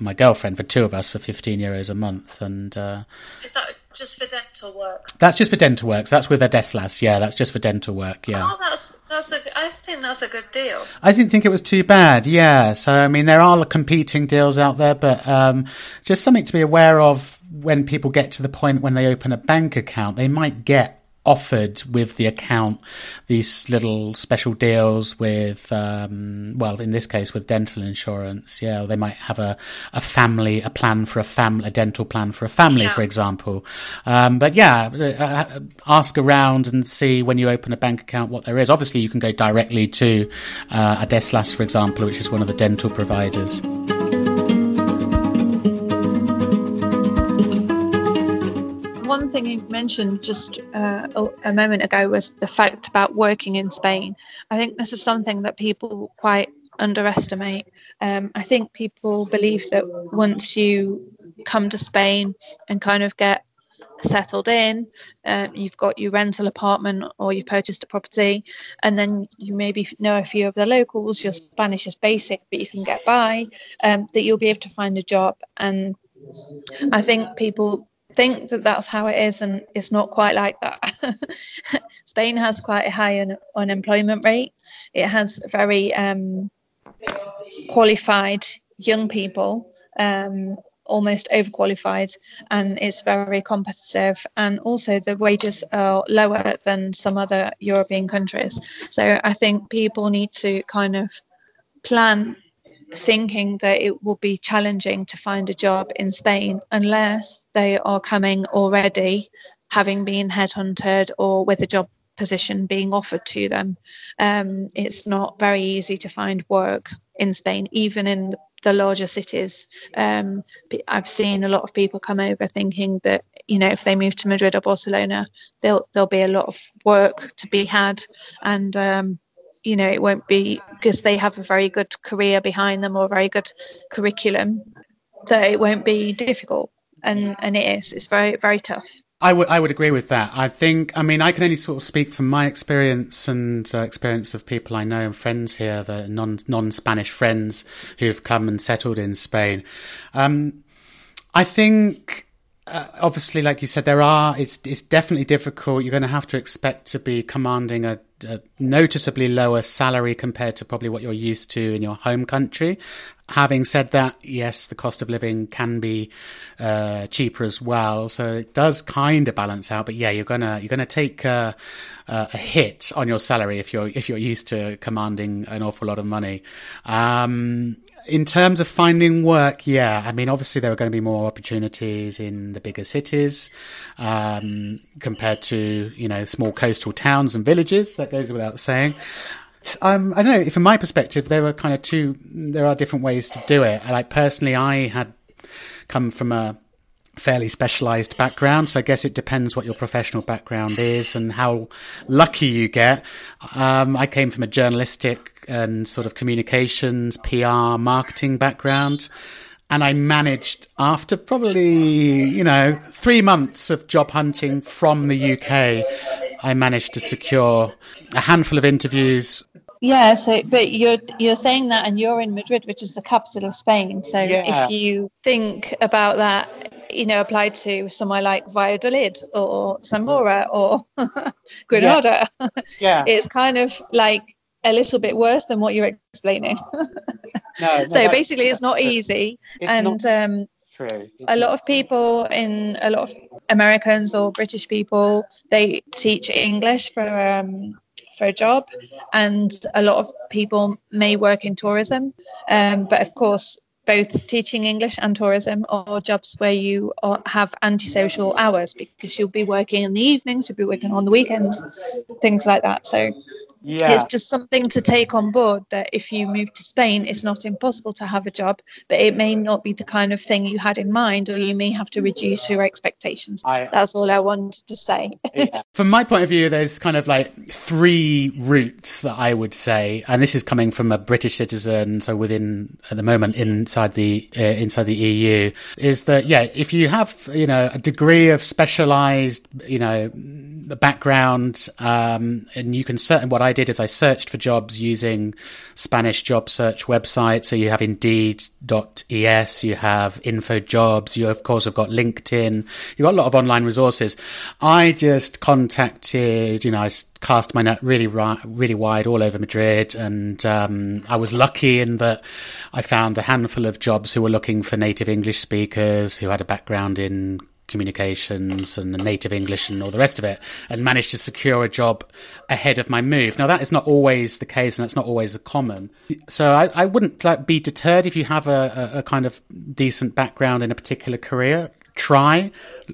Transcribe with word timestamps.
my 0.00 0.14
girlfriend 0.14 0.56
for 0.56 0.62
two 0.62 0.84
of 0.84 0.94
us 0.94 1.08
for 1.08 1.18
15 1.18 1.60
euros 1.60 1.90
a 1.90 1.94
month. 1.94 2.42
And 2.42 2.76
uh, 2.76 3.04
is 3.44 3.54
that 3.54 3.72
just 3.94 4.22
for 4.22 4.28
dental 4.28 4.76
work? 4.78 5.10
That's 5.18 5.36
just 5.36 5.50
for 5.50 5.56
dental 5.56 5.88
work. 5.88 6.06
So 6.06 6.16
that's 6.16 6.28
with 6.28 6.40
Adeslas. 6.40 7.02
Yeah, 7.02 7.18
that's 7.18 7.36
just 7.36 7.52
for 7.52 7.58
dental 7.58 7.94
work. 7.94 8.28
Yeah. 8.28 8.42
Oh, 8.44 8.56
that's 8.60 8.98
that's 9.08 9.32
a. 9.32 9.58
I 9.58 9.68
think 9.68 10.02
that's 10.02 10.22
a 10.22 10.28
good 10.28 10.50
deal. 10.52 10.84
I 11.02 11.12
didn't 11.12 11.30
think 11.30 11.44
it 11.44 11.50
was 11.50 11.60
too 11.60 11.84
bad. 11.84 12.26
Yeah. 12.26 12.74
So 12.74 12.92
I 12.92 13.08
mean, 13.08 13.26
there 13.26 13.40
are 13.40 13.64
competing 13.64 14.26
deals 14.26 14.58
out 14.58 14.78
there, 14.78 14.94
but 14.94 15.26
um, 15.26 15.66
just 16.02 16.22
something 16.22 16.44
to 16.44 16.52
be 16.52 16.60
aware 16.60 17.00
of 17.00 17.38
when 17.50 17.86
people 17.86 18.10
get 18.10 18.32
to 18.32 18.42
the 18.42 18.48
point 18.48 18.82
when 18.82 18.94
they 18.94 19.06
open 19.06 19.32
a 19.32 19.36
bank 19.36 19.76
account, 19.76 20.16
they 20.16 20.28
might 20.28 20.64
get 20.64 21.05
offered 21.26 21.82
with 21.90 22.16
the 22.16 22.26
account 22.26 22.80
these 23.26 23.68
little 23.68 24.14
special 24.14 24.54
deals 24.54 25.18
with, 25.18 25.70
um, 25.72 26.54
well, 26.56 26.80
in 26.80 26.90
this 26.90 27.06
case 27.06 27.34
with 27.34 27.46
dental 27.46 27.82
insurance. 27.82 28.62
Yeah, 28.62 28.86
they 28.86 28.96
might 28.96 29.16
have 29.16 29.38
a, 29.38 29.56
a 29.92 30.00
family, 30.00 30.62
a 30.62 30.70
plan 30.70 31.04
for 31.06 31.18
a 31.20 31.24
family, 31.24 31.66
a 31.66 31.70
dental 31.70 32.04
plan 32.04 32.32
for 32.32 32.44
a 32.44 32.48
family, 32.48 32.84
yeah. 32.84 32.90
for 32.90 33.02
example. 33.02 33.64
Um, 34.06 34.38
but 34.38 34.54
yeah, 34.54 34.90
uh, 34.92 35.24
uh, 35.24 35.60
ask 35.86 36.16
around 36.16 36.68
and 36.68 36.88
see 36.88 37.22
when 37.22 37.38
you 37.38 37.50
open 37.50 37.72
a 37.72 37.76
bank 37.76 38.02
account 38.02 38.30
what 38.30 38.44
there 38.44 38.58
is. 38.58 38.70
Obviously, 38.70 39.00
you 39.00 39.08
can 39.08 39.20
go 39.20 39.32
directly 39.32 39.88
to 39.88 40.30
uh, 40.70 41.04
Adeslas, 41.04 41.54
for 41.54 41.64
example, 41.64 42.06
which 42.06 42.18
is 42.18 42.30
one 42.30 42.42
of 42.42 42.48
the 42.48 42.54
dental 42.54 42.90
providers. 42.90 43.60
One 49.06 49.30
thing 49.30 49.46
you 49.46 49.66
mentioned 49.68 50.22
just 50.22 50.60
uh, 50.74 51.28
a 51.44 51.54
moment 51.54 51.84
ago 51.84 52.08
was 52.08 52.34
the 52.34 52.46
fact 52.46 52.88
about 52.88 53.14
working 53.14 53.56
in 53.56 53.70
Spain. 53.70 54.16
I 54.50 54.58
think 54.58 54.76
this 54.76 54.92
is 54.92 55.02
something 55.02 55.42
that 55.42 55.56
people 55.56 56.12
quite 56.16 56.48
underestimate. 56.78 57.68
Um, 58.00 58.32
I 58.34 58.42
think 58.42 58.72
people 58.72 59.26
believe 59.26 59.70
that 59.70 59.84
once 59.86 60.56
you 60.56 61.12
come 61.44 61.68
to 61.70 61.78
Spain 61.78 62.34
and 62.68 62.80
kind 62.80 63.02
of 63.02 63.16
get 63.16 63.44
settled 64.00 64.48
in, 64.48 64.88
uh, 65.24 65.48
you've 65.54 65.76
got 65.76 65.98
your 65.98 66.10
rental 66.10 66.46
apartment 66.46 67.04
or 67.18 67.32
you've 67.32 67.46
purchased 67.46 67.84
a 67.84 67.86
property, 67.86 68.44
and 68.82 68.96
then 68.96 69.26
you 69.38 69.54
maybe 69.54 69.88
know 69.98 70.18
a 70.18 70.24
few 70.24 70.48
of 70.48 70.54
the 70.54 70.66
locals, 70.66 71.22
your 71.22 71.32
Spanish 71.32 71.86
is 71.86 71.94
basic, 71.94 72.42
but 72.50 72.60
you 72.60 72.66
can 72.66 72.84
get 72.84 73.04
by, 73.04 73.46
um, 73.82 74.06
that 74.12 74.22
you'll 74.22 74.38
be 74.38 74.48
able 74.48 74.60
to 74.60 74.68
find 74.68 74.98
a 74.98 75.02
job. 75.02 75.36
And 75.56 75.94
I 76.92 77.02
think 77.02 77.36
people 77.36 77.88
think 78.16 78.48
that 78.48 78.64
that's 78.64 78.88
how 78.88 79.06
it 79.06 79.18
is, 79.18 79.42
and 79.42 79.62
it's 79.74 79.92
not 79.92 80.10
quite 80.10 80.34
like 80.34 80.60
that. 80.60 80.80
Spain 82.04 82.36
has 82.36 82.60
quite 82.60 82.86
a 82.86 82.90
high 82.90 83.20
un- 83.20 83.38
unemployment 83.54 84.24
rate. 84.24 84.52
It 84.94 85.06
has 85.06 85.40
very 85.50 85.94
um, 85.94 86.50
qualified 87.68 88.44
young 88.78 89.08
people, 89.08 89.70
um, 89.98 90.56
almost 90.84 91.28
overqualified, 91.32 92.12
and 92.50 92.78
it's 92.80 93.02
very 93.02 93.42
competitive. 93.42 94.24
And 94.36 94.60
also, 94.60 94.98
the 95.00 95.16
wages 95.16 95.64
are 95.72 96.04
lower 96.08 96.54
than 96.64 96.92
some 96.92 97.18
other 97.18 97.50
European 97.60 98.08
countries. 98.08 98.60
So 98.90 99.20
I 99.22 99.32
think 99.32 99.70
people 99.70 100.10
need 100.10 100.32
to 100.32 100.62
kind 100.62 100.96
of 100.96 101.10
plan 101.84 102.36
thinking 102.94 103.58
that 103.58 103.82
it 103.82 104.02
will 104.02 104.16
be 104.16 104.38
challenging 104.38 105.06
to 105.06 105.16
find 105.16 105.50
a 105.50 105.54
job 105.54 105.90
in 105.96 106.10
Spain 106.10 106.60
unless 106.70 107.46
they 107.52 107.78
are 107.78 108.00
coming 108.00 108.46
already 108.46 109.28
having 109.70 110.04
been 110.04 110.28
headhunted 110.28 111.10
or 111.18 111.44
with 111.44 111.62
a 111.62 111.66
job 111.66 111.88
position 112.16 112.66
being 112.66 112.94
offered 112.94 113.24
to 113.26 113.48
them. 113.48 113.76
Um, 114.18 114.68
it's 114.74 115.06
not 115.06 115.38
very 115.38 115.60
easy 115.60 115.98
to 115.98 116.08
find 116.08 116.44
work 116.48 116.90
in 117.16 117.32
Spain, 117.34 117.66
even 117.72 118.06
in 118.06 118.32
the 118.62 118.72
larger 118.72 119.06
cities. 119.06 119.68
Um, 119.96 120.42
I've 120.88 121.06
seen 121.06 121.44
a 121.44 121.48
lot 121.48 121.62
of 121.62 121.74
people 121.74 122.00
come 122.00 122.20
over 122.20 122.46
thinking 122.46 123.00
that 123.04 123.24
you 123.46 123.58
know 123.58 123.68
if 123.68 123.84
they 123.84 123.96
move 123.96 124.16
to 124.16 124.28
Madrid 124.28 124.56
or 124.56 124.60
Barcelona, 124.60 125.26
there'll 125.60 125.88
there'll 125.92 126.08
be 126.08 126.22
a 126.22 126.28
lot 126.28 126.46
of 126.46 126.58
work 126.84 127.32
to 127.36 127.48
be 127.48 127.64
had, 127.64 128.02
and 128.42 128.76
um, 128.76 129.18
you 129.66 129.76
know 129.76 129.88
it 129.88 130.00
won't 130.00 130.26
be 130.28 130.60
because 130.70 131.02
they 131.02 131.16
have 131.16 131.36
a 131.38 131.42
very 131.42 131.68
good 131.68 131.90
career 132.00 132.40
behind 132.40 132.82
them 132.82 132.96
or 132.96 133.06
a 133.06 133.08
very 133.08 133.28
good 133.28 133.50
curriculum 133.90 134.62
that 135.26 135.50
it 135.50 135.58
won't 135.58 135.84
be 135.84 136.12
difficult 136.12 136.70
and 137.02 137.36
and 137.40 137.56
it 137.56 137.78
is 137.78 137.92
it's 137.92 138.06
very 138.06 138.36
very 138.36 138.60
tough 138.60 138.88
I 139.18 139.32
would 139.32 139.48
I 139.48 139.58
would 139.58 139.70
agree 139.70 139.90
with 139.90 140.08
that. 140.08 140.32
I 140.34 140.48
think 140.48 140.92
I 140.94 141.00
mean 141.00 141.22
I 141.22 141.32
can 141.32 141.42
only 141.42 141.56
sort 141.56 141.78
of 141.82 141.86
speak 141.86 142.10
from 142.10 142.28
my 142.28 142.46
experience 142.46 143.28
and 143.28 143.68
uh, 143.74 143.78
experience 143.78 144.34
of 144.34 144.44
people 144.44 144.76
I 144.76 144.84
know 144.84 145.00
and 145.00 145.16
friends 145.16 145.56
here, 145.56 145.82
the 145.82 146.06
non 146.06 146.38
non 146.46 146.70
Spanish 146.70 147.10
friends 147.10 147.64
who've 147.98 148.22
come 148.22 148.48
and 148.48 148.60
settled 148.60 148.98
in 148.98 149.14
Spain. 149.14 149.64
Um, 150.12 150.64
I 151.34 151.44
think 151.44 152.26
uh, 152.66 152.88
obviously, 153.00 153.40
like 153.42 153.62
you 153.62 153.68
said, 153.68 153.86
there 153.86 154.02
are. 154.02 154.38
It's 154.38 154.58
it's 154.64 154.82
definitely 154.82 155.24
difficult. 155.24 155.82
You're 155.82 155.92
going 155.92 156.02
to 156.02 156.08
have 156.08 156.26
to 156.28 156.36
expect 156.36 156.88
to 156.88 156.98
be 156.98 157.22
commanding 157.22 157.86
a, 157.86 158.00
a, 158.24 158.40
noticeably 158.58 159.28
lower 159.28 159.62
salary 159.62 160.14
compared 160.14 160.56
to 160.56 160.64
probably 160.64 160.88
what 160.88 161.02
you're 161.02 161.12
used 161.12 161.50
to 161.50 161.74
in 161.74 161.82
your 161.82 161.94
home 161.94 162.26
country. 162.26 162.78
Having 163.28 163.64
said 163.64 163.90
that, 163.90 164.16
yes, 164.22 164.68
the 164.68 164.76
cost 164.76 165.02
of 165.02 165.10
living 165.10 165.48
can 165.48 165.80
be 165.80 166.10
uh, 166.60 167.08
cheaper 167.08 167.42
as 167.42 167.60
well, 167.60 168.08
so 168.08 168.34
it 168.34 168.54
does 168.54 168.82
kind 168.82 169.26
of 169.26 169.34
balance 169.34 169.72
out. 169.72 169.86
But 169.86 169.96
yeah, 169.96 170.10
you're 170.10 170.24
gonna 170.24 170.60
you're 170.60 170.68
gonna 170.68 170.86
take 170.86 171.24
a, 171.24 171.56
a 172.06 172.36
hit 172.36 172.92
on 172.94 173.08
your 173.08 173.18
salary 173.18 173.58
if 173.58 173.72
you're 173.72 173.88
if 173.88 174.08
you're 174.08 174.18
used 174.18 174.48
to 174.48 174.76
commanding 174.76 175.46
an 175.48 175.62
awful 175.62 175.88
lot 175.88 175.98
of 175.98 176.06
money. 176.06 176.44
Um, 176.84 177.78
in 178.06 178.24
terms 178.24 178.60
of 178.60 178.68
finding 178.68 179.22
work, 179.22 179.66
yeah, 179.66 180.02
I 180.04 180.12
mean, 180.12 180.28
obviously 180.28 180.60
there 180.60 180.72
are 180.72 180.76
going 180.76 180.90
to 180.90 180.96
be 180.96 181.00
more 181.00 181.26
opportunities 181.26 182.20
in 182.20 182.52
the 182.52 182.60
bigger 182.60 182.84
cities 182.84 183.54
um, 183.98 184.42
compared 185.00 185.42
to 185.44 185.56
you 185.94 186.08
know 186.08 186.24
small 186.24 186.52
coastal 186.52 186.92
towns 186.92 187.34
and 187.34 187.44
villages. 187.44 187.96
That 187.96 188.10
goes 188.10 188.30
without 188.30 188.60
saying. 188.60 188.94
Um, 189.82 190.14
I 190.14 190.22
don't 190.22 190.44
know. 190.44 190.50
From 190.50 190.62
my 190.62 190.76
perspective, 190.76 191.28
there 191.28 191.46
are 191.46 191.52
kind 191.52 191.74
of 191.74 191.82
two. 191.82 192.16
There 192.24 192.66
are 192.66 192.74
different 192.74 193.04
ways 193.04 193.30
to 193.30 193.42
do 193.46 193.64
it. 193.64 193.82
Like 193.84 194.10
personally, 194.10 194.54
I 194.54 194.88
had 194.88 195.12
come 195.88 196.10
from 196.10 196.32
a 196.32 196.56
fairly 197.16 197.48
specialized 197.48 198.16
background. 198.16 198.68
So 198.68 198.78
I 198.78 198.82
guess 198.82 199.04
it 199.04 199.14
depends 199.14 199.56
what 199.56 199.64
your 199.64 199.74
professional 199.74 200.22
background 200.22 200.78
is 200.78 201.16
and 201.16 201.32
how 201.32 201.68
lucky 202.08 202.46
you 202.46 202.68
get. 202.68 203.04
Um, 203.54 203.96
I 203.96 204.06
came 204.06 204.30
from 204.30 204.42
a 204.42 204.46
journalistic 204.46 205.44
and 205.48 205.88
sort 205.88 206.06
of 206.06 206.14
communications, 206.14 207.16
PR, 207.16 207.78
marketing 207.78 208.38
background. 208.38 209.08
And 209.68 209.82
I 209.82 209.94
managed 209.94 210.68
after 210.78 211.16
probably, 211.16 212.24
you 212.24 212.44
know, 212.44 212.78
three 212.92 213.22
months 213.22 213.70
of 213.70 213.88
job 213.88 214.12
hunting 214.12 214.60
from 214.60 215.08
the 215.08 215.32
UK, 215.32 215.84
I 216.44 216.54
managed 216.54 216.94
to 216.94 217.00
secure 217.00 217.74
a 218.14 218.20
handful 218.20 218.58
of 218.58 218.64
interviews 218.64 219.42
yeah, 219.80 220.14
so 220.14 220.42
but 220.42 220.72
you're 220.72 220.96
you're 221.18 221.36
saying 221.36 221.68
that 221.68 221.86
and 221.86 221.98
you're 221.98 222.20
in 222.20 222.34
Madrid, 222.34 222.64
which 222.64 222.82
is 222.82 222.94
the 222.94 223.02
capital 223.02 223.44
of 223.44 223.54
Spain. 223.54 224.04
So 224.04 224.20
yeah. 224.22 224.64
if 224.64 224.70
you 224.70 225.10
think 225.22 225.74
about 225.80 226.16
that 226.16 226.72
you 226.90 227.06
know, 227.06 227.20
applied 227.20 227.54
to 227.54 227.88
somewhere 227.88 228.22
like 228.22 228.50
Valladolid 228.50 229.16
or 229.34 229.78
Zamora 229.82 230.46
or 230.52 230.80
Granada. 231.68 232.28
Yeah. 232.40 232.48
yeah. 232.80 233.04
it's 233.06 233.26
kind 233.26 233.58
of 233.58 233.72
like 233.92 234.22
a 234.64 234.72
little 234.72 234.98
bit 234.98 235.16
worse 235.16 235.46
than 235.46 235.60
what 235.60 235.74
you're 235.74 235.86
explaining. 236.12 236.56
no, 236.74 236.80
no, 237.60 237.84
so 237.88 238.08
basically, 238.08 238.46
it's 238.46 238.62
not 238.62 238.80
easy, 238.80 239.38
it's 239.60 239.72
and 239.72 239.84
not 239.84 240.04
um, 240.04 240.46
a 241.28 241.36
lot 241.36 241.50
of 241.50 241.64
people 241.64 242.24
in 242.24 242.76
a 242.80 242.90
lot 242.90 243.02
of 243.02 243.14
Americans 243.48 244.14
or 244.14 244.32
British 244.32 244.68
people 244.68 245.24
they 245.50 245.80
teach 245.92 246.28
English 246.28 246.92
for 246.92 247.08
um, 247.08 247.78
for 248.18 248.26
a 248.26 248.32
job, 248.32 248.66
and 249.12 249.50
a 249.74 249.82
lot 249.82 249.98
of 249.98 250.08
people 250.30 250.76
may 250.90 251.16
work 251.16 251.44
in 251.44 251.54
tourism, 251.54 252.12
um, 252.48 252.84
but 252.84 253.02
of 253.02 253.14
course 253.14 253.58
both 253.86 254.26
teaching 254.26 254.64
English 254.64 254.98
and 255.00 255.14
tourism 255.16 255.64
or 255.68 256.00
jobs 256.00 256.34
where 256.38 256.52
you 256.52 256.92
have 257.24 257.54
antisocial 257.62 258.34
hours 258.36 258.74
because 258.74 259.18
you'll 259.18 259.28
be 259.28 259.44
working 259.44 259.84
in 259.84 259.94
the 259.94 260.00
evenings, 260.00 260.48
you'll 260.48 260.56
be 260.56 260.64
working 260.64 260.92
on 260.92 261.04
the 261.04 261.10
weekends, 261.10 262.04
things 262.20 262.46
like 262.46 262.62
that. 262.62 262.86
So 262.86 263.12
yeah. 263.62 263.92
it's 263.92 264.04
just 264.04 264.28
something 264.28 264.64
to 264.70 264.80
take 264.80 265.14
on 265.14 265.32
board 265.32 265.64
that 265.70 265.90
if 265.92 266.12
you 266.12 266.26
move 266.26 266.52
to 266.52 266.62
Spain, 266.62 267.06
it's 267.06 267.24
not 267.24 267.44
impossible 267.44 267.92
to 267.94 268.06
have 268.06 268.26
a 268.26 268.30
job, 268.30 268.60
but 268.88 269.00
it 269.00 269.16
may 269.16 269.34
not 269.34 269.64
be 269.64 269.72
the 269.72 269.84
kind 269.84 270.12
of 270.12 270.20
thing 270.20 270.46
you 270.46 270.58
had 270.58 270.78
in 270.78 270.92
mind, 270.92 271.28
or 271.28 271.38
you 271.38 271.54
may 271.54 271.70
have 271.72 271.90
to 271.90 272.02
reduce 272.02 272.48
your 272.50 272.62
expectations. 272.62 273.42
I, 273.44 273.64
That's 273.64 273.94
all 273.94 274.10
I 274.10 274.20
wanted 274.20 274.66
to 274.68 274.76
say. 274.76 275.18
Yeah. 275.34 275.62
From 275.74 275.90
my 275.90 276.04
point 276.04 276.22
of 276.22 276.28
view, 276.28 276.48
there's 276.48 276.78
kind 276.78 276.96
of 276.96 277.06
like 277.06 277.50
three 277.50 278.32
routes 278.38 279.02
that 279.02 279.18
I 279.18 279.32
would 279.32 279.54
say, 279.54 280.04
and 280.06 280.22
this 280.22 280.34
is 280.34 280.42
coming 280.42 280.70
from 280.70 280.92
a 280.92 280.98
British 280.98 281.36
citizen, 281.36 282.00
so 282.00 282.16
within 282.16 282.78
at 282.90 282.96
the 282.96 283.02
moment 283.02 283.36
inside 283.36 283.92
the 283.94 284.28
uh, 284.36 284.42
inside 284.42 284.84
the 284.84 284.94
EU, 284.94 285.50
is 285.76 286.04
that 286.04 286.26
yeah, 286.26 286.42
if 286.42 286.72
you 286.72 286.88
have 286.88 287.28
you 287.32 287.46
know 287.46 287.70
a 287.72 287.78
degree 287.78 288.30
of 288.30 288.42
specialised 288.42 289.46
you 289.66 289.78
know 289.78 290.10
background, 290.74 291.68
um, 291.78 292.46
and 292.56 292.74
you 292.74 292.82
can 292.82 292.98
certain 292.98 293.28
what 293.28 293.40
I 293.40 293.52
did 293.52 293.68
is 293.68 293.78
I 293.78 293.86
searched 293.86 294.30
for 294.30 294.36
jobs 294.36 294.80
using 294.80 295.36
Spanish 295.76 296.24
job 296.24 296.48
search 296.48 296.86
websites. 296.86 297.44
So 297.44 297.54
you 297.54 297.70
have 297.70 297.82
Indeed.es, 297.82 299.62
you 299.62 299.74
have 299.76 300.20
InfoJobs, 300.22 301.16
you 301.16 301.28
of 301.28 301.44
course 301.44 301.66
have 301.66 301.74
got 301.74 301.90
LinkedIn, 301.90 302.66
you've 302.96 303.04
got 303.04 303.14
a 303.14 303.16
lot 303.16 303.28
of 303.28 303.36
online 303.36 303.62
resources. 303.64 304.16
I 304.60 304.90
just 304.90 305.38
contacted, 305.38 306.64
you 306.64 306.72
know, 306.72 306.80
I 306.80 306.90
cast 307.20 307.54
my 307.54 307.62
net 307.62 307.82
really 307.82 308.08
really 308.08 308.74
wide 308.74 309.06
all 309.06 309.22
over 309.22 309.38
Madrid, 309.38 309.94
and 309.94 310.44
um, 310.44 311.00
I 311.08 311.18
was 311.18 311.32
lucky 311.32 311.80
in 311.80 311.98
that 311.98 312.24
I 312.72 312.82
found 312.82 313.18
a 313.18 313.22
handful 313.22 313.66
of 313.66 313.78
jobs 313.78 314.12
who 314.12 314.22
were 314.22 314.30
looking 314.30 314.64
for 314.64 314.76
native 314.76 315.08
English 315.08 315.38
speakers 315.38 316.16
who 316.16 316.28
had 316.28 316.40
a 316.40 316.44
background 316.44 316.98
in 316.98 317.40
communications 317.66 318.78
and 318.78 318.94
the 318.94 319.02
native 319.02 319.32
English 319.32 319.70
and 319.70 319.82
all 319.82 319.90
the 319.90 319.98
rest 319.98 320.18
of 320.18 320.24
it, 320.24 320.40
and 320.68 320.84
managed 320.84 321.12
to 321.12 321.18
secure 321.18 321.64
a 321.64 321.68
job 321.68 322.04
ahead 322.48 322.78
of 322.78 322.88
my 322.88 323.02
move. 323.02 323.38
Now 323.38 323.48
that 323.48 323.62
is 323.62 323.72
not 323.72 323.86
always 323.86 324.38
the 324.38 324.46
case, 324.46 324.78
and 324.78 324.84
that's 324.84 324.96
not 324.96 325.06
always 325.06 325.34
a 325.34 325.38
common. 325.38 325.90
So 326.28 326.46
I, 326.46 326.70
I 326.74 326.86
wouldn't 326.86 327.24
like, 327.24 327.46
be 327.46 327.60
deterred 327.60 328.06
if 328.06 328.16
you 328.16 328.24
have 328.24 328.46
a, 328.46 328.92
a, 328.94 328.98
a 328.98 329.02
kind 329.02 329.26
of 329.26 329.40
decent 329.74 330.14
background 330.14 330.62
in 330.62 330.70
a 330.70 330.74
particular 330.74 331.18
career 331.18 331.70
try, 331.96 332.52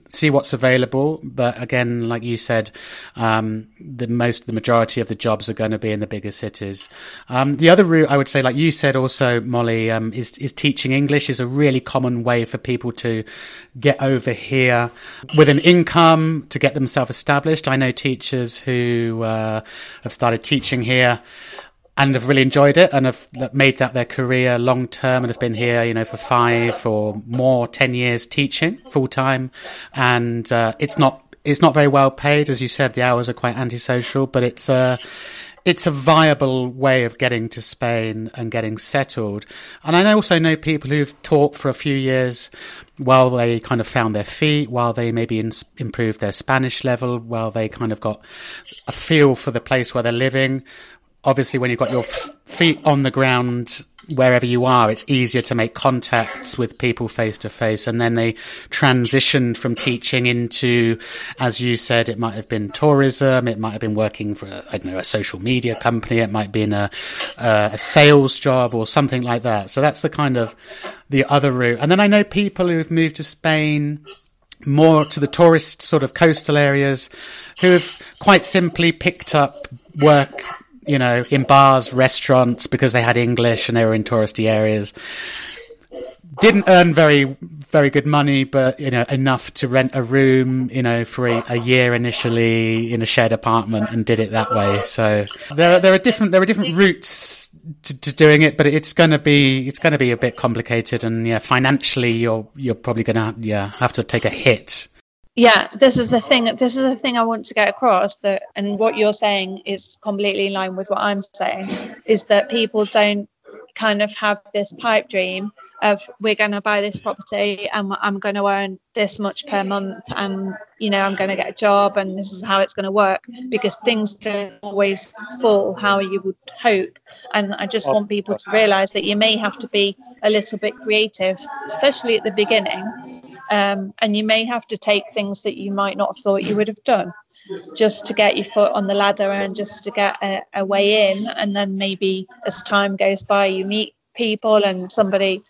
see 0.09 0.31
what's 0.31 0.53
available. 0.53 1.21
But 1.23 1.61
again, 1.61 2.09
like 2.09 2.23
you 2.23 2.37
said, 2.37 2.71
um, 3.17 3.69
the 3.79 4.07
most, 4.07 4.47
the 4.47 4.53
majority 4.53 5.01
of 5.03 5.09
the 5.09 5.15
jobs 5.15 5.51
are 5.51 5.55
going 5.55 5.73
to 5.73 5.79
be 5.79 5.91
in 5.91 6.01
the 6.01 6.07
bigger 6.07 6.31
cities. 6.31 6.89
Um, 7.29 7.57
the 7.57 7.71
other 7.71 7.85
route 7.85 8.09
I 8.09 8.17
would 8.17 8.29
say, 8.29 8.41
like 8.41 8.57
you 8.57 8.71
said 8.71 8.97
also, 8.97 9.41
Molly, 9.41 9.91
um, 9.91 10.13
is, 10.13 10.39
is 10.39 10.53
teaching 10.53 10.93
English 10.93 11.29
is 11.29 11.41
a 11.41 11.47
really 11.47 11.81
common 11.81 12.23
way 12.23 12.45
for 12.45 12.59
people 12.59 12.93
to 12.93 13.25
get 13.79 14.03
over 14.03 14.33
here 14.33 14.91
with 15.37 15.49
an 15.49 15.59
income 15.59 16.47
to 16.51 16.59
get 16.59 16.75
themselves 16.75 17.11
established. 17.11 17.69
I 17.69 17.77
know 17.77 17.91
teachers 17.91 18.59
who 18.59 19.23
uh, 19.23 19.63
have 20.03 20.13
started 20.13 20.43
teaching 20.43 20.81
here 20.81 21.21
and 21.97 22.15
have 22.15 22.29
really 22.29 22.43
enjoyed 22.43 22.79
it 22.79 22.93
and 22.93 23.07
have 23.07 23.29
made 23.53 23.79
that 23.79 23.93
their 23.95 24.05
career 24.05 24.59
long 24.59 24.89
term 24.89 25.17
and 25.17 25.27
have 25.27 25.41
been 25.41 25.55
here, 25.55 25.85
you 25.85 25.95
know, 25.95 26.05
for 26.05 26.17
five 26.17 26.87
or 26.87 27.21
more, 27.27 27.69
ten 27.69 27.95
years 27.95 28.27
teaching 28.27 28.79
full 28.79 29.07
time. 29.07 29.51
And 29.95 30.51
uh, 30.51 30.75
it's 30.79 30.99
not 30.99 31.23
it's 31.45 31.61
not 31.61 31.75
very 31.75 31.89
well 31.89 32.11
paid, 32.11 32.51
as 32.51 32.63
you 32.63 32.69
said. 32.69 32.95
The 32.95 33.03
hours 33.03 33.29
are 33.29 33.35
quite 33.35 33.57
antisocial, 33.57 34.27
but 34.27 34.43
it's 34.43 34.69
a 34.69 34.97
it's 35.65 35.87
a 35.87 35.91
viable 35.91 36.67
way 36.69 37.05
of 37.05 37.19
getting 37.19 37.49
to 37.51 37.63
Spain 37.63 38.31
and 38.35 38.51
getting 38.51 38.79
settled. 38.79 39.47
And 39.85 39.95
I 39.95 40.13
also 40.13 40.39
know 40.39 40.57
people 40.57 40.91
who've 40.91 41.23
taught 41.23 41.55
for 41.57 41.69
a 41.69 41.75
few 41.75 41.95
years 41.95 42.51
while 42.97 43.31
they 43.31 43.61
kind 43.61 43.81
of 43.81 43.87
found 43.87 44.15
their 44.15 44.25
feet, 44.25 44.69
while 44.69 44.93
they 44.93 45.13
maybe 45.13 45.39
in, 45.39 45.53
improved 45.77 46.21
their 46.21 46.33
Spanish 46.33 46.85
level, 46.85 47.19
while 47.19 47.51
they 47.51 47.69
kind 47.69 47.93
of 47.93 48.01
got 48.01 48.23
a 48.89 48.93
feel 48.93 49.37
for 49.37 49.51
the 49.51 49.61
place 49.61 49.95
where 49.95 50.03
they're 50.03 50.13
living 50.13 50.65
obviously 51.25 51.59
when 51.59 51.71
you've 51.71 51.79
got 51.79 51.93
your 51.93 52.03
feet 52.03 52.87
on 52.87 53.03
the 53.03 53.11
ground 53.11 53.83
wherever 54.15 54.45
you 54.45 54.65
are, 54.65 54.91
it's 54.91 55.05
easier 55.09 55.41
to 55.41 55.55
make 55.55 55.75
contacts 55.75 56.59
with 56.59 56.79
people 56.79 57.09
face 57.09 57.39
to 57.39 57.49
face. 57.49 57.87
And 57.87 58.01
then 58.01 58.15
they 58.15 58.35
transitioned 58.69 59.57
from 59.57 59.75
teaching 59.75 60.27
into, 60.27 60.99
as 61.39 61.61
you 61.61 61.77
said, 61.77 62.09
it 62.09 62.19
might 62.19 62.35
have 62.35 62.49
been 62.49 62.69
tourism, 62.69 63.47
it 63.47 63.59
might 63.59 63.73
have 63.73 63.81
been 63.81 63.95
working 63.95 64.35
for, 64.35 64.47
I 64.47 64.79
don't 64.79 64.93
know, 64.93 64.99
a 64.99 65.05
social 65.05 65.41
media 65.41 65.75
company, 65.75 66.19
it 66.19 66.31
might 66.31 66.45
have 66.45 66.53
been 66.53 66.73
a, 66.73 66.91
a 67.39 67.79
sales 67.79 68.39
job 68.39 68.75
or 68.75 68.87
something 68.87 69.23
like 69.23 69.43
that. 69.43 69.71
So 69.71 69.81
that's 69.81 70.03
the 70.03 70.11
kind 70.11 70.37
of 70.37 70.55
the 71.09 71.27
other 71.27 71.53
route. 71.53 71.79
And 71.81 71.91
then 71.91 72.01
I 72.01 72.09
know 72.09 72.25
people 72.25 72.69
who've 72.69 72.91
moved 72.91 73.17
to 73.17 73.23
Spain 73.23 74.05
more 74.65 75.05
to 75.05 75.21
the 75.21 75.27
tourist 75.27 75.83
sort 75.83 76.03
of 76.03 76.15
coastal 76.15 76.57
areas 76.57 77.11
who 77.61 77.73
have 77.73 78.17
quite 78.21 78.45
simply 78.45 78.93
picked 78.93 79.35
up 79.35 79.51
work 80.03 80.31
you 80.87 80.99
know, 80.99 81.25
in 81.31 81.45
bars, 81.45 81.93
restaurants, 81.93 82.67
because 82.67 82.93
they 82.93 83.03
had 83.03 83.17
English 83.17 83.69
and 83.69 83.77
they 83.77 83.85
were 83.85 83.95
in 83.95 84.05
touristy 84.05 84.49
areas. 84.49 84.93
Didn't 86.41 86.65
earn 86.67 86.95
very, 86.95 87.25
very 87.25 87.91
good 87.91 88.07
money, 88.07 88.45
but 88.45 88.81
you 88.81 88.91
know, 88.91 89.05
enough 89.09 89.53
to 89.55 89.69
rent 89.69 89.95
a 89.95 90.03
room, 90.03 90.71
you 90.73 90.83
know, 90.83 91.05
for 91.05 91.29
a, 91.29 91.43
a 91.51 91.59
year 91.59 91.95
initially 91.95 92.93
in 92.93 93.03
a 93.03 93.07
shared 93.07 93.33
apartment, 93.33 93.91
and 93.91 94.05
did 94.07 94.19
it 94.19 94.31
that 94.33 94.51
way. 94.51 94.73
So 94.77 95.27
there, 95.55 95.79
there 95.81 95.93
are 95.93 95.99
different, 95.99 96.33
there 96.33 96.41
are 96.41 96.47
different 96.47 96.75
routes 96.75 97.49
to, 97.83 98.01
to 98.01 98.13
doing 98.13 98.43
it, 98.43 98.57
but 98.57 98.67
it's 98.67 98.95
going 98.95 99.11
to 99.11 99.19
be, 99.19 99.69
it's 99.69 99.79
going 99.79 99.93
to 99.93 99.99
be 99.99 100.13
a 100.13 100.17
bit 100.17 100.37
complicated, 100.37 101.05
and 101.05 101.29
yeah, 101.29 101.39
financially, 101.39 102.13
you're, 102.13 102.49
you're 102.57 102.75
probably 102.75 103.05
going 103.05 103.17
to, 103.17 103.35
yeah, 103.41 103.71
have 103.79 103.93
to 103.95 104.03
take 104.03 104.25
a 104.25 104.31
hit 104.31 104.89
yeah 105.37 105.69
this 105.79 105.97
is 105.99 106.11
the 106.11 106.21
thing 106.21 106.45
this 106.45 106.77
is 106.77 106.85
the 106.85 106.97
thing 106.97 107.17
i 107.19 107.25
want 107.25 107.47
to 107.47 107.55
get 107.55 107.69
across 107.69 108.17
that 108.19 108.43
and 108.57 108.79
what 108.79 108.97
you're 108.99 109.13
saying 109.15 109.59
is 109.67 109.99
completely 110.03 110.49
in 110.49 110.53
line 110.53 110.77
with 110.77 110.89
what 110.91 111.01
i'm 111.01 111.23
saying 111.23 111.67
is 112.07 112.25
that 112.25 112.51
people 112.51 112.85
don't 112.87 113.29
kind 113.75 114.03
of 114.03 114.15
have 114.17 114.43
this 114.55 114.73
pipe 114.75 115.09
dream 115.09 115.53
of 115.83 116.01
we're 116.21 116.35
going 116.37 116.53
to 116.53 116.63
buy 116.63 116.83
this 116.83 117.01
property 117.01 117.69
and 117.71 117.95
I'm 118.03 118.19
going 118.21 118.37
to 118.37 118.47
earn 118.47 118.79
this 118.95 119.19
much 119.19 119.47
per 119.47 119.65
month 119.65 120.05
and 120.15 120.55
you 120.79 120.91
know 120.91 121.01
I'm 121.01 121.15
going 121.15 121.31
to 121.31 121.37
get 121.37 121.49
a 121.49 121.53
job 121.53 121.97
and 121.97 122.19
this 122.19 122.33
is 122.33 122.45
how 122.45 122.61
it's 122.61 122.75
going 122.75 122.85
to 122.85 122.93
work 122.93 123.25
because 123.49 123.77
things 123.77 124.15
don't 124.15 124.55
always 124.63 125.15
fall 125.41 125.75
how 125.75 126.01
you 126.01 126.21
would 126.21 126.37
hope. 126.61 126.99
And 127.33 127.55
I 127.55 127.67
just 127.67 127.89
want 127.89 128.09
people 128.09 128.37
to 128.37 128.51
realize 128.51 128.93
that 128.93 129.05
you 129.05 129.17
may 129.17 129.37
have 129.37 129.59
to 129.61 129.69
be 129.69 129.97
a 130.23 130.31
little 130.31 130.59
bit 130.59 130.77
creative 130.77 131.39
especially 131.67 132.17
at 132.17 132.25
the 132.25 132.33
beginning 132.33 132.85
um, 133.51 133.93
and 134.01 134.17
you 134.17 134.25
may 134.25 134.45
have 134.45 134.67
to 134.69 134.79
take 134.79 135.11
things 135.13 135.43
that 135.43 135.59
you 135.59 135.73
might 135.73 135.97
not 135.97 136.17
have 136.17 136.23
thought 136.23 136.43
you 136.43 136.57
would 136.57 136.69
have 136.69 136.85
done 136.85 137.13
just 137.77 138.07
to 138.07 138.15
get 138.15 138.37
your 138.37 138.45
foot 138.45 138.73
on 138.73 138.87
the 138.87 138.95
ladder 138.95 139.31
and 139.31 139.55
just 139.55 139.85
to 139.85 139.91
get 139.91 140.17
a, 140.23 140.43
a 140.55 140.65
way 140.65 141.13
in. 141.13 141.27
And 141.27 141.55
then 141.55 141.77
maybe 141.77 142.29
as 142.47 142.63
time 142.63 142.97
goes 142.97 143.23
by 143.23 143.47
you 143.47 143.67
meet 143.67 143.95
people 144.15 144.65
and 144.65 144.91
somebody 144.91 145.41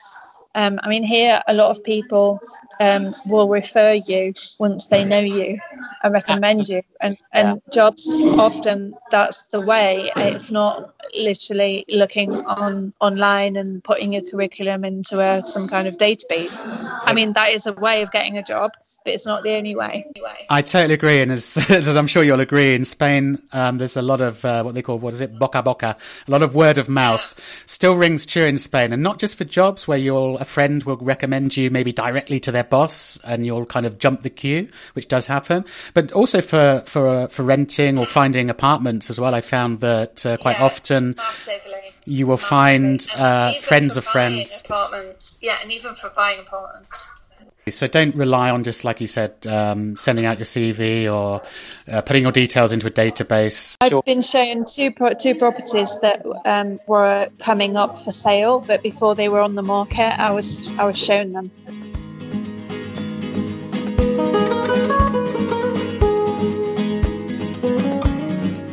um, 0.55 0.81
I 0.83 0.89
mean, 0.89 1.03
here 1.03 1.41
a 1.47 1.55
lot 1.55 1.71
of 1.71 1.83
people 1.83 2.41
um, 2.81 3.09
will 3.27 3.49
refer 3.49 3.93
you 3.95 4.33
once 4.59 4.87
they 4.89 5.05
know 5.05 5.21
you 5.21 5.59
and 6.03 6.13
recommend 6.13 6.69
you, 6.69 6.83
and 7.01 7.17
and 7.33 7.63
jobs 7.73 8.21
often 8.39 8.95
that's 9.11 9.45
the 9.47 9.61
way. 9.61 10.11
It's 10.17 10.51
not 10.51 10.95
literally 11.17 11.85
looking 11.89 12.33
on 12.33 12.93
online 13.01 13.57
and 13.57 13.83
putting 13.83 14.15
your 14.15 14.23
curriculum 14.29 14.85
into 14.85 15.21
a, 15.21 15.43
some 15.45 15.69
kind 15.69 15.87
of 15.87 15.97
database. 15.97 16.65
I 17.05 17.13
mean, 17.13 17.35
that 17.35 17.51
is 17.51 17.67
a 17.67 17.73
way 17.73 18.03
of 18.03 18.11
getting 18.11 18.39
a 18.39 18.43
job, 18.43 18.73
but 19.05 19.15
it's 19.15 19.27
not 19.27 19.43
the 19.43 19.55
only 19.55 19.77
way. 19.77 20.07
I 20.49 20.63
totally 20.63 20.95
agree, 20.95 21.21
and 21.21 21.33
as, 21.33 21.57
as 21.71 21.97
I'm 21.97 22.07
sure 22.07 22.23
you'll 22.23 22.41
agree, 22.41 22.75
in 22.75 22.85
Spain 22.85 23.43
um, 23.53 23.79
there's 23.79 23.97
a 23.97 24.03
lot 24.03 24.21
of 24.21 24.45
uh, 24.45 24.63
what 24.63 24.75
they 24.75 24.83
call 24.83 24.99
what 24.99 25.15
is 25.15 25.21
it, 25.21 25.39
boca 25.39 25.63
boca, 25.63 25.97
a 26.27 26.31
lot 26.31 26.43
of 26.43 26.55
word 26.55 26.79
of 26.79 26.89
mouth 26.89 27.35
still 27.67 27.95
rings 27.95 28.27
true 28.27 28.45
in 28.45 28.59
Spain, 28.59 28.93
and 28.93 29.03
not 29.03 29.19
just 29.19 29.37
for 29.37 29.45
jobs 29.45 29.87
where 29.87 29.99
you'll 29.99 30.39
a 30.39 30.45
friend 30.45 30.83
will 30.85 30.97
recommend 30.97 31.57
you 31.57 31.71
maybe 31.71 31.93
directly 31.93 32.41
to 32.41 32.53
their 32.53 32.62
boss, 32.63 33.19
and 33.25 33.45
you'll 33.45 33.67
kind 33.67 33.87
of 33.87 33.99
jump 33.99 34.23
the 34.23 34.31
queue, 34.31 34.69
which 34.95 35.09
does 35.09 35.27
happen, 35.27 35.65
but 35.95 36.13
also 36.13 36.41
for 36.41 36.83
for 36.87 37.09
uh, 37.09 37.27
for 37.29 37.43
renting 37.43 37.99
or 37.99 38.07
finding 38.07 38.51
apartments 38.51 39.11
as 39.11 39.21
well. 39.21 39.35
I 39.35 39.41
found 39.41 39.81
that 39.81 40.25
uh, 40.25 40.37
quite 40.37 40.59
yeah, 40.59 40.65
often 40.65 41.15
massively. 41.17 41.73
you 42.05 42.27
will 42.27 42.37
massively. 42.37 42.49
find 42.49 43.07
uh, 43.17 43.53
friends 43.53 43.97
of 43.97 44.05
friends. 44.05 44.63
Apartments, 44.65 45.41
yeah, 45.43 45.57
and 45.63 45.73
even 45.73 45.95
for 45.95 46.11
buying 46.11 46.41
apartments. 46.41 47.23
So 47.71 47.87
don't 47.87 48.17
rely 48.17 48.51
on 48.51 48.65
just 48.65 48.83
like 48.83 49.01
you 49.01 49.07
said, 49.07 49.47
um, 49.47 49.97
sending 49.97 50.25
out 50.25 50.39
your 50.39 50.47
CV 50.47 51.13
or 51.13 51.41
uh, 51.89 52.01
putting 52.01 52.23
your 52.23 52.33
details 52.33 52.73
into 52.73 52.89
a 52.89 52.91
database. 52.91 53.77
I've 53.81 54.05
been 54.05 54.23
shown 54.23 54.65
two 54.65 54.91
pro- 54.91 55.15
two 55.15 55.37
properties 55.37 56.01
that 56.01 56.27
um, 56.45 56.79
were 56.89 57.29
coming 57.39 57.77
up 57.77 57.97
for 57.99 58.11
sale, 58.11 58.59
but 58.59 58.83
before 58.83 59.15
they 59.15 59.29
were 59.29 59.41
on 59.41 59.55
the 59.55 59.63
market, 59.63 60.01
I 60.19 60.33
was 60.33 60.77
I 60.77 60.87
was 60.87 60.99
shown 60.99 61.33
them. 61.33 61.53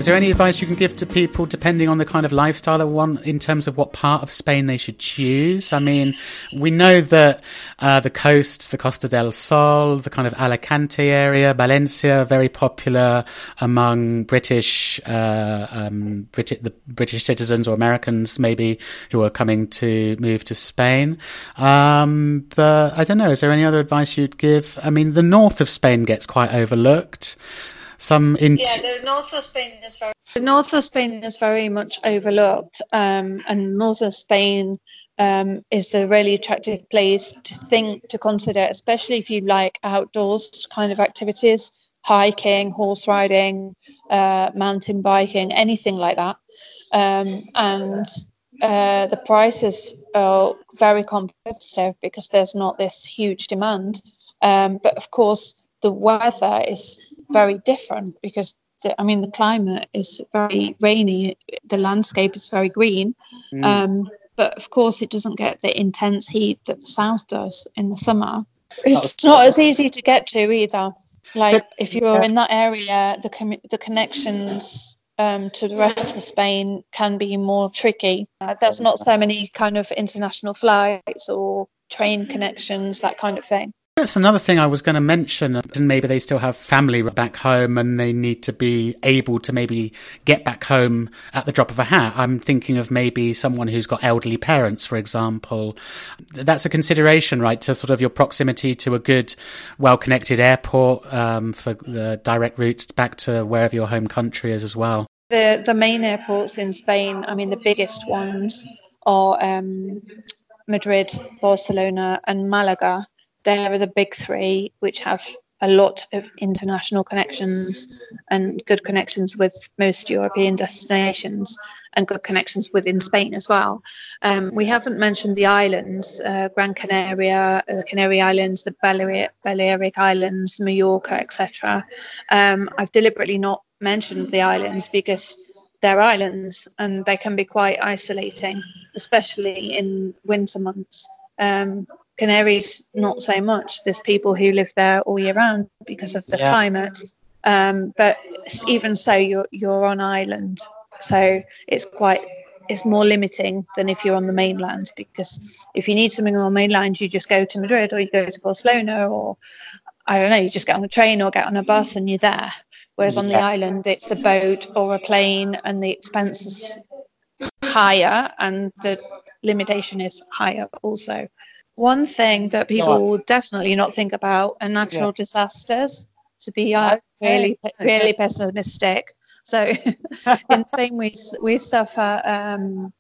There 0.10 0.18
any 0.18 0.32
advice 0.32 0.60
you 0.60 0.66
can 0.66 0.76
give 0.76 0.96
to 0.96 1.06
people 1.06 1.46
depending 1.46 1.88
on 1.88 2.00
the 2.00 2.06
kind 2.06 2.26
of 2.26 2.32
lifestyle 2.32 2.80
they 2.80 2.84
want 2.84 3.28
in 3.28 3.38
terms 3.38 3.68
of 3.68 3.78
what 3.78 3.94
part 3.94 4.24
of 4.24 4.32
Spain 4.32 4.66
they 4.66 4.78
should 4.78 4.98
choose? 4.98 5.72
I 5.72 5.78
mean, 5.78 6.16
we 6.52 6.72
know 6.72 7.02
that 7.02 7.44
uh, 7.78 8.00
the 8.00 8.10
coasts, 8.10 8.72
the 8.72 8.80
Costa 8.80 9.08
del 9.08 9.32
Sol, 9.32 9.98
the 9.98 10.10
kind 10.10 10.28
of 10.28 10.34
Alicante 10.34 11.08
area, 11.08 11.54
Valencia, 11.54 12.22
are 12.22 12.26
very 12.26 12.50
popular 12.50 13.24
among 13.62 14.24
British, 14.24 15.00
uh, 15.06 15.68
um, 15.70 16.28
British, 16.32 16.58
the 16.60 16.74
British 16.88 17.24
citizens 17.24 17.68
or 17.68 17.76
Americans 17.76 18.40
maybe 18.40 18.80
who 19.12 19.22
are 19.22 19.30
coming 19.30 19.68
to 19.68 20.16
move 20.20 20.44
to 20.46 20.56
Spain. 20.56 21.20
Um, 21.56 22.48
but 22.56 22.98
I 22.98 23.04
don't 23.04 23.20
know. 23.20 23.30
Is 23.30 23.42
there 23.42 23.52
any 23.52 23.64
other 23.64 23.78
advice 23.78 24.18
you'd 24.18 24.40
give? 24.40 24.80
I 24.82 24.90
mean, 24.90 25.14
the 25.14 25.22
north 25.22 25.62
of 25.62 25.70
Spain 25.70 26.04
gets 26.04 26.26
quite 26.26 26.52
overlooked 26.52 27.36
some 28.00 28.36
in 28.38 28.58
yeah 28.58 28.78
the 28.78 29.02
north 29.06 29.34
of 29.34 29.44
spain 29.44 29.74
is 29.86 29.98
very 30.00 30.14
the 30.34 30.40
north 30.40 30.74
of 30.74 30.84
spain 30.84 31.24
is 31.24 31.38
very 31.38 31.70
much 31.70 32.00
overlooked 32.06 32.82
um, 32.92 33.40
and 33.48 33.78
north 33.78 34.02
of 34.02 34.14
spain 34.14 34.80
um, 35.18 35.62
is 35.70 35.94
a 35.96 36.08
really 36.08 36.34
attractive 36.34 36.90
place 36.90 37.34
to 37.44 37.54
think 37.56 38.08
to 38.08 38.18
consider 38.18 38.66
especially 38.70 39.18
if 39.18 39.30
you 39.30 39.42
like 39.42 39.78
outdoors 39.84 40.68
kind 40.74 40.92
of 40.92 41.00
activities 41.00 41.90
hiking 42.04 42.72
horse 42.72 43.08
riding 43.08 43.76
uh, 44.10 44.52
mountain 44.56 45.02
biking 45.02 45.54
anything 45.54 45.96
like 45.96 46.18
that. 46.18 46.38
Um, 46.92 47.28
and 47.56 48.06
uh, 48.62 49.08
the 49.08 49.22
prices 49.26 50.06
are 50.16 50.56
very 50.78 51.04
competitive 51.04 51.96
because 52.02 52.30
there's 52.30 52.56
not 52.56 52.78
this 52.78 53.06
huge 53.06 53.48
demand. 53.48 54.02
Um, 54.42 54.80
but 54.82 54.98
of 54.98 55.12
course 55.12 55.68
the 55.82 55.92
weather 55.92 56.62
is 56.68 57.20
very 57.30 57.58
different 57.58 58.16
because 58.22 58.58
the, 58.84 59.00
I 59.00 59.04
mean 59.04 59.22
the 59.22 59.32
climate 59.32 59.88
is 59.94 60.22
very 60.32 60.76
rainy, 60.82 61.38
the 61.66 61.78
landscape 61.78 62.36
is 62.36 62.50
very 62.50 62.70
green, 62.70 63.16
mm. 63.54 63.64
um, 63.64 64.10
but 64.36 64.56
of 64.56 64.70
course 64.70 65.02
it 65.02 65.10
doesn't 65.10 65.38
get 65.38 65.62
the 65.62 65.80
intense 65.80 66.28
heat 66.28 66.60
that 66.66 66.80
the 66.80 66.86
south 66.86 67.28
does 67.28 67.68
in 67.76 67.90
the 67.90 67.98
summer. 67.98 68.46
It's 68.86 69.24
not 69.24 69.46
as 69.46 69.60
easy 69.60 69.90
to 69.90 70.02
get 70.02 70.28
to 70.28 70.40
either. 70.40 70.92
Like 71.36 71.66
if 71.78 71.94
you're 71.94 72.22
in 72.22 72.36
that 72.36 72.52
area, 72.52 73.18
the 73.22 73.30
com- 73.30 73.62
the 73.70 73.78
connections 73.78 74.98
um, 75.18 75.50
to 75.50 75.68
the 75.68 75.76
rest 75.76 76.16
of 76.16 76.22
Spain 76.22 76.84
can 76.92 77.18
be 77.18 77.38
more 77.38 77.70
tricky. 77.70 78.28
Uh, 78.40 78.56
there's 78.60 78.82
not 78.82 78.98
so 78.98 79.18
many 79.18 79.48
kind 79.48 79.78
of 79.78 79.92
international 79.92 80.54
flights 80.54 81.30
or 81.30 81.68
train 81.90 82.26
connections, 82.28 83.02
that 83.02 83.18
kind 83.18 83.38
of 83.38 83.44
thing. 83.44 83.74
That's 84.00 84.16
another 84.16 84.40
thing 84.40 84.60
I 84.60 84.68
was 84.68 84.82
going 84.82 84.96
to 84.96 85.02
mention. 85.02 85.58
And 85.58 85.88
maybe 85.90 86.08
they 86.08 86.20
still 86.20 86.38
have 86.38 86.56
family 86.56 87.02
back 87.02 87.36
home 87.36 87.78
and 87.78 88.00
they 88.00 88.14
need 88.14 88.44
to 88.44 88.54
be 88.54 88.96
able 89.04 89.40
to 89.40 89.52
maybe 89.52 89.92
get 90.24 90.46
back 90.46 90.64
home 90.64 91.10
at 91.34 91.46
the 91.46 91.52
drop 91.52 91.70
of 91.70 91.80
a 91.80 91.84
hat. 91.84 92.14
I'm 92.16 92.40
thinking 92.40 92.78
of 92.78 92.92
maybe 92.92 93.34
someone 93.34 93.68
who's 93.68 93.88
got 93.88 94.02
elderly 94.02 94.38
parents, 94.38 94.86
for 94.86 94.96
example. 94.96 95.76
That's 96.32 96.66
a 96.66 96.70
consideration, 96.70 97.42
right? 97.42 97.60
To 97.60 97.76
sort 97.76 97.90
of 97.90 98.00
your 98.00 98.10
proximity 98.10 98.74
to 98.76 98.96
a 98.96 99.00
good, 99.00 99.36
well 99.78 99.98
connected 99.98 100.40
airport 100.40 101.14
um, 101.14 101.52
for 101.52 101.74
the 101.74 102.22
direct 102.24 102.58
routes 102.58 102.86
back 102.86 103.18
to 103.18 103.44
wherever 103.44 103.76
your 103.76 103.88
home 103.88 104.08
country 104.08 104.54
is 104.54 104.64
as 104.64 104.78
well. 104.78 105.08
The, 105.30 105.62
the 105.66 105.76
main 105.76 106.06
airports 106.06 106.58
in 106.58 106.72
Spain, 106.72 107.26
I 107.28 107.36
mean, 107.36 107.50
the 107.50 107.62
biggest 107.62 108.10
ones 108.10 108.66
are 109.06 109.38
um, 109.44 110.04
Madrid, 110.70 111.10
Barcelona, 111.42 112.22
and 112.26 112.50
Malaga 112.50 113.06
there 113.44 113.72
are 113.72 113.78
the 113.78 113.88
big 113.88 114.14
three, 114.14 114.74
which 114.80 115.02
have 115.02 115.26
a 115.62 115.68
lot 115.68 116.06
of 116.14 116.26
international 116.40 117.04
connections 117.04 118.00
and 118.30 118.64
good 118.66 118.84
connections 118.84 119.36
with 119.36 119.70
most 119.78 120.10
European 120.10 120.56
destinations 120.56 121.58
and 121.94 122.08
good 122.08 122.24
connections 122.24 122.70
within 122.72 123.00
Spain 123.00 123.34
as 123.34 123.50
well. 123.50 123.84
Um, 124.22 124.56
we 124.56 124.66
haven't 124.66 124.98
mentioned 124.98 125.36
the 125.36 125.48
islands, 125.48 126.22
uh, 126.22 126.48
Gran 126.56 126.74
Canaria, 126.74 127.64
the 127.68 127.84
Canary 127.86 128.22
Islands, 128.22 128.64
the 128.64 128.76
Balearic, 128.82 129.32
Balearic 129.44 129.98
Islands, 129.98 130.60
Mallorca, 130.62 131.16
etc. 131.16 131.86
Um, 132.30 132.70
I've 132.78 132.92
deliberately 132.92 133.38
not 133.38 133.62
mentioned 133.82 134.32
the 134.32 134.42
islands 134.42 134.90
because 134.90 135.38
they're 135.82 136.02
islands 136.02 136.68
and 136.78 137.06
they 137.06 137.18
can 137.18 137.36
be 137.36 137.46
quite 137.46 137.80
isolating, 137.82 138.64
especially 138.96 139.78
in 139.78 140.14
winter 140.24 140.60
months. 140.60 141.10
Um, 141.38 141.88
Canaries, 142.20 142.90
not 142.94 143.22
so 143.22 143.42
much. 143.42 143.84
There's 143.84 144.02
people 144.02 144.36
who 144.36 144.52
live 144.52 144.72
there 144.76 145.02
all 145.02 145.18
year 145.18 145.34
round 145.34 145.70
because 145.86 146.16
of 146.16 146.26
the 146.26 146.38
yeah. 146.38 146.50
climate. 146.50 146.98
Um, 147.44 147.94
but 147.96 148.18
even 148.68 148.96
so, 148.96 149.16
you're 149.16 149.48
you're 149.52 149.86
on 149.86 150.02
island, 150.02 150.60
so 151.00 151.40
it's 151.68 151.86
quite 151.86 152.26
it's 152.70 152.86
more 152.86 153.04
limiting 153.04 153.66
than 153.76 153.90
if 153.90 154.06
you're 154.06 154.16
on 154.16 154.28
the 154.28 154.34
mainland 154.34 154.92
because 154.96 155.68
if 155.74 155.88
you 155.88 155.96
need 155.96 156.12
something 156.12 156.38
on 156.38 156.54
the 156.54 156.60
mainland, 156.60 157.02
you 157.02 157.10
just 157.10 157.28
go 157.28 157.44
to 157.44 157.60
Madrid 157.60 157.94
or 157.94 158.00
you 158.00 158.10
go 158.10 158.26
to 158.26 158.42
Barcelona 158.42 159.08
or 159.08 159.38
I 160.06 160.20
don't 160.20 160.30
know, 160.30 160.38
you 160.38 160.50
just 160.50 160.68
get 160.68 160.76
on 160.76 160.84
a 160.84 160.88
train 160.88 161.22
or 161.22 161.32
get 161.32 161.48
on 161.48 161.58
a 161.58 161.64
bus 161.64 161.96
and 161.96 162.08
you're 162.08 162.20
there. 162.20 162.52
Whereas 162.96 163.18
on 163.18 163.28
the 163.28 163.40
island, 163.40 163.88
it's 163.88 164.12
a 164.12 164.16
boat 164.16 164.68
or 164.76 164.96
a 164.96 165.00
plane 165.00 165.56
and 165.64 165.82
the 165.82 165.92
expense 165.92 166.46
is 166.46 166.80
higher 167.64 168.30
and 168.38 168.72
the 168.82 169.02
limitation 169.44 170.02
is 170.02 170.26
higher 170.32 170.68
also. 170.84 171.28
One 171.80 172.06
thing 172.06 172.50
that 172.50 172.68
people 172.68 173.08
will 173.08 173.20
definitely 173.26 173.76
not 173.76 173.94
think 173.94 174.12
about 174.12 174.58
are 174.62 174.68
natural 174.68 175.08
yeah. 175.08 175.24
disasters. 175.24 176.06
To 176.44 176.52
be 176.54 176.74
uh, 176.74 176.98
really, 177.22 177.60
really 177.80 178.14
pessimistic. 178.14 179.14
So 179.44 179.66
in 180.50 180.66
Spain, 180.68 180.98
we 180.98 181.14
we 181.42 181.58
suffer 181.58 182.22
um, 182.24 182.94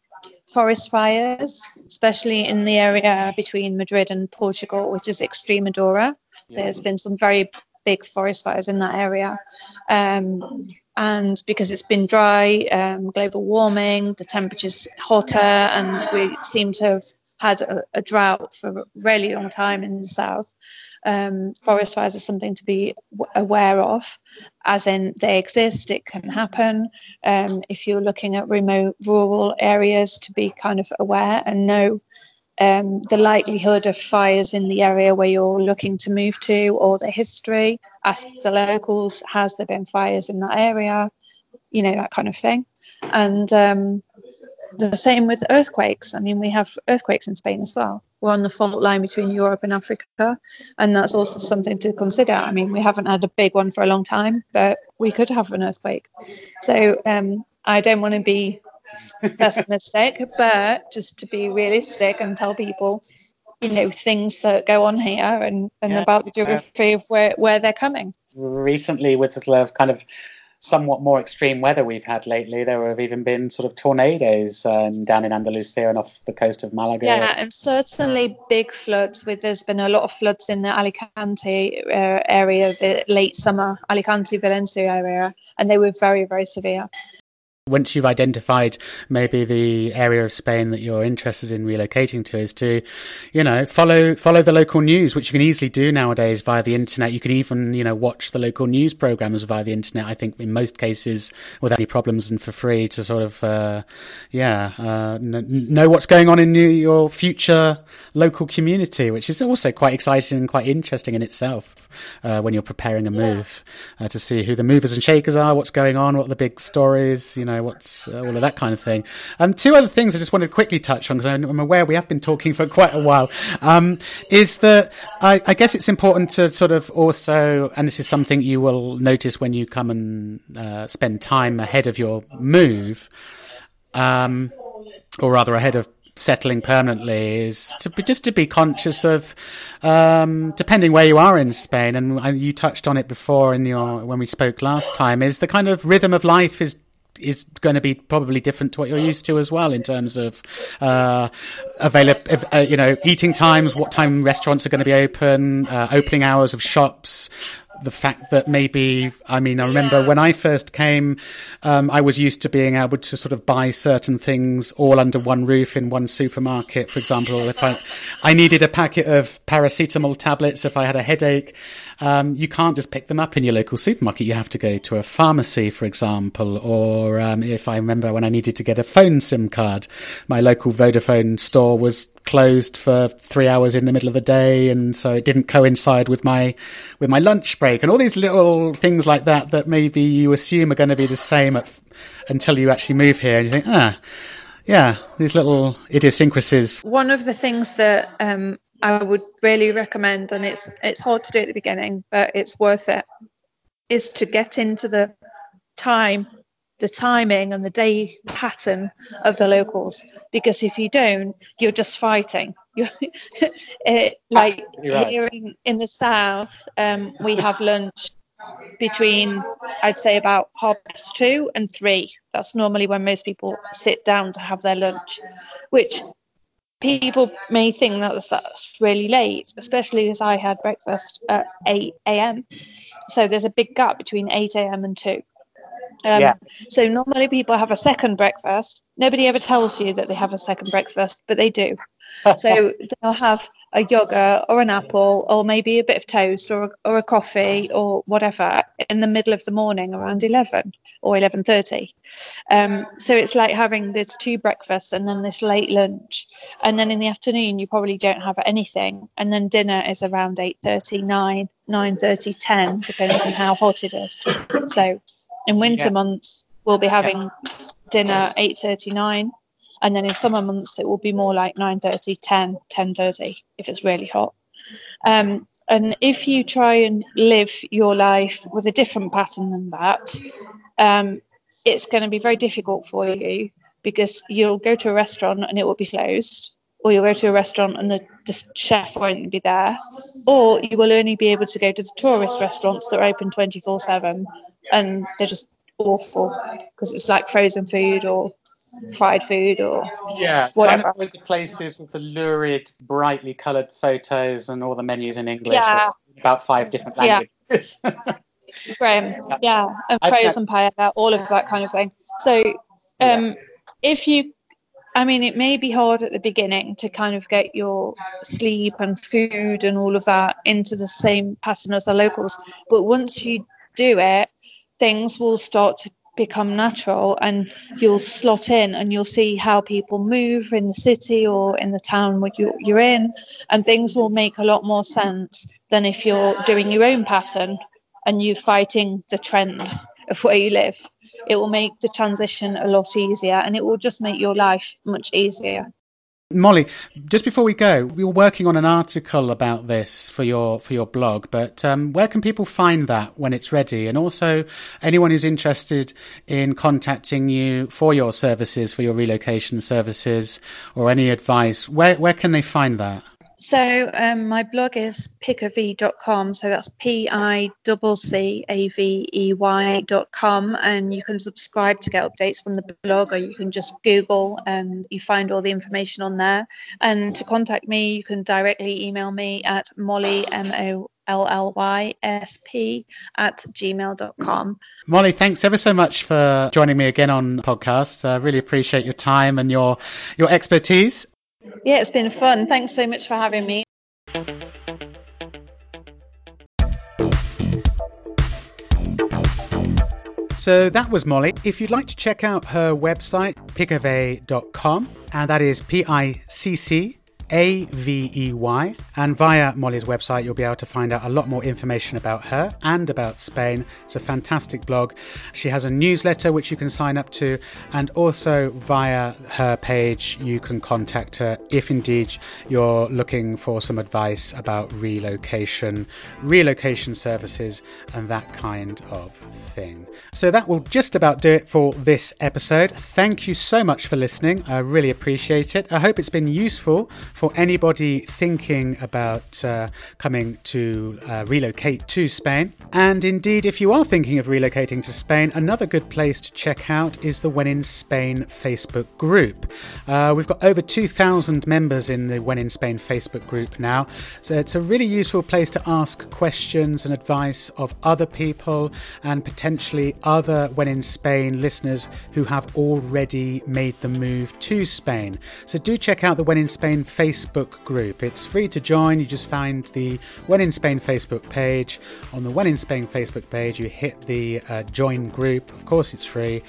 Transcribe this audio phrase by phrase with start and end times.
[0.47, 6.15] forest fires, especially in the area between Madrid and Portugal, which is Extremadura.
[6.47, 6.63] Yeah.
[6.63, 7.51] There's been some very
[7.85, 9.37] big forest fires in that area.
[9.89, 10.67] Um,
[10.97, 16.83] and because it's been dry, um, global warming, the temperature's hotter, and we seem to
[16.85, 17.03] have
[17.39, 20.53] had a, a, drought for a really long time in the south.
[21.05, 22.93] Um, forest fires are something to be
[23.33, 24.19] aware of,
[24.65, 26.89] as in they exist, it can happen.
[27.23, 32.01] Um, if you're looking at remote rural areas, to be kind of aware and know
[32.59, 36.99] um, the likelihood of fires in the area where you're looking to move to or
[36.99, 37.79] the history.
[38.03, 41.09] Ask the locals, has there been fires in that area?
[41.71, 42.65] You know, that kind of thing.
[43.13, 44.03] And um,
[44.77, 46.13] the same with earthquakes.
[46.15, 48.03] I mean, we have earthquakes in Spain as well.
[48.21, 50.37] We're on the fault line between Europe and Africa,
[50.77, 52.33] and that's also something to consider.
[52.33, 55.29] I mean, we haven't had a big one for a long time, but we could
[55.29, 56.07] have an earthquake.
[56.61, 58.61] So um, I don't want to be
[59.37, 63.03] pessimistic, but just to be realistic and tell people,
[63.61, 67.33] you know, things that go on here and, and yeah, about the geography of where,
[67.37, 68.13] where they're coming.
[68.35, 70.03] Recently, with the kind of
[70.59, 72.63] somewhat more extreme weather we've had lately.
[72.65, 76.63] There have even been sort of tornadoes um, down in Andalusia and off the coast
[76.63, 77.05] of Malaga.
[77.05, 79.25] Yeah, and certainly big floods.
[79.25, 83.77] With there's been a lot of floods in the Alicante uh, area, the late summer
[83.89, 86.87] Alicante Valencia area, and they were very very severe.
[87.69, 92.53] Once you've identified maybe the area of Spain that you're interested in relocating to, is
[92.53, 92.81] to,
[93.31, 96.75] you know, follow follow the local news, which you can easily do nowadays via the
[96.75, 97.13] internet.
[97.13, 100.05] You can even, you know, watch the local news programs via the internet.
[100.05, 103.83] I think in most cases without any problems and for free to sort of, uh,
[104.31, 107.79] yeah, uh, know what's going on in your future
[108.13, 111.89] local community, which is also quite exciting and quite interesting in itself
[112.23, 113.63] uh, when you're preparing a move
[113.99, 114.05] yeah.
[114.05, 116.59] uh, to see who the movers and shakers are, what's going on, what the big
[116.59, 119.03] stories, you know, what's uh, all of that kind of thing.
[119.37, 121.85] And um, two other things I just wanted to quickly touch on because I'm aware
[121.85, 123.29] we have been talking for quite a while.
[123.61, 123.99] Um,
[124.29, 128.41] is that I, I, guess it's important to sort of also, and this is something
[128.41, 133.09] you will notice when you come and uh, spend time ahead of your move.
[133.93, 134.51] Um,
[135.17, 135.89] or rather ahead of
[136.19, 139.33] settling permanently is to be, just to be conscious of
[139.81, 144.05] um, depending where you are in Spain and you touched on it before in your
[144.05, 146.75] when we spoke last time is the kind of rhythm of life is
[147.19, 150.17] is going to be probably different to what you're used to as well in terms
[150.17, 150.41] of
[150.81, 151.27] uh,
[151.79, 152.21] available,
[152.53, 156.23] uh, you know, eating times, what time restaurants are going to be open, uh, opening
[156.23, 157.29] hours of shops,
[157.83, 161.17] the fact that maybe, I mean, I remember when I first came,
[161.63, 165.19] um, I was used to being able to sort of buy certain things all under
[165.19, 166.89] one roof in one supermarket.
[166.89, 167.77] For example, if I,
[168.23, 171.55] I needed a packet of paracetamol tablets if I had a headache,
[172.01, 174.27] um, you can't just pick them up in your local supermarket.
[174.27, 178.23] You have to go to a pharmacy, for example, or um, if I remember when
[178.23, 179.87] I needed to get a phone SIM card,
[180.27, 184.69] my local Vodafone store was closed for three hours in the middle of the day,
[184.69, 186.55] and so it didn't coincide with my
[186.99, 190.71] with my lunch break, and all these little things like that that maybe you assume
[190.71, 191.71] are going to be the same at,
[192.27, 193.97] until you actually move here, and you think, ah,
[194.65, 196.81] yeah, these little idiosyncrasies.
[196.81, 201.31] One of the things that um, I would really recommend, and it's it's hard to
[201.31, 203.05] do at the beginning, but it's worth it,
[203.89, 205.13] is to get into the
[205.75, 206.27] time
[206.79, 208.91] the timing and the day pattern
[209.23, 212.55] of the locals because if you don't you're just fighting.
[213.85, 215.07] It, like right.
[215.07, 218.11] here in, in, the south um, we have lunch
[218.79, 219.43] between
[219.83, 222.13] i'd say about half past two and three.
[222.33, 225.19] That's normally when most people sit down to have their lunch
[225.69, 226.01] which
[226.79, 232.45] people may think that that's really late especially as i had breakfast at 8 a.m
[233.09, 235.21] so there's a big gap between 8 a.m and 2
[236.05, 236.33] um, yeah.
[236.69, 238.83] So normally people have a second breakfast.
[238.97, 241.77] Nobody ever tells you that they have a second breakfast, but they do.
[242.37, 246.75] so they'll have a yogurt or an apple or maybe a bit of toast or,
[246.83, 251.93] or a coffee or whatever in the middle of the morning around 11 or 11.30
[252.49, 256.27] um, so it's like having this two breakfasts and then this late lunch
[256.63, 260.37] and then in the afternoon you probably don't have anything and then dinner is around
[260.37, 264.23] 8.30 9 9.30 10 depending on how hot it is
[264.73, 264.99] so
[265.47, 265.91] in winter yeah.
[265.91, 267.51] months, we'll be having yeah.
[267.89, 269.31] dinner 8.39
[269.81, 273.83] and then in summer months it will be more like 9.30 10 10.30 if it's
[273.83, 274.33] really hot
[275.05, 280.15] um, and if you try and live your life with a different pattern than that
[280.77, 281.21] um,
[281.65, 283.49] it's going to be very difficult for you
[283.81, 287.27] because you'll go to a restaurant and it will be closed or you'll go to
[287.27, 289.77] a restaurant and the, the, chef won't be there,
[290.25, 293.31] or you will only be able to go to the tourist restaurants that are open
[293.31, 294.25] 24 7
[294.71, 296.35] and they're just awful
[296.75, 298.31] because it's like frozen food or
[298.95, 304.63] fried food or yeah whatever with the places with the lurid brightly colored photos and
[304.63, 305.89] all the menus in english yeah.
[306.19, 307.93] about five different languages yeah.
[308.77, 312.41] Graham, yeah and frozen paella all of that kind of thing so
[312.99, 313.33] um, yeah.
[313.81, 314.33] if you
[314.95, 318.75] I mean, it may be hard at the beginning to kind of get your sleep
[318.79, 322.37] and food and all of that into the same pattern as the locals.
[322.69, 324.29] But once you do it,
[324.79, 329.99] things will start to become natural and you'll slot in and you'll see how people
[329.99, 333.13] move in the city or in the town where you're, you're in.
[333.49, 337.57] And things will make a lot more sense than if you're doing your own pattern
[338.05, 339.61] and you're fighting the trend
[340.09, 340.77] of where you live.
[341.27, 344.75] It will make the transition a lot easier and it will just make your life
[344.85, 345.71] much easier.
[346.31, 346.67] Molly,
[347.07, 350.73] just before we go, we were working on an article about this for your for
[350.73, 353.87] your blog, but um, where can people find that when it's ready?
[353.87, 354.45] And also,
[354.79, 355.91] anyone who's interested
[356.27, 360.39] in contacting you for your services, for your relocation services,
[360.75, 363.03] or any advice, where where can they find that?
[363.39, 366.33] So um, my blog is piccavey.com.
[366.33, 370.57] So that's P I C C A V E Y.com.
[370.61, 374.41] And you can subscribe to get updates from the blog, or you can just Google
[374.45, 376.47] and you find all the information on there.
[376.81, 381.53] And to contact me, you can directly email me at molly, M O L L
[381.55, 382.85] Y S P,
[383.17, 384.59] at gmail.com.
[384.85, 388.03] Molly, thanks ever so much for joining me again on the podcast.
[388.03, 389.77] I really appreciate your time and your,
[390.17, 391.07] your expertise.
[391.63, 392.47] Yeah, it's been fun.
[392.47, 393.63] Thanks so much for having me.
[400.37, 401.33] So that was Molly.
[401.43, 406.55] If you'd like to check out her website, piccavey.com, and that is P I C
[406.55, 406.98] C
[407.31, 408.75] a V E Y.
[408.95, 412.25] And via Molly's website, you'll be able to find out a lot more information about
[412.25, 413.65] her and about Spain.
[413.85, 414.93] It's a fantastic blog.
[415.33, 417.37] She has a newsletter which you can sign up to,
[417.71, 422.17] and also via her page, you can contact her if indeed
[422.47, 425.87] you're looking for some advice about relocation,
[426.21, 427.61] relocation services,
[427.93, 429.15] and that kind of
[429.55, 429.87] thing.
[430.13, 432.71] So that will just about do it for this episode.
[432.71, 434.43] Thank you so much for listening.
[434.47, 435.71] I really appreciate it.
[435.71, 439.67] I hope it's been useful for anybody thinking about uh,
[439.97, 442.53] coming to uh, relocate to Spain.
[442.71, 446.69] And indeed, if you are thinking of relocating to Spain, another good place to check
[446.69, 449.51] out is the When in Spain Facebook group.
[449.85, 453.85] Uh, we've got over 2,000 members in the When in Spain Facebook group now,
[454.21, 458.71] so it's a really useful place to ask questions and advice of other people
[459.03, 465.19] and potentially other When in Spain listeners who have already made the move to Spain.
[465.45, 468.03] So do check out the When in Spain Facebook Facebook group.
[468.03, 468.99] It's free to join.
[468.99, 471.79] You just find the When in Spain Facebook page.
[472.13, 475.51] On the When in Spain Facebook page, you hit the uh, join group.
[475.51, 476.43] Of course, it's free.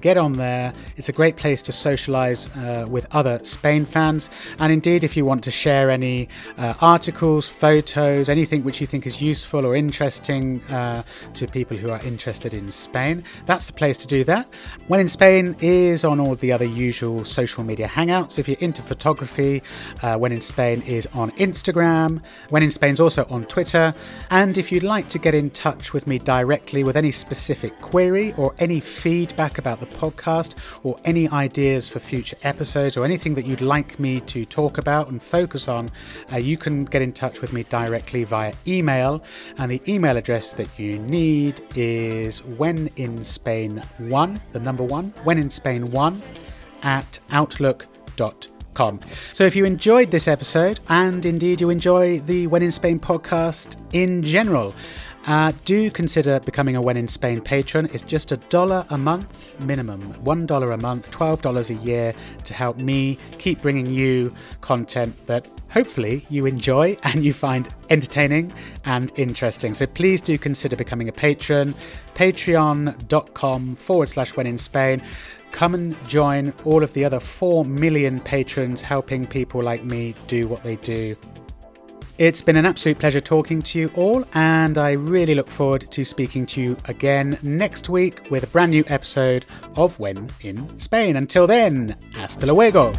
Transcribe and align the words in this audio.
Get 0.00 0.16
on 0.16 0.32
there. 0.32 0.72
It's 0.96 1.08
a 1.08 1.12
great 1.12 1.36
place 1.36 1.62
to 1.62 1.72
socialize 1.72 2.48
uh, 2.56 2.86
with 2.90 3.06
other 3.12 3.38
Spain 3.44 3.84
fans. 3.84 4.30
And 4.58 4.72
indeed, 4.72 5.04
if 5.04 5.16
you 5.16 5.24
want 5.24 5.44
to 5.44 5.52
share 5.52 5.90
any 5.90 6.28
uh, 6.58 6.74
articles, 6.80 7.46
photos, 7.46 8.28
anything 8.28 8.64
which 8.64 8.80
you 8.80 8.86
think 8.88 9.06
is 9.06 9.22
useful 9.22 9.64
or 9.64 9.76
interesting 9.76 10.60
uh, 10.64 11.04
to 11.34 11.46
people 11.46 11.76
who 11.76 11.90
are 11.90 12.02
interested 12.02 12.52
in 12.52 12.72
Spain, 12.72 13.22
that's 13.46 13.68
the 13.68 13.72
place 13.72 13.96
to 13.98 14.08
do 14.08 14.24
that. 14.24 14.48
When 14.88 14.98
in 14.98 15.08
Spain 15.08 15.54
is 15.60 16.04
on 16.04 16.18
all 16.18 16.34
the 16.34 16.50
other 16.50 16.64
usual 16.64 17.24
social 17.24 17.62
media 17.62 17.86
hangouts. 17.86 18.38
If 18.38 18.48
you're 18.48 18.58
into 18.60 18.82
photography, 18.82 19.62
uh, 20.02 20.16
when 20.16 20.32
in 20.32 20.40
Spain 20.40 20.82
is 20.82 21.06
on 21.12 21.30
Instagram. 21.32 22.22
When 22.48 22.62
in 22.62 22.70
Spain 22.70 22.94
is 22.94 23.00
also 23.00 23.26
on 23.30 23.44
Twitter. 23.44 23.94
And 24.30 24.56
if 24.58 24.72
you'd 24.72 24.82
like 24.82 25.08
to 25.10 25.18
get 25.18 25.34
in 25.34 25.50
touch 25.50 25.92
with 25.92 26.06
me 26.06 26.18
directly 26.18 26.84
with 26.84 26.96
any 26.96 27.12
specific 27.12 27.80
query 27.80 28.32
or 28.36 28.54
any 28.58 28.80
feedback 28.80 29.58
about 29.58 29.80
the 29.80 29.86
podcast 29.86 30.54
or 30.82 30.98
any 31.04 31.28
ideas 31.28 31.88
for 31.88 31.98
future 31.98 32.36
episodes 32.42 32.96
or 32.96 33.04
anything 33.04 33.34
that 33.34 33.44
you'd 33.44 33.60
like 33.60 33.98
me 33.98 34.20
to 34.20 34.44
talk 34.44 34.78
about 34.78 35.08
and 35.08 35.22
focus 35.22 35.68
on, 35.68 35.90
uh, 36.32 36.36
you 36.36 36.56
can 36.56 36.84
get 36.84 37.02
in 37.02 37.12
touch 37.12 37.40
with 37.40 37.52
me 37.52 37.64
directly 37.64 38.24
via 38.24 38.52
email. 38.66 39.22
And 39.58 39.70
the 39.70 39.82
email 39.88 40.16
address 40.16 40.54
that 40.54 40.78
you 40.78 40.98
need 40.98 41.60
is 41.74 42.44
when 42.44 42.90
in 42.96 43.22
Spain 43.22 43.82
one, 43.98 44.40
the 44.52 44.60
number 44.60 44.84
one, 44.84 45.12
when 45.24 45.38
in 45.38 45.50
Spain 45.50 45.90
one 45.90 46.22
at 46.82 47.20
outlook.com. 47.30 48.59
So, 49.32 49.44
if 49.44 49.56
you 49.56 49.64
enjoyed 49.64 50.10
this 50.10 50.28
episode, 50.28 50.80
and 50.88 51.24
indeed 51.24 51.60
you 51.60 51.70
enjoy 51.70 52.20
the 52.20 52.46
When 52.46 52.62
in 52.62 52.70
Spain 52.70 53.00
podcast 53.00 53.76
in 53.92 54.22
general, 54.22 54.74
uh, 55.26 55.52
do 55.64 55.90
consider 55.90 56.40
becoming 56.40 56.76
a 56.76 56.80
When 56.80 56.96
in 56.96 57.06
Spain 57.06 57.40
patron. 57.40 57.90
It's 57.92 58.02
just 58.02 58.32
a 58.32 58.38
dollar 58.38 58.86
a 58.88 58.96
month 58.96 59.58
minimum, 59.60 60.12
one 60.24 60.46
dollar 60.46 60.72
a 60.72 60.78
month, 60.78 61.10
twelve 61.10 61.42
dollars 61.42 61.68
a 61.70 61.74
year 61.74 62.14
to 62.44 62.54
help 62.54 62.78
me 62.78 63.18
keep 63.38 63.60
bringing 63.60 63.86
you 63.86 64.34
content 64.60 65.26
that 65.26 65.46
hopefully 65.68 66.26
you 66.30 66.46
enjoy 66.46 66.96
and 67.04 67.22
you 67.24 67.32
find 67.32 67.68
entertaining 67.90 68.52
and 68.84 69.12
interesting. 69.16 69.74
So 69.74 69.86
please 69.86 70.20
do 70.20 70.38
consider 70.38 70.76
becoming 70.76 71.08
a 71.08 71.12
patron. 71.12 71.74
Patreon.com 72.14 73.76
forward 73.76 74.08
slash 74.08 74.36
When 74.36 74.46
in 74.46 74.58
Spain. 74.58 75.02
Come 75.52 75.74
and 75.74 76.08
join 76.08 76.52
all 76.64 76.82
of 76.82 76.92
the 76.92 77.04
other 77.04 77.20
4 77.20 77.64
million 77.64 78.20
patrons 78.20 78.82
helping 78.82 79.26
people 79.26 79.62
like 79.62 79.84
me 79.84 80.14
do 80.26 80.48
what 80.48 80.62
they 80.62 80.76
do. 80.76 81.16
It's 82.18 82.42
been 82.42 82.56
an 82.56 82.66
absolute 82.66 82.98
pleasure 82.98 83.20
talking 83.20 83.62
to 83.62 83.78
you 83.78 83.90
all, 83.94 84.26
and 84.34 84.76
I 84.76 84.92
really 84.92 85.34
look 85.34 85.50
forward 85.50 85.90
to 85.90 86.04
speaking 86.04 86.44
to 86.46 86.60
you 86.60 86.76
again 86.84 87.38
next 87.42 87.88
week 87.88 88.30
with 88.30 88.44
a 88.44 88.46
brand 88.46 88.72
new 88.72 88.84
episode 88.88 89.46
of 89.74 89.98
When 89.98 90.28
in 90.42 90.78
Spain. 90.78 91.16
Until 91.16 91.46
then, 91.46 91.96
hasta 92.14 92.44
luego! 92.44 92.92